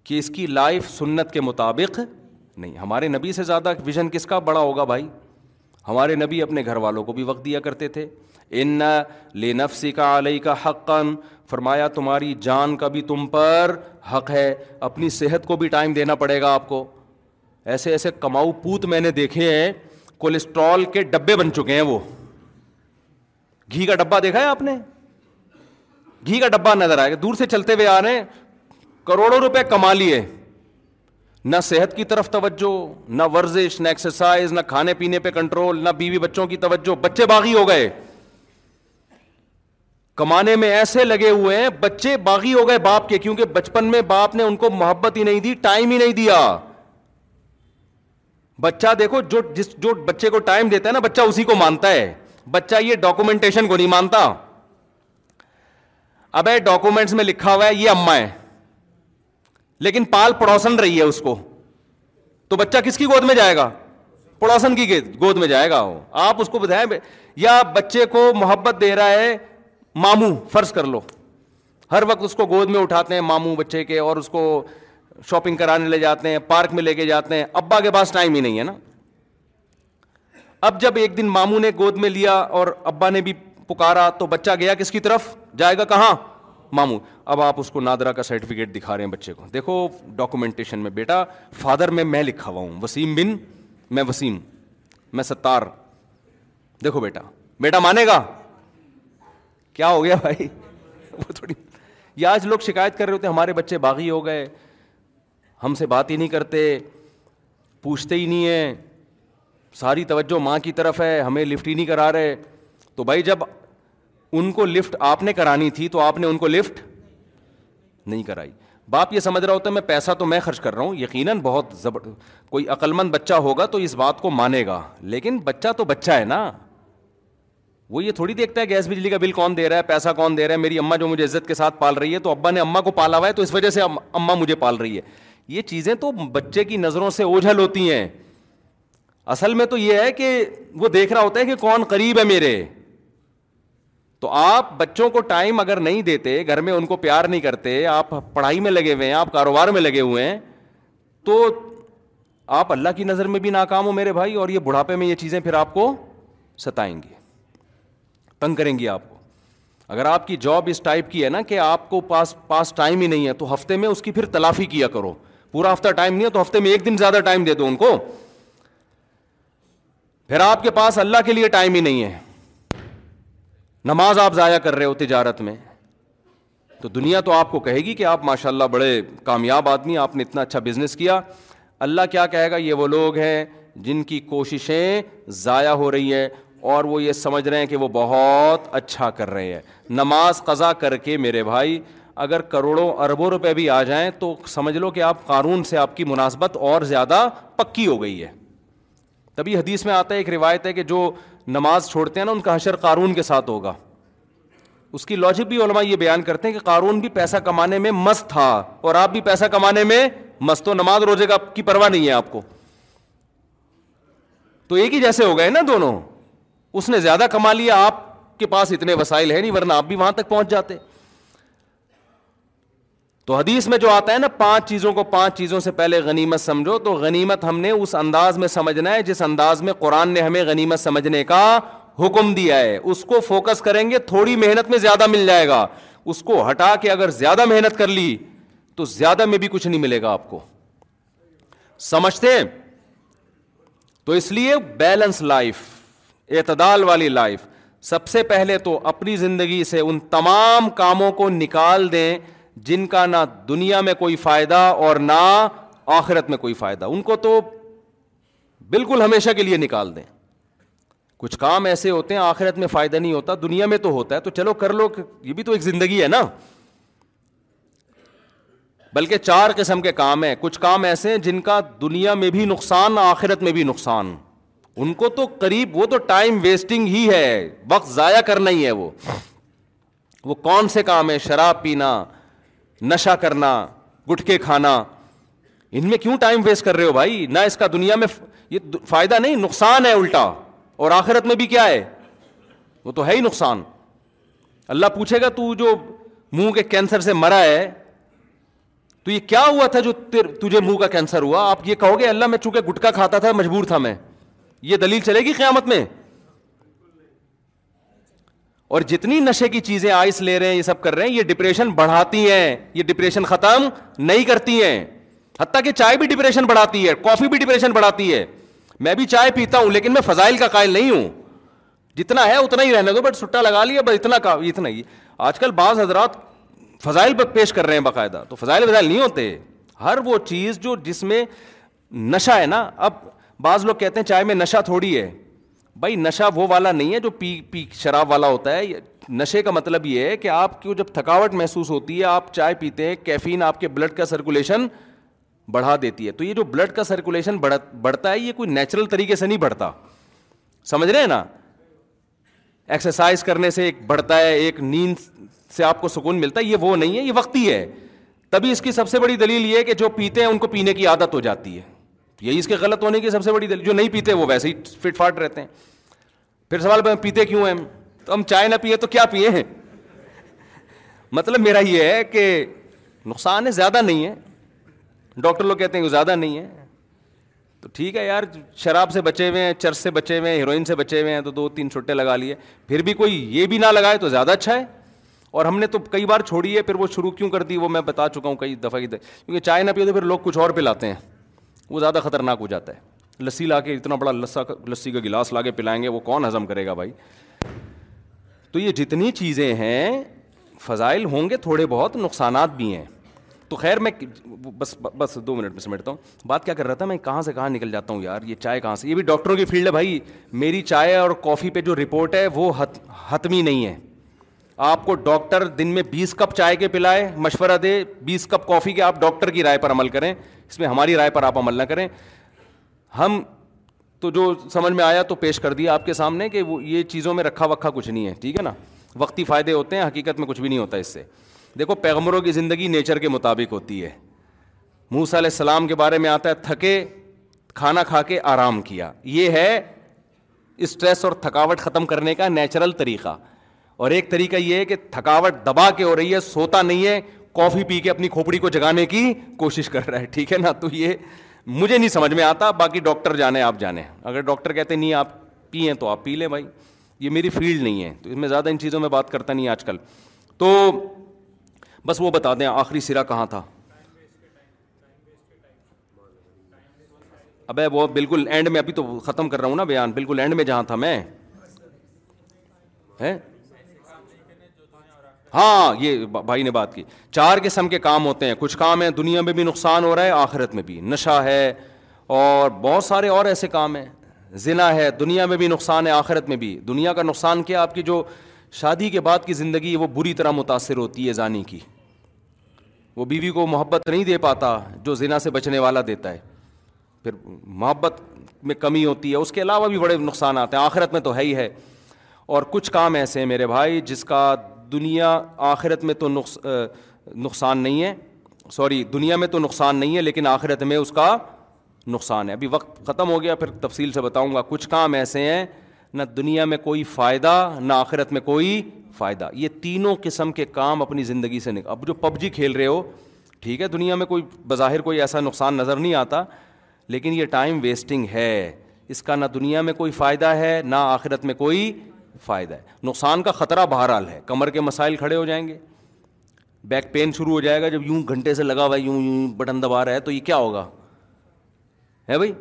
[0.05, 2.01] کہ اس کی لائف سنت کے مطابق
[2.57, 5.09] نہیں۔ ہمارے نبی سے زیادہ ویژن کس کا بڑا ہوگا بھائی؟
[5.89, 8.09] ہمارے نبی اپنے گھر والوں کو بھی وقت دیا کرتے تھے۔
[8.51, 8.81] ان
[9.35, 11.15] لے نفسی کا علیہ کا حقن
[11.51, 13.81] فرمایا تمہاری جان کا بھی تم پر
[14.13, 16.85] حق ہے۔ اپنی صحت کو بھی ٹائم دینا پڑے گا آپ کو۔
[17.65, 19.73] ایسے ایسے کماؤ پوت میں نے دیکھے ہیں۔
[20.19, 21.99] کولیسٹرول کے ڈبے بن چکے ہیں وہ۔
[23.73, 24.77] گھی کا ڈبہ دیکھا ہے آپ نے؟
[26.27, 28.25] گھی کا ڈبہ نظر آئے گا۔ دور سے چلتے ہوئے آ رہے ہیں۔
[29.05, 30.23] کروڑوں روپے کما لیے۔
[31.45, 35.89] نہ صحت کی طرف توجہ، نہ ورزش، نہ ایکسرسائز نہ کھانے پینے پہ کنٹرول نہ
[35.89, 37.89] بیوی بچوں کی توجہ۔ بچے باغی ہو گئے۔
[40.17, 44.03] کمانے میں ایسے لگے ہوئے ہیں، بچے باغی ہو گئے باپ کے۔ کیونکہ بچپن میں
[44.03, 46.59] باپ نے ان کو محبت ہی نہیں دی ٹائم ہی نہیں دیا۔
[48.61, 51.91] بچہ دیکھو، جو جس جو بچے کو ٹائم دیتا ہے نا، بچہ اسی کو مانتا
[51.91, 52.15] ہے۔
[52.51, 54.35] بچہ یہ ڈاکومنٹیشن کو نہیں مانتا۔
[56.35, 58.29] اب ڈاکومینٹس میں لکھا ہوا ہے، یہ اما ہے
[59.81, 61.35] لیکن پال پڑوسن رہی ہے اس کو۔
[62.51, 63.69] تو بچہ کس کی گود میں جائے گا؟
[64.39, 66.85] پڑوسن کی گود میں جائے گا۔ وہ آپ اس کو بتائیں،
[67.37, 69.37] یا بچے کو محبت دے رہا ہے،
[69.95, 71.01] ماموں، فرض کر لو۔
[71.91, 74.67] ہر وقت اس کو گود میں اٹھاتے ہیں ماموں بچے کے، اور اس کو
[75.27, 78.35] شاپنگ کرانے لے جاتے ہیں، پارک میں لے کے جاتے ہیں۔ ابا کے پاس ٹائم
[78.35, 78.73] ہی نہیں ہے نا۔
[80.61, 83.33] اب جب ایک دن ماموں نے گود میں لیا اور ابا نے بھی
[83.69, 86.17] پکارا تو بچہ گیا کس کی طرف؟ جائے گا کہاں؟
[86.73, 90.79] ماموں، اب آپ اس کو نادرا کا سرٹیفکیٹ دکھا رہے ہیں بچے کو۔ دیکھو ڈاکومنٹیشن
[90.79, 93.37] میں بیٹا فادر میں میں لکھا ہوا ہوں، وسیم بن،
[93.91, 94.39] میں وسیم،
[95.13, 95.63] میں ستار۔
[96.85, 97.21] دیکھو بیٹا
[97.61, 98.25] بیٹا مانے گا؟
[99.73, 100.49] کیا ہو گیا بھائی؟
[101.13, 101.55] وہ تھوڑی
[102.17, 104.47] یا آج لوگ شکایت کر رہے ہوتے ہمارے بچے باغی ہو گئے،
[105.63, 106.79] ہم سے بات ہی نہیں کرتے،
[107.83, 108.75] پوچھتے ہی نہیں ہیں۔
[109.75, 112.37] ساری توجہ ماں کی طرف ہے، ہمیں لفٹ ہی نہیں کرا رہے۔
[112.95, 113.39] تو بھائی جب
[114.33, 116.81] ان کو لفٹ آپ نے کرانی تھی تو آپ نے ان کو لفٹ
[118.07, 118.51] نہیں کرائی۔
[118.91, 121.41] باپ یہ سمجھ رہا ہوتا ہے میں پیسہ تو میں خرچ کر رہا ہوں، یقیناً
[121.41, 122.01] بہت زبر
[122.51, 126.25] کوئی عقلمند بچہ ہوگا تو اس بات کو مانے گا۔ لیکن بچہ تو بچہ ہے
[126.25, 126.53] نا۔
[127.91, 130.37] وہ یہ تھوڑی دیکھتا ہے گیس بجلی کا بل کون دے رہا ہے، پیسہ کون
[130.37, 132.51] دے رہا ہے۔ میری اما جو مجھے عزت کے ساتھ پال رہی ہے تو ابا
[132.51, 135.03] نے اما کو پالا ہوا ہے تو اس وجہ سے اما مجھے پال رہی ہے۔
[135.49, 138.09] یہ چیزیں تو بچے کی نظروں سے اوجھل ہوتی ہیں۔
[139.27, 142.25] اصل میں تو یہ ہے کہ وہ دیکھ رہا ہوتا ہے کہ کون قریب ہے
[142.25, 142.65] میرے۔
[144.23, 147.85] تو آپ بچوں کو ٹائم اگر نہیں دیتے، گھر میں ان کو پیار نہیں کرتے،
[147.87, 150.39] آپ پڑھائی میں لگے ہوئے ہیں، آپ کاروبار میں لگے ہوئے ہیں،
[151.27, 151.47] تو
[152.49, 155.15] آپ اللہ کی نظر میں بھی ناکام ہو میرے بھائی، اور یہ بڑھاپے میں یہ
[155.15, 155.95] چیزیں پھر آپ کو
[156.59, 157.15] ستائیں گی،
[158.43, 159.17] تنگ کریں گی آپ کو۔
[159.91, 163.01] اگر آپ کی جاب اس ٹائپ کی ہے نا کہ آپ کو پاس پاس ٹائم
[163.01, 165.13] ہی نہیں ہے، تو ہفتے میں اس کی پھر تلافی کیا کرو۔
[165.55, 167.77] پورا ہفتہ ٹائم نہیں ہے، تو ہفتے میں ایک دن زیادہ ٹائم دے دو ان
[167.77, 167.97] کو۔
[170.31, 172.19] پھر آپ کے پاس اللہ کے لیے ٹائم ہی نہیں ہے۔
[173.85, 175.55] نماز آپ ضائع کر رہے ہو تجارت میں،
[176.81, 180.17] تو دنیا تو آپ کو کہے گی کہ آپ ماشاء اللہ بڑے کامیاب آدمی آپ
[180.17, 181.21] نے اتنا اچھا بزنس کیا۔
[181.81, 183.45] اللہ کیا کہے گا؟ یہ وہ لوگ ہیں
[183.77, 186.29] جن کی کوششیں ضائع ہو رہی ہیں
[186.61, 189.61] اور وہ یہ سمجھ رہے ہیں کہ وہ بہت اچھا کر رہے ہیں۔
[189.91, 191.81] نماز قضا کر کے میرے بھائی،
[192.15, 195.97] اگر کروڑوں اربوں روپے بھی آ جائیں تو سمجھ لو کہ آپ قانون سے آپ
[195.97, 198.33] کی مناسبت اور زیادہ پکی ہو گئی ہے۔
[199.35, 201.11] تبھی حدیث میں آتا ہے، ایک روایت ہے کہ جو
[201.49, 203.73] نماز چھوڑتے ہیں نا، ان کا حشر قارون کے ساتھ ہوگا۔
[204.93, 207.91] اس کی لاجک بھی علماء یہ بیان کرتے ہیں کہ قارون بھی پیسہ کمانے میں
[207.91, 210.09] مست تھا اور آپ بھی پیسہ کمانے میں
[210.41, 212.41] مست، تو نماز روزے کا کی پرواہ نہیں ہے آپ کو۔
[214.67, 216.01] تو ایک ہی جیسے ہو گئے نا دونوں۔
[216.73, 219.97] اس نے زیادہ کما لیا، آپ کے پاس اتنے وسائل ہیں نہیں، ورنہ آپ بھی
[219.97, 220.75] وہاں تک پہنچ جاتے۔
[223.29, 226.41] تو حدیث میں جو آتا ہے نا، پانچ چیزوں کو پانچ چیزوں سے پہلے غنیمت
[226.41, 230.21] سمجھو، تو غنیمت ہم نے اس انداز میں سمجھنا ہے جس انداز میں قرآن نے
[230.21, 231.59] ہمیں غنیمت سمجھنے کا
[231.99, 235.67] حکم دیا ہے۔ اس کو فوکس کریں گے، تھوڑی محنت میں زیادہ مل جائے گا۔
[236.05, 238.17] اس کو ہٹا کے اگر زیادہ محنت کر لی،
[238.75, 240.41] تو زیادہ میں بھی کچھ نہیں ملے گا آپ کو۔
[241.79, 242.29] سمجھتے
[244.05, 245.57] تو اس لیے بیلنس لائف
[246.31, 247.41] اعتدال والی لائف
[247.81, 252.19] سب سے پہلے تو اپنی زندگی سے ان تمام کاموں کو نکال دیں۔
[252.65, 253.17] جن کا نہ
[253.49, 255.49] دنیا میں کوئی فائدہ اور نہ
[255.87, 257.41] آخرت میں کوئی فائدہ۔ ان کو تو
[258.71, 260.03] بالکل ہمیشہ کے لیے نکال دیں۔
[261.17, 264.21] کچھ کام ایسے ہوتے ہیں، آخرت میں فائدہ نہیں ہوتا، دنیا میں تو ہوتا ہے۔
[264.21, 264.89] تو چلو کر لو،
[265.21, 266.21] یہ بھی تو ایک زندگی ہے نا۔
[268.93, 272.45] بلکہ چار قسم کے کام ہیں۔ کچھ کام ایسے ہیں جن کا دنیا میں بھی
[272.45, 274.17] نقصان، آخرت میں بھی نقصان۔
[274.77, 278.71] ان کو تو قریب، وہ تو ٹائم ویسٹنگ ہی ہے۔ وقت ضائع کرنا ہی ہے
[278.71, 278.91] وہ۔
[280.25, 282.05] وہ کون سے کام ہے شراب پینا
[282.83, 283.67] نشہ کرنا
[284.13, 284.85] گٹکے کھانا۔
[285.73, 288.07] ان میں کیوں ٹائم ویسٹ کر رہے ہو بھائی؟ نہ اس کا دنیا میں
[288.51, 288.59] یہ
[288.89, 290.33] فائدہ نہیں، نقصان ہے الٹا۔
[290.77, 291.91] اور آخرت میں بھی کیا ہے؟
[292.85, 293.63] وہ تو ہے ہی نقصان۔
[294.69, 295.73] اللہ پوچھے گا، تو جو
[296.33, 297.71] منہ کے کینسر سے مرا ہے،
[299.05, 302.07] تو یہ کیا ہوا تھا جو تجھے منہ کا کینسر ہوا؟ آپ یہ کہو گے،
[302.07, 303.95] اللہ میں چونکہ گٹکا کھاتا تھا، مجبور تھا میں۔
[304.63, 305.85] یہ دلیل چلے گی قیامت میں؟
[308.69, 311.23] اور جتنی نشے کی چیزیں آئس لے رہے ہیں، یہ سب کر رہے ہیں، یہ
[311.23, 314.85] ڈپریشن بڑھاتی ہیں۔ یہ ڈپریشن ختم نہیں کرتی ہیں۔
[315.41, 318.27] حتیٰ کہ چائے بھی ڈپریشن بڑھاتی ہے کافی بھی ڈپریشن بڑھاتی ہے۔
[318.81, 321.09] میں بھی چائے پیتا ہوں، لیکن میں فضائل کا قائل نہیں ہوں۔
[321.97, 324.83] جتنا ہے، اتنا ہی رہنے دو بٹ سٹا لگا لیا، بس اتنا کا اتنا ہی
[325.19, 326.11] آج کل بعض حضرات
[326.83, 329.39] فضائل پر پیش کر رہے ہیں باقاعدہ، تو فضائل وزائل نہیں ہوتے۔
[329.81, 331.25] ہر وہ چیز جو جس میں
[331.93, 332.93] نشہ ہے نا، اب
[333.41, 335.11] بعض لوگ کہتے ہیں چائے میں نشہ تھوڑی ہے۔
[335.79, 338.67] بھائی نشہ وہ والا نہیں ہے جو پی پی شراب والا ہوتا ہے.
[339.09, 342.55] نشے کا مطلب یہ ہے کہ آپ کی جب تھکاوٹ محسوس ہوتی ہے، آپ چائے
[342.55, 344.67] پیتے ہیں، کیفین آپ کے بلڈ کا سرکولیشن
[345.49, 346.13] بڑھا دیتی ہے.
[346.13, 349.71] تو یہ جو بلڈ کا سرکولیشن بڑھتا ہے، یہ کوئی نیچرل طریقے سے نہیں بڑھتا.
[350.67, 351.25] سمجھ رہے ہیں نا؟
[352.69, 354.99] ایکسرسائز کرنے سے ایک بڑھتا ہے، ایک نیند
[355.57, 356.47] سے آپ کو سکون ملتا ہے.
[356.47, 357.67] یہ وہ نہیں ہے، یہ وقتی ہے.
[358.31, 360.47] تبھی اس کی سب سے بڑی دلیل یہ ہے کہ جو پیتے ہیں، ان کو
[360.47, 361.63] پینے کی عادت ہو جاتی ہے.
[362.21, 364.49] یہی اس کے غلط ہونے کی سب سے بڑی دلیل جو نہیں پیتے وہ ویسے
[364.49, 365.49] ہی فٹ فاٹ رہتے ہیں۔
[366.51, 367.55] پھر سوال پہ پیتے کیوں ہیں
[368.05, 369.43] تو ہم چائے نہ پیے تو کیا پیے ہیں؟
[371.13, 372.47] مطلب میرا یہ ہے کہ
[373.07, 374.15] نقصان ہے زیادہ نہیں ہے۔
[375.17, 376.65] ڈاکٹر لوگ کہتے ہیں کہ زیادہ نہیں ہے۔
[377.61, 378.23] تو ٹھیک ہے یار،
[378.57, 381.21] شراب سے بچے ہوئے ہیں، چرس سے بچے ہوئے ہیں، ہیروئن سے بچے ہوئے ہیں،
[381.21, 382.35] تو دو تین چھٹے لگا لیے۔
[382.69, 384.65] پھر بھی کوئی یہ بھی نہ لگائے تو زیادہ اچھا ہے۔
[385.31, 387.69] اور ہم نے تو کئی بار چھوڑی ہے، پھر وہ شروع کیوں کر دی وہ
[387.69, 390.39] میں بتا چکا ہوں کئی دفعہ کی کیونکہ چائے نہ پیو تو پھر لوگ کچھ
[390.39, 391.18] اور پلاتے ہیں۔
[391.71, 392.79] وہ زیادہ خطرناک ہو جاتا ہے۔
[393.21, 396.25] لسی لا کے اتنا بڑا لسا لسی کا گلاس لا کے پلائیں گے، وہ کون
[396.25, 396.91] ہضم کرے گا بھائی؟
[398.53, 400.05] تو یہ جتنی چیزیں ہیں،
[400.61, 402.85] فضائل ہوں گے، تھوڑے بہت نقصانات بھی ہیں۔
[403.49, 403.91] تو خیر میں
[404.59, 407.33] بس بس دو منٹ میں سمیٹتا ہوں۔ بات کیا کر رہا تھا میں؟ کہاں سے
[407.33, 409.71] کہاں نکل جاتا ہوں یار؟ یہ چائے کہاں سے؟ یہ بھی ڈاکٹروں کی فیلڈ ہے
[409.71, 409.99] بھائی۔
[410.33, 412.53] میری چائے اور کافی پہ جو رپورٹ ہے، وہ
[413.11, 413.77] حتمی نہیں ہے۔
[414.57, 418.73] آپ کو ڈاکٹر دن میں بیس کپ چائے کے پلائے، مشورہ دے، بیس کپ کافی
[418.73, 420.15] کے آپ ڈاکٹر کی رائے پر عمل کریں۔
[420.49, 421.89] اس میں ہماری رائے پر آپ عمل نہ کریں۔
[422.99, 423.23] ہم
[424.01, 426.83] تو جو سمجھ میں آیا تو پیش کر دیا آپ کے سامنے کہ وہ یہ
[426.83, 428.53] چیزوں میں رکھا وکھا کچھ نہیں ہے، ٹھیک ہے نا؟
[428.97, 431.03] وقتی فائدے ہوتے ہیں، حقیقت میں کچھ بھی نہیں ہوتا اس سے۔
[431.59, 433.91] دیکھو، پیغمبروں کی زندگی نیچر کے مطابق ہوتی ہے۔
[434.91, 436.85] موسا علیہ السلام کے بارے میں آتا ہے، تھکے،
[437.55, 439.61] کھانا کھا کے آرام کیا۔ یہ ہے
[440.57, 443.17] اسٹریس اور تھکاوٹ ختم کرنے کا نیچرل طریقہ۔
[443.77, 447.01] اور ایک طریقہ یہ ہے کہ تھکاوٹ دبا کے ہو رہی ہے، سوتا نہیں ہے
[447.33, 450.53] کافی پی کے اپنی کھوپڑی کو جگانے کی کوشش کر رہا ہے۔ ٹھیک ہے نا؟
[450.53, 450.95] تو یہ
[451.47, 455.09] مجھے نہیں سمجھ میں آتا۔ باقی ڈاکٹر جانے، آپ جانے۔ اگر ڈاکٹر کہتے نہیں، آپ
[455.51, 456.47] پئیں تو آپ پی لیں بھائی۔
[456.99, 459.49] یہ میری فیلڈ نہیں ہے۔ تو اس میں زیادہ ان چیزوں میں بات کرتا نہیں
[459.49, 459.77] آج کل۔
[460.37, 460.71] تو
[461.87, 463.43] بس وہ بتا دیں، آخری سرا کہاں تھا؟
[467.47, 470.35] ابے وہ بالکل اینڈ میں، ابھی تو ختم کر رہا ہوں نا بیان۔ بالکل اینڈ
[470.35, 471.05] میں جہاں تھا میں۔
[475.35, 478.91] ہاں یہ بھائی نے بات کی۔ چار قسم کے کام ہوتے ہیں۔ کچھ کام ہیں،
[478.91, 481.55] دنیا میں بھی نقصان ہو رہا ہے، آخرت میں بھی۔ نشہ ہے
[482.07, 483.87] اور بہت سارے اور ایسے کام ہیں۔
[484.35, 487.75] ذنا ہے، دنیا میں بھی نقصان ہے، آخرت میں بھی۔ دنیا کا نقصان کیا؟ آپ
[487.75, 488.03] کی جو
[488.53, 491.59] شادی کے بعد کی زندگی، وہ بری طرح متاثر ہوتی ہے زانی کی۔
[492.97, 496.19] وہ بیوی کو محبت نہیں دے پاتا، جو زنا سے بچنے والا دیتا ہے۔
[497.03, 497.11] پھر
[497.45, 498.01] محبت
[498.43, 501.23] میں کمی ہوتی ہے۔ اس کے علاوہ بھی بڑے نقصانات ہیں۔ آخرت میں تو ہے
[501.23, 501.49] ہی ہے۔
[502.27, 504.35] اور کچھ کام ایسے ہیں میرے بھائی، جس کا
[504.73, 506.39] دنیا آخرت میں تو نقص
[507.17, 507.95] نقصان نہیں ہے۔
[508.51, 511.17] سوری، دنیا میں تو نقصان نہیں ہے، لیکن آخرت میں اس کا
[511.87, 515.23] نقصان ہے۔ ابھی وقت ختم ہو گیا، پھر تفصیل سے بتاؤں گا۔ کچھ کام ایسے
[515.23, 515.45] ہیں،
[515.95, 518.63] نہ دنیا میں کوئی فائدہ، نہ آخرت میں کوئی
[518.97, 522.53] فائدہ۔ یہ تینوں قسم کے کام اپنی زندگی سے نکل اب جو پب جی کھیل
[522.53, 522.83] رہے ہو،
[523.41, 526.23] ٹھیک ہے، دنیا میں کوئی بظاہر کوئی ایسا نقصان نظر نہیں آتا،
[526.89, 528.53] لیکن یہ ٹائم ویسٹنگ ہے۔
[528.89, 531.73] اس کا نہ دنیا میں کوئی فائدہ ہے، نہ آخرت میں کوئی
[532.21, 535.59] فائدہ ہے۔ نقصان کا خطرہ بہرحال ہے۔ کمر کے مسائل کھڑے ہو جائیں گے۔
[536.65, 539.63] بیک پین شروع ہو جائے گا جب یوں گھنٹے سے لگا ہوا یوں یوں بٹن
[539.63, 540.71] دبا رہا ہے، تو یہ کیا ہوگا؟
[542.09, 542.33] ہے بھائی؟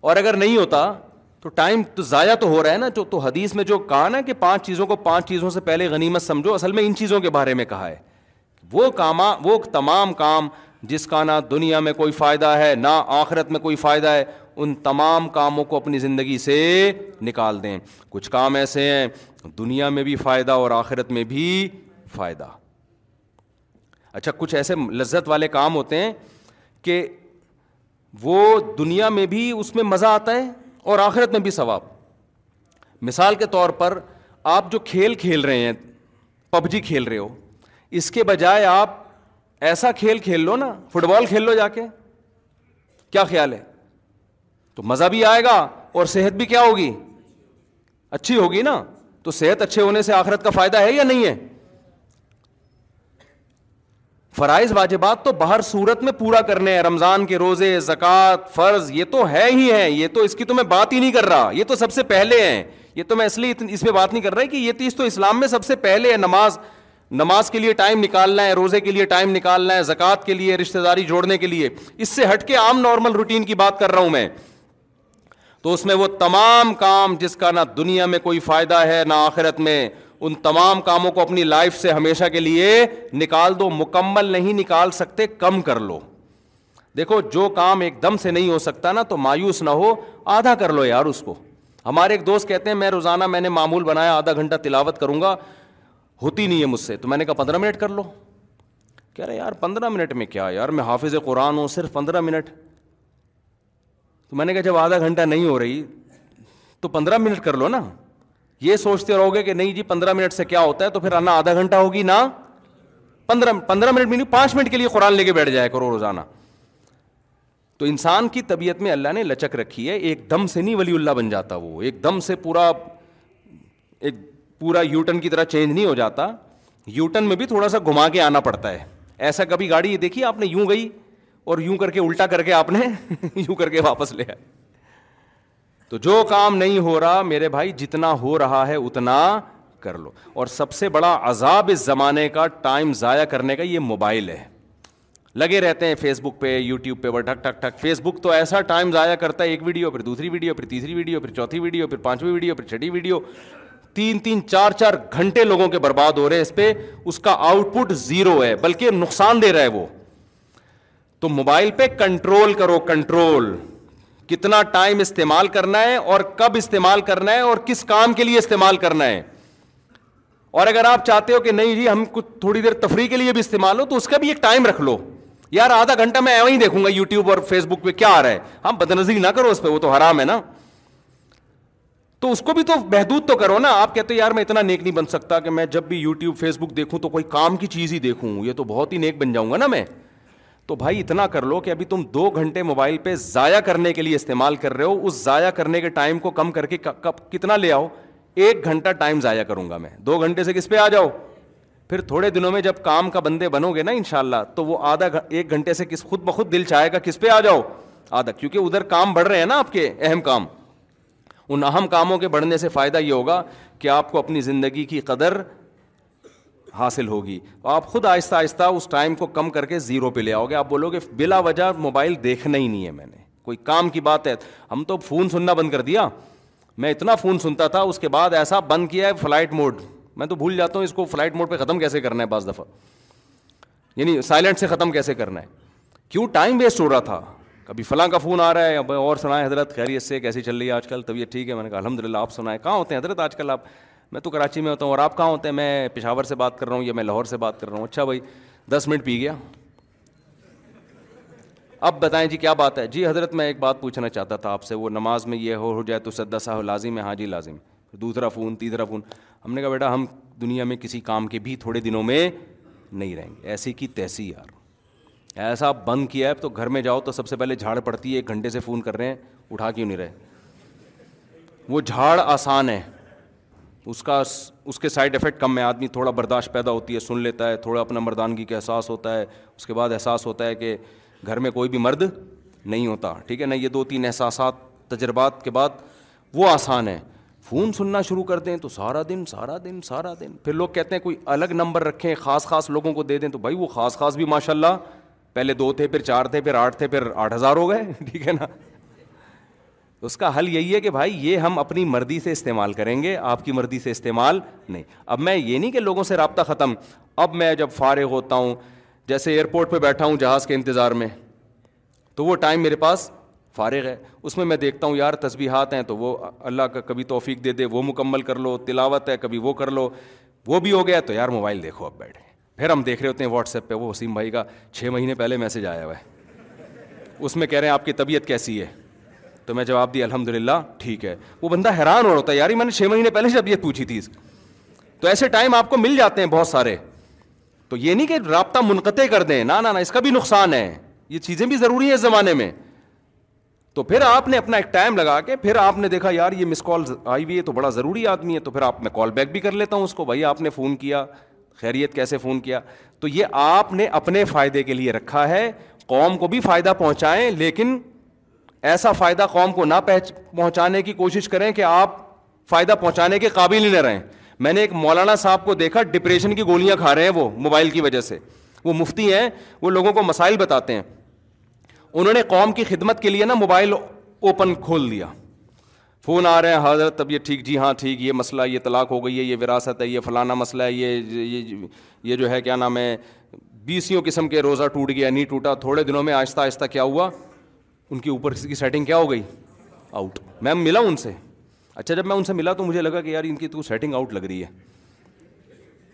[0.00, 0.92] اور اگر نہیں ہوتا،
[1.40, 4.08] تو ٹائم تو ضائع تو ہو رہا ہے نا۔ جو تو حدیث میں جو کہا
[4.08, 7.20] نا کہ پانچ چیزوں کو پانچ چیزوں سے پہلے غنیمت سمجھو، اصل میں ان چیزوں
[7.20, 7.96] کے بارے میں کہا ہے۔
[8.72, 10.48] وہ کام وہ تمام کام
[10.82, 14.24] جس کا نہ دنیا میں کوئی فائدہ ہے، نہ آخرت میں کوئی فائدہ ہے
[14.56, 16.92] ان تمام کاموں کو اپنی زندگی سے
[17.22, 17.78] نکال دیں۔
[18.08, 19.06] کچھ کام ایسے ہیں،
[19.58, 21.68] دنیا میں بھی فائدہ اور آخرت میں بھی
[22.14, 22.46] فائدہ۔
[24.12, 26.12] اچھا کچھ ایسے لذت والے کام ہوتے ہیں
[26.82, 27.06] کہ
[28.22, 30.50] وہ دنیا میں بھی اس میں مزہ آتا ہے
[30.82, 31.80] اور آخرت میں بھی ثواب۔
[33.02, 33.98] مثال کے طور پر
[34.42, 35.72] آپ جو کھیل کھیل رہے ہیں،
[36.50, 37.36] پب جی کھیل رہے ہو،
[37.90, 39.02] اس کے بجائے آپ
[39.60, 41.80] ایسا کھیل کھیل لو نا، فٹ بال کھیل لو جا کے۔
[43.10, 43.75] کیا خیال ہے؟
[44.76, 46.92] تو مزہ بھی آئے گا اور صحت بھی کیا ہوگی؟
[48.10, 48.84] اچھی ہوگی نا؟
[49.22, 51.34] تو صحت اچھے ہونے سے آخرت کا فائدہ ہے یا نہیں ہے؟
[54.36, 59.04] فرائض واجبات تو باہر صورت میں پورا کرنے ہیں، رمضان کے روزے، زکوٰۃ، فرض، یہ
[59.10, 61.50] تو ہے ہی ہے یہ تو اس کی تو میں بات ہی نہیں کر رہا،
[61.52, 64.22] یہ تو سب سے پہلے ہیں، یہ تو میں اس لیے اس میں بات نہیں
[64.22, 66.58] کر رہا کہ یہ چیز تو اسلام میں سب سے پہلے ہے، نماز
[67.10, 70.56] نماز کے لیے ٹائم نکالنا ہے، روزے کے لیے ٹائم نکالنا ہے، زکوٰۃ کے لیے،
[70.56, 73.90] رشتہ داری جوڑنے کے لیے۔ اس سے ہٹ کے عام نارمل روٹین کی بات کر
[73.90, 74.28] رہا ہوں میں۔
[75.66, 79.14] تو اس میں وہ تمام کام جس کا نہ دنیا میں کوئی فائدہ ہے نہ
[79.14, 79.88] آخرت میں،
[80.20, 84.90] ان تمام کاموں کو اپنی لائف سے ہمیشہ کے لیے نکال دو، مکمل نہیں نکال
[84.90, 86.00] سکتے، کم کر لو۔
[86.96, 89.94] دیکھو، جو کام ایک دم سے نہیں ہو سکتا نا، تو مایوس نہ ہو،
[90.24, 91.34] آدھا کر لو یار اس کو۔
[91.86, 95.20] ہمارے ایک دوست کہتے ہیں، میں روزانہ میں نے معمول بنایا، آدھا گھنٹہ تلاوت کروں
[95.20, 95.36] گا۔
[96.22, 98.02] ہوتی نہیں ہے مجھ سے۔ تو میں نے کہا، پندرہ منٹ کر لو۔
[99.14, 102.50] کہہ رہے، یار، پندرہ منٹ میں کیا یار، میں حافظ قرآن ہوں، صرف پندرہ منٹ۔
[104.30, 105.82] تو میں نے کہا جب آدھا گھنٹہ نہیں ہو رہی،
[106.80, 107.82] تو پندرہ منٹ کر لو نا۔
[108.60, 111.20] یہ سوچتے رہو گے کہ نہیں جی پندرہ منٹ سے کیا ہوتا ہے؟ تو پھر
[111.20, 112.28] نہ آدھا گھنٹہ ہوگی نا۔
[113.26, 115.90] پندرہ پندرہ منٹ میں نہیں پانچ منٹ کے لیے قرآن لے کے بیٹھ جائے کرو
[115.90, 116.20] روزانہ۔
[117.76, 120.92] تو انسان کی طبیعت میں اللہ نے لچک رکھی ہے، ایک دم سے نہیں ولی
[120.92, 122.72] اللہ بن جاتا وہ۔ ایک دم سے پورا،
[124.00, 124.14] ایک
[124.58, 126.26] پورا یوٹن کی طرح چینج نہیں ہو جاتا۔
[126.86, 128.78] یوٹن میں بھی تھوڑا سا گھما کے آنا پڑتا ہے۔
[129.18, 130.88] ایسا کبھی گاڑی یہ دیکھی آپ نے؟ یوں گئی۔
[131.46, 132.78] اور یوں کر کے الٹا کر کے آپ نے
[133.34, 134.36] یوں کر کے واپس لے آئے۔
[135.88, 139.40] تو جو کام نہیں ہو رہا میرے بھائی، جتنا ہو رہا ہے اتنا
[139.80, 143.78] کر لو۔ اور سب سے بڑا عذاب اس زمانے کا، ٹائم ضائع کرنے کا یہ
[143.78, 144.44] موبائل ہے۔
[145.34, 148.60] لگے رہتے ہیں فیس بک پہ، یوٹیوب پہ ٹھک ٹھک ٹھک فیس بک تو ایسا
[148.60, 151.88] ٹائم ضائع کرتا ہے، ایک ویڈیو، پھر دوسری ویڈیو، پھر تیسری ویڈیو، پھر چوتھی ویڈیو،
[151.88, 153.18] پھر پانچویں ویڈیو، پھر چھٹی ویڈیو۔
[153.94, 156.72] تین تین، چار چار گھنٹے لوگوں کے برباد ہو رہے ہیں اس پہ۔
[157.04, 159.86] اس کا آؤٹ پٹ زیرو ہے، بلکہ نقصان دے رہا ہے وہ۔
[161.20, 163.56] تو موبائل پہ کنٹرول کرو، کنٹرول۔
[164.28, 168.38] کتنا ٹائم استعمال کرنا ہے اور کب استعمال کرنا ہے اور کس کام کے لیے
[168.38, 169.22] استعمال کرنا ہے۔
[170.50, 173.32] اور اگر آپ چاہتے ہو کہ نہیں جی ہم کچھ تھوڑی دیر تفریح کے لیے
[173.32, 174.98] بھی استعمال ہو، تو اس کا بھی ایک ٹائم رکھ لو۔
[175.50, 178.22] یار، آدھا گھنٹہ میں ایویں ہی دیکھوں گا یوٹیوب اور فیس بک پہ کیا آ
[178.22, 180.40] رہا ہے۔ ہم بد نظری نہ کرو اس پہ، وہ تو حرام ہے نا۔
[182.18, 184.82] تو اس کو بھی تو محدود تو کرو نا۔ آپ کہتے یار، میں اتنا نیک
[184.82, 187.66] نہیں بن سکتا کہ میں جب بھی یوٹیوب فیس بک دیکھوں تو کوئی کام کی
[187.66, 189.84] چیز ہی دیکھوں۔ یہ تو بہت ہی نیک بن جاؤں گا نا میں۔
[190.66, 194.02] تو بھائی اتنا کر لو کہ ابھی تم دو گھنٹے موبائل پہ ضائع کرنے کے
[194.02, 196.76] لیے استعمال کر رہے ہو۔ اس ضائع کرنے کے ٹائم کو کم کر کے
[197.30, 197.88] کتنا لے آؤ؟
[198.34, 201.08] ایک گھنٹہ ٹائم ضائع کروں گا میں۔ دو گھنٹے سے کس پہ آ جاؤ؟
[201.88, 204.64] پھر تھوڑے دنوں میں جب کام کا بندے بنو گے نا ان شاء اللہ تو
[204.64, 207.60] وہ آدھا ایک گھنٹے سے کس خود بخود دل چاہے گا کس پہ آ جاؤ؟
[208.10, 210.46] آدھا، کیونکہ ادھر کام بڑھ رہے ہیں نا آپ کے اہم کام۔
[211.48, 213.42] ان اہم کاموں کے بڑھنے سے فائدہ یہ ہوگا
[213.78, 215.42] کہ آپ کو اپنی زندگی کی قدر
[216.78, 220.32] حاصل ہوگی۔ آپ خود آہستہ آہستہ اس ٹائم کو کم کر کے زیرو پہ لے
[220.32, 223.56] آؤ گے۔ آپ بولو گے، بلا وجہ موبائل دیکھنا ہی نہیں ہے میں نے۔ کوئی
[223.56, 224.34] کام کی بات ہے؟
[224.70, 226.08] ہم تو فون سننا بند کر دیا۔
[226.78, 229.80] میں اتنا فون سنتا تھا، اس کے بعد ایسا بند کیا ہے فلائٹ موڈ
[230.16, 232.48] میں تو بھول جاتا ہوں اس کو فلائٹ موڈ پہ ختم کیسے کرنا ہے بعض
[232.48, 232.64] دفعہ۔
[233.96, 235.46] یعنی سائلنٹ سے ختم کیسے کرنا ہے؟
[236.08, 237.20] کیوں ٹائم ویسٹ ہو رہا تھا؟
[237.66, 240.66] کبھی فلاں کا فون آ رہا ہے اور سنائیں حضرت، خیریت سے کیسی چل رہی
[240.66, 242.94] ہے آج کل؟ طبیعت ٹھیک ہے؟ میں نے کہا الحمد للہ آپ سنائیں۔ کہاں ہوتے
[242.94, 243.60] ہیں حضرت آج کل آپ؟
[244.12, 246.58] میں تو کراچی میں ہوتا ہوں اور آپ کہاں ہوتے ہیں؟ میں پشاور سے بات
[246.58, 248.20] کر رہا ہوں یا میں لاہور سے بات کر رہا ہوں۔ اچھا بھائی،
[248.70, 249.32] دس منٹ پی گیا۔
[251.80, 254.62] اب بتائیں جی کیا بات ہے؟ جی حضرت، میں ایک بات پوچھنا چاہتا تھا آپ
[254.62, 257.26] سے۔ وہ نماز میں یہ ہو ہو جائے تو سدا صاحب لازم ہے؟ ہاں جی
[257.26, 257.56] لازم۔
[257.92, 259.00] دوسرا فون، تیسرا فون۔
[259.44, 260.06] ہم نے کہا، بیٹا، ہم
[260.40, 262.30] دنیا میں کسی کام کے بھی تھوڑے دنوں میں
[262.92, 264.56] نہیں رہیں گے۔ ایسی کی تیسی یار۔
[265.38, 268.16] ایسا بند کیا ہے تو گھر میں جاؤ تو سب سے پہلے جھاڑ پڑتی ہے،
[268.16, 269.14] ایک گھنٹے سے فون کر رہے ہیں،
[269.50, 270.12] اٹھا کیوں نہیں رہے؟
[271.68, 272.82] وہ جھاڑ آسان ہے۔
[273.86, 274.22] اس کا
[274.64, 277.56] اس کے سائڈ افیکٹ کم ہے آدمی تھوڑا برداشت پیدا ہوتی ہے، سن لیتا ہے،
[277.56, 279.22] تھوڑا اپنا مردانگی کا احساس ہوتا ہے۔
[279.56, 280.76] اس کے بعد احساس ہوتا ہے کہ
[281.26, 282.02] گھر میں کوئی بھی مرد
[282.66, 284.52] نہیں ہوتا، ٹھیک ہے نا؟ یہ دو تین احساسات،
[284.88, 285.68] تجربات کے بعد
[286.34, 287.00] وہ آسان ہے
[287.42, 290.94] فون سننا شروع کر دیں تو سارا دن سارا دن سارا دن۔ پھر لوگ کہتے
[290.94, 293.96] ہیں کوئی الگ نمبر رکھیں، خاص خاص لوگوں کو دے دیں تو بھائی وہ خاص
[293.96, 294.76] خاص بھی ماشاء اللہ
[295.34, 298.28] پہلے دو تھے، پھر چار تھے، پھر آٹھ تھے، پھر آٹھ ہزار ہو گئے، ٹھیک
[298.28, 298.46] ہے نا؟
[300.02, 303.16] اس کا حل یہی ہے کہ بھائی یہ ہم اپنی مرضی سے استعمال کریں گے،
[303.16, 306.74] آپ کی مرضی سے استعمال نہیں۔ اب میں یہ نہیں کہ لوگوں سے رابطہ ختم۔
[307.16, 308.54] اب میں جب فارغ ہوتا ہوں،
[309.06, 311.08] جیسے ایئرپورٹ پہ بیٹھا ہوں جہاز کے انتظار میں،
[312.14, 313.10] تو وہ ٹائم میرے پاس
[313.56, 317.04] فارغ ہے۔ اس میں میں دیکھتا ہوں، یار تصبیحات ہیں تو وہ اللہ کا کبھی
[317.04, 319.90] توفیق دے دے، وہ مکمل کر لو، تلاوت ہے، کبھی وہ کر لو۔
[320.46, 322.20] وہ بھی ہو گیا تو یار موبائل دیکھو، اب بیٹھے۔
[322.56, 325.14] پھر ہم دیکھ رہے ہوتے ہیں واٹس ایپ پہ، وہ وسیم بھائی کا چھ مہینے
[325.14, 326.02] پہلے میسج آیا ہوا ہے۔
[327.18, 328.66] اس میں کہہ رہے ہیں، آپ کی طبیعت کیسی ہے؟
[329.46, 332.36] تو میں جواب دی الحمد للہ ٹھیک ہے۔ وہ بندہ حیران ہو رہا ہوتا ہے
[332.36, 334.00] یار میں نے چھ مہینے پہلے سے طبیعت پوچھی تھی
[335.00, 336.76] تو ایسے ٹائم آپ کو مل جاتے ہیں بہت سارے۔
[337.68, 340.74] تو یہ نہیں کہ رابطہ منقطع کر دیں نہ نہ، اس کا بھی نقصان ہے۔
[341.08, 342.52] یہ چیزیں بھی ضروری ہیں اس زمانے میں۔
[343.74, 346.46] تو پھر آپ نے اپنا ایک ٹائم لگا کے پھر آپ نے دیکھا، یار، یہ
[346.46, 349.10] مس کال آئی ہوئی ہے تو بڑا ضروری آدمی ہے، تو پھر آپ، میں کال
[349.10, 351.06] بیک بھی کر لیتا ہوں اس کو۔ بھائی، آپ نے فون کیا۔
[351.56, 352.60] خیریت، کیسے فون کیا؟
[353.00, 355.52] تو یہ آپ نے اپنے فائدے کے لیے رکھا ہے،
[355.86, 357.78] قوم کو بھی فائدہ پہنچائیں، لیکن
[358.66, 359.74] ایسا فائدہ قوم کو نہ
[360.36, 361.96] پہنچانے کی کوشش کریں کہ آپ
[362.48, 364.00] فائدہ پہنچانے کے قابل ہی نہ رہیں۔
[364.40, 367.70] میں نے ایک مولانا صاحب کو دیکھا، ڈپریشن کی گولیاں کھا رہے ہیں وہ، موبائل
[367.70, 368.18] کی وجہ سے۔
[368.64, 369.28] وہ مفتی ہیں،
[369.62, 370.82] وہ لوگوں کو مسائل بتاتے ہیں۔
[371.92, 375.06] انہوں نے قوم کی خدمت کے لیے نا موبائل اوپن کھول دیا۔
[376.04, 378.90] فون آ رہے ہیں، حضرت طب یہ ٹھیک جی ہاں ٹھیک، یہ مسئلہ، یہ طلاق
[378.90, 381.00] ہو گئی ہے، یہ وراثت ہے، یہ فلانا مسئلہ ہے، یہ
[382.02, 382.96] یہ جو ہے، کیا نام ہے،
[383.52, 387.10] بیسیوں قسم کے روزہ ٹوٹ گیا نہیں ٹوٹا، تھوڑے دنوں میں آہستہ آہستہ کیا ہوا؟
[387.90, 389.22] ان کے اوپر کی سیٹنگ کیا ہو گئی؟
[389.92, 391.12] آؤٹ میں ملا ان سے.
[391.74, 393.94] اچھا جب میں ان سے ملا تو مجھے لگا کہ یار ان کی تو سیٹنگ
[393.94, 394.76] آؤٹ لگ رہی ہے۔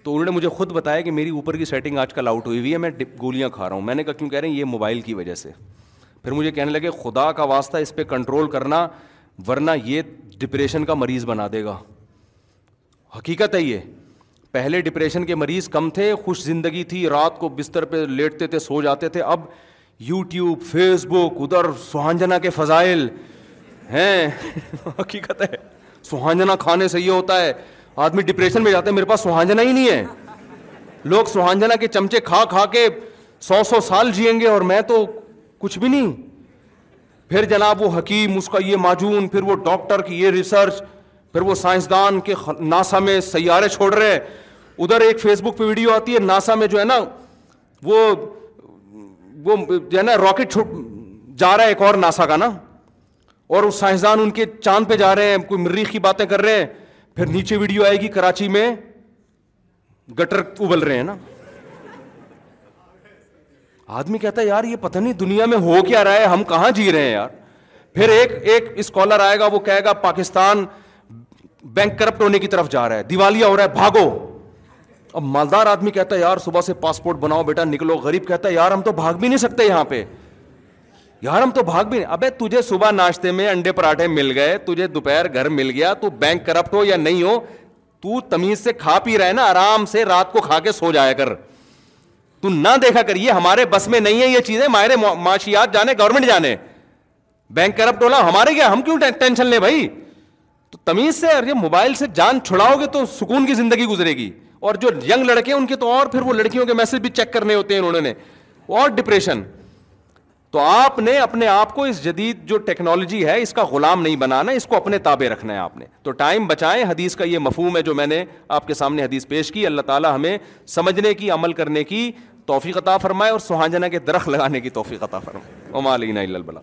[0.02, 2.58] تو انہوں نے مجھے خود بتایا کہ میری اوپر کی سیٹنگ آج کل آؤٹ ہوئی
[2.58, 2.90] ہوئی ہے، میں
[3.22, 5.34] گولیاں کھا رہا ہوں۔ میں نے کہا، کیوں کہہ رہے ہیں؟ یہ موبائل کی وجہ
[5.34, 5.50] سے۔
[6.22, 8.88] پھر مجھے کہنے لگے، خدا کا واسطہ اس پہ کنٹرول کرنا،
[9.48, 10.02] ورنہ یہ
[10.38, 11.78] ڈپریشن کا مریض بنا دے گا۔
[13.18, 13.78] حقیقت ہے یہ۔
[14.50, 18.58] پہلے ڈپریشن کے مریض کم تھے، خوش زندگی تھی، رات کو بستر پہ لیٹتے تھے،
[18.58, 19.40] سو جاتے تھے۔ اب
[20.00, 23.08] یوٹیوب فیس بک ادھر سہانجنا کے فضائل
[23.92, 24.28] ہیں۔
[25.00, 25.56] حقیقت ہے۔
[26.02, 27.52] سہانجنا کھانے سے یہ ہوتا ہے
[27.96, 30.04] آدمی ڈپریشن میں جاتا ہے میرے پاس سہانجنا ہی نہیں ہے۔
[31.04, 32.88] لوگ سہانجنا کے چمچے کھا کھا کے
[33.40, 35.06] سو سو سال جئیں گے اور میں تو
[35.58, 36.12] کچھ بھی نہیں۔
[37.28, 40.82] پھر جناب وہ حکیم اس کا یہ معجون پھر وہ ڈاکٹر کی یہ ریسرچ
[41.32, 44.20] پھر وہ سائنسدان کے ناسا میں سیارے چھوڑ رہے۔ ہیں
[44.78, 46.98] ادھر ایک فیس بک پہ ویڈیو آتی ہے ناسا میں جو ہے نا
[47.82, 48.14] وہ
[49.44, 50.58] وہ جو ہے نا راکٹ
[51.38, 52.48] جا رہا ہے ایک اور ناسا کا نا،
[53.50, 56.40] اور وہ سائنسدان ان کے چاند پہ جا رہے ہیں، کوئی مریخ کی باتیں کر
[56.40, 56.66] رہے ہیں،
[57.16, 58.74] پھر نیچے ویڈیو آئے گی کراچی میں،
[60.08, 61.16] گٹر ابل رہے ہیں نا۔
[63.88, 66.70] آدمی کہتا ہے، یار یہ پتہ نہیں دنیا میں ہو کیا رہا ہے، ہم کہاں
[66.70, 67.28] جی رہے ہیں یار۔
[67.96, 70.64] پھر ایک ایک اسکالر آئے گا، وہ کہے گا، پاکستان
[71.64, 74.31] بینک کرپٹ ہونے کی طرف جا رہا ہے دیوالیہ ہو رہا ہے، بھاگو۔
[75.12, 78.28] اب مالدار آدمی کہتا ہے، یار صبح سے پاسپورٹ بناؤ بیٹا، نکلو غریب.
[78.28, 80.04] کہتا ہے، یار ہم تو بھاگ بھی نہیں سکتے یہاں پہ.
[81.22, 84.58] یار ہم تو بھاگ بھی نہیں ابے تجھے صبح ناشتے میں انڈے پراٹھے مل گئے،
[84.58, 87.40] تجھے دوپہر گھر مل گیا، تو بینک کرپٹ ہو یا نہیں ہو،
[88.00, 90.92] تو تمیز سے کھا پی رہا ہے نا، آرام سے رات کو کھا کے سو
[90.92, 91.34] جایا کر۔
[92.40, 95.92] تو نہ دیکھا کر، یہ ہمارے بس میں نہیں ہے یہ چیزیں، ماہر معاشیات جانے
[95.98, 96.56] گورنمنٹ جانے۔
[97.50, 99.88] بینک کرپٹ ہونا ہمارے کیا، ہم کیوں ٹینشن لیں بھائی؟
[100.70, 104.30] تو تمیز سے یہ موبائل سے جان چھڑاؤ گے تو سکون کی زندگی گزرے گی۔
[104.62, 107.32] اور جو ینگ لڑکے ان کے تو اور پھر وہ لڑکیوں کے میسج بھی چیک
[107.32, 108.14] کرنے ہوتے ہیں انہوں نے۔
[108.66, 109.42] اور ڈپریشن
[110.50, 114.16] تو آپ نے اپنے آپ کو اس جدید جو ٹیکنالوجی ہے، اس کا غلام نہیں
[114.16, 117.38] بنانا، اس کو اپنے تابع رکھنا ہے آپ نے۔ تو ٹائم بچائیں، حدیث کا یہ
[117.38, 121.14] مفہوم ہے جو میں نے آپ کے سامنے حدیث پیش کی۔ اللہ تعالیٰ ہمیں سمجھنے
[121.14, 122.12] کی، عمل کرنے کی
[122.46, 126.60] توفیق عطا فرمائے اور سہانجنا کے درخت لگانے کی توفیق عطا فرمائے۔ عما علینا البلا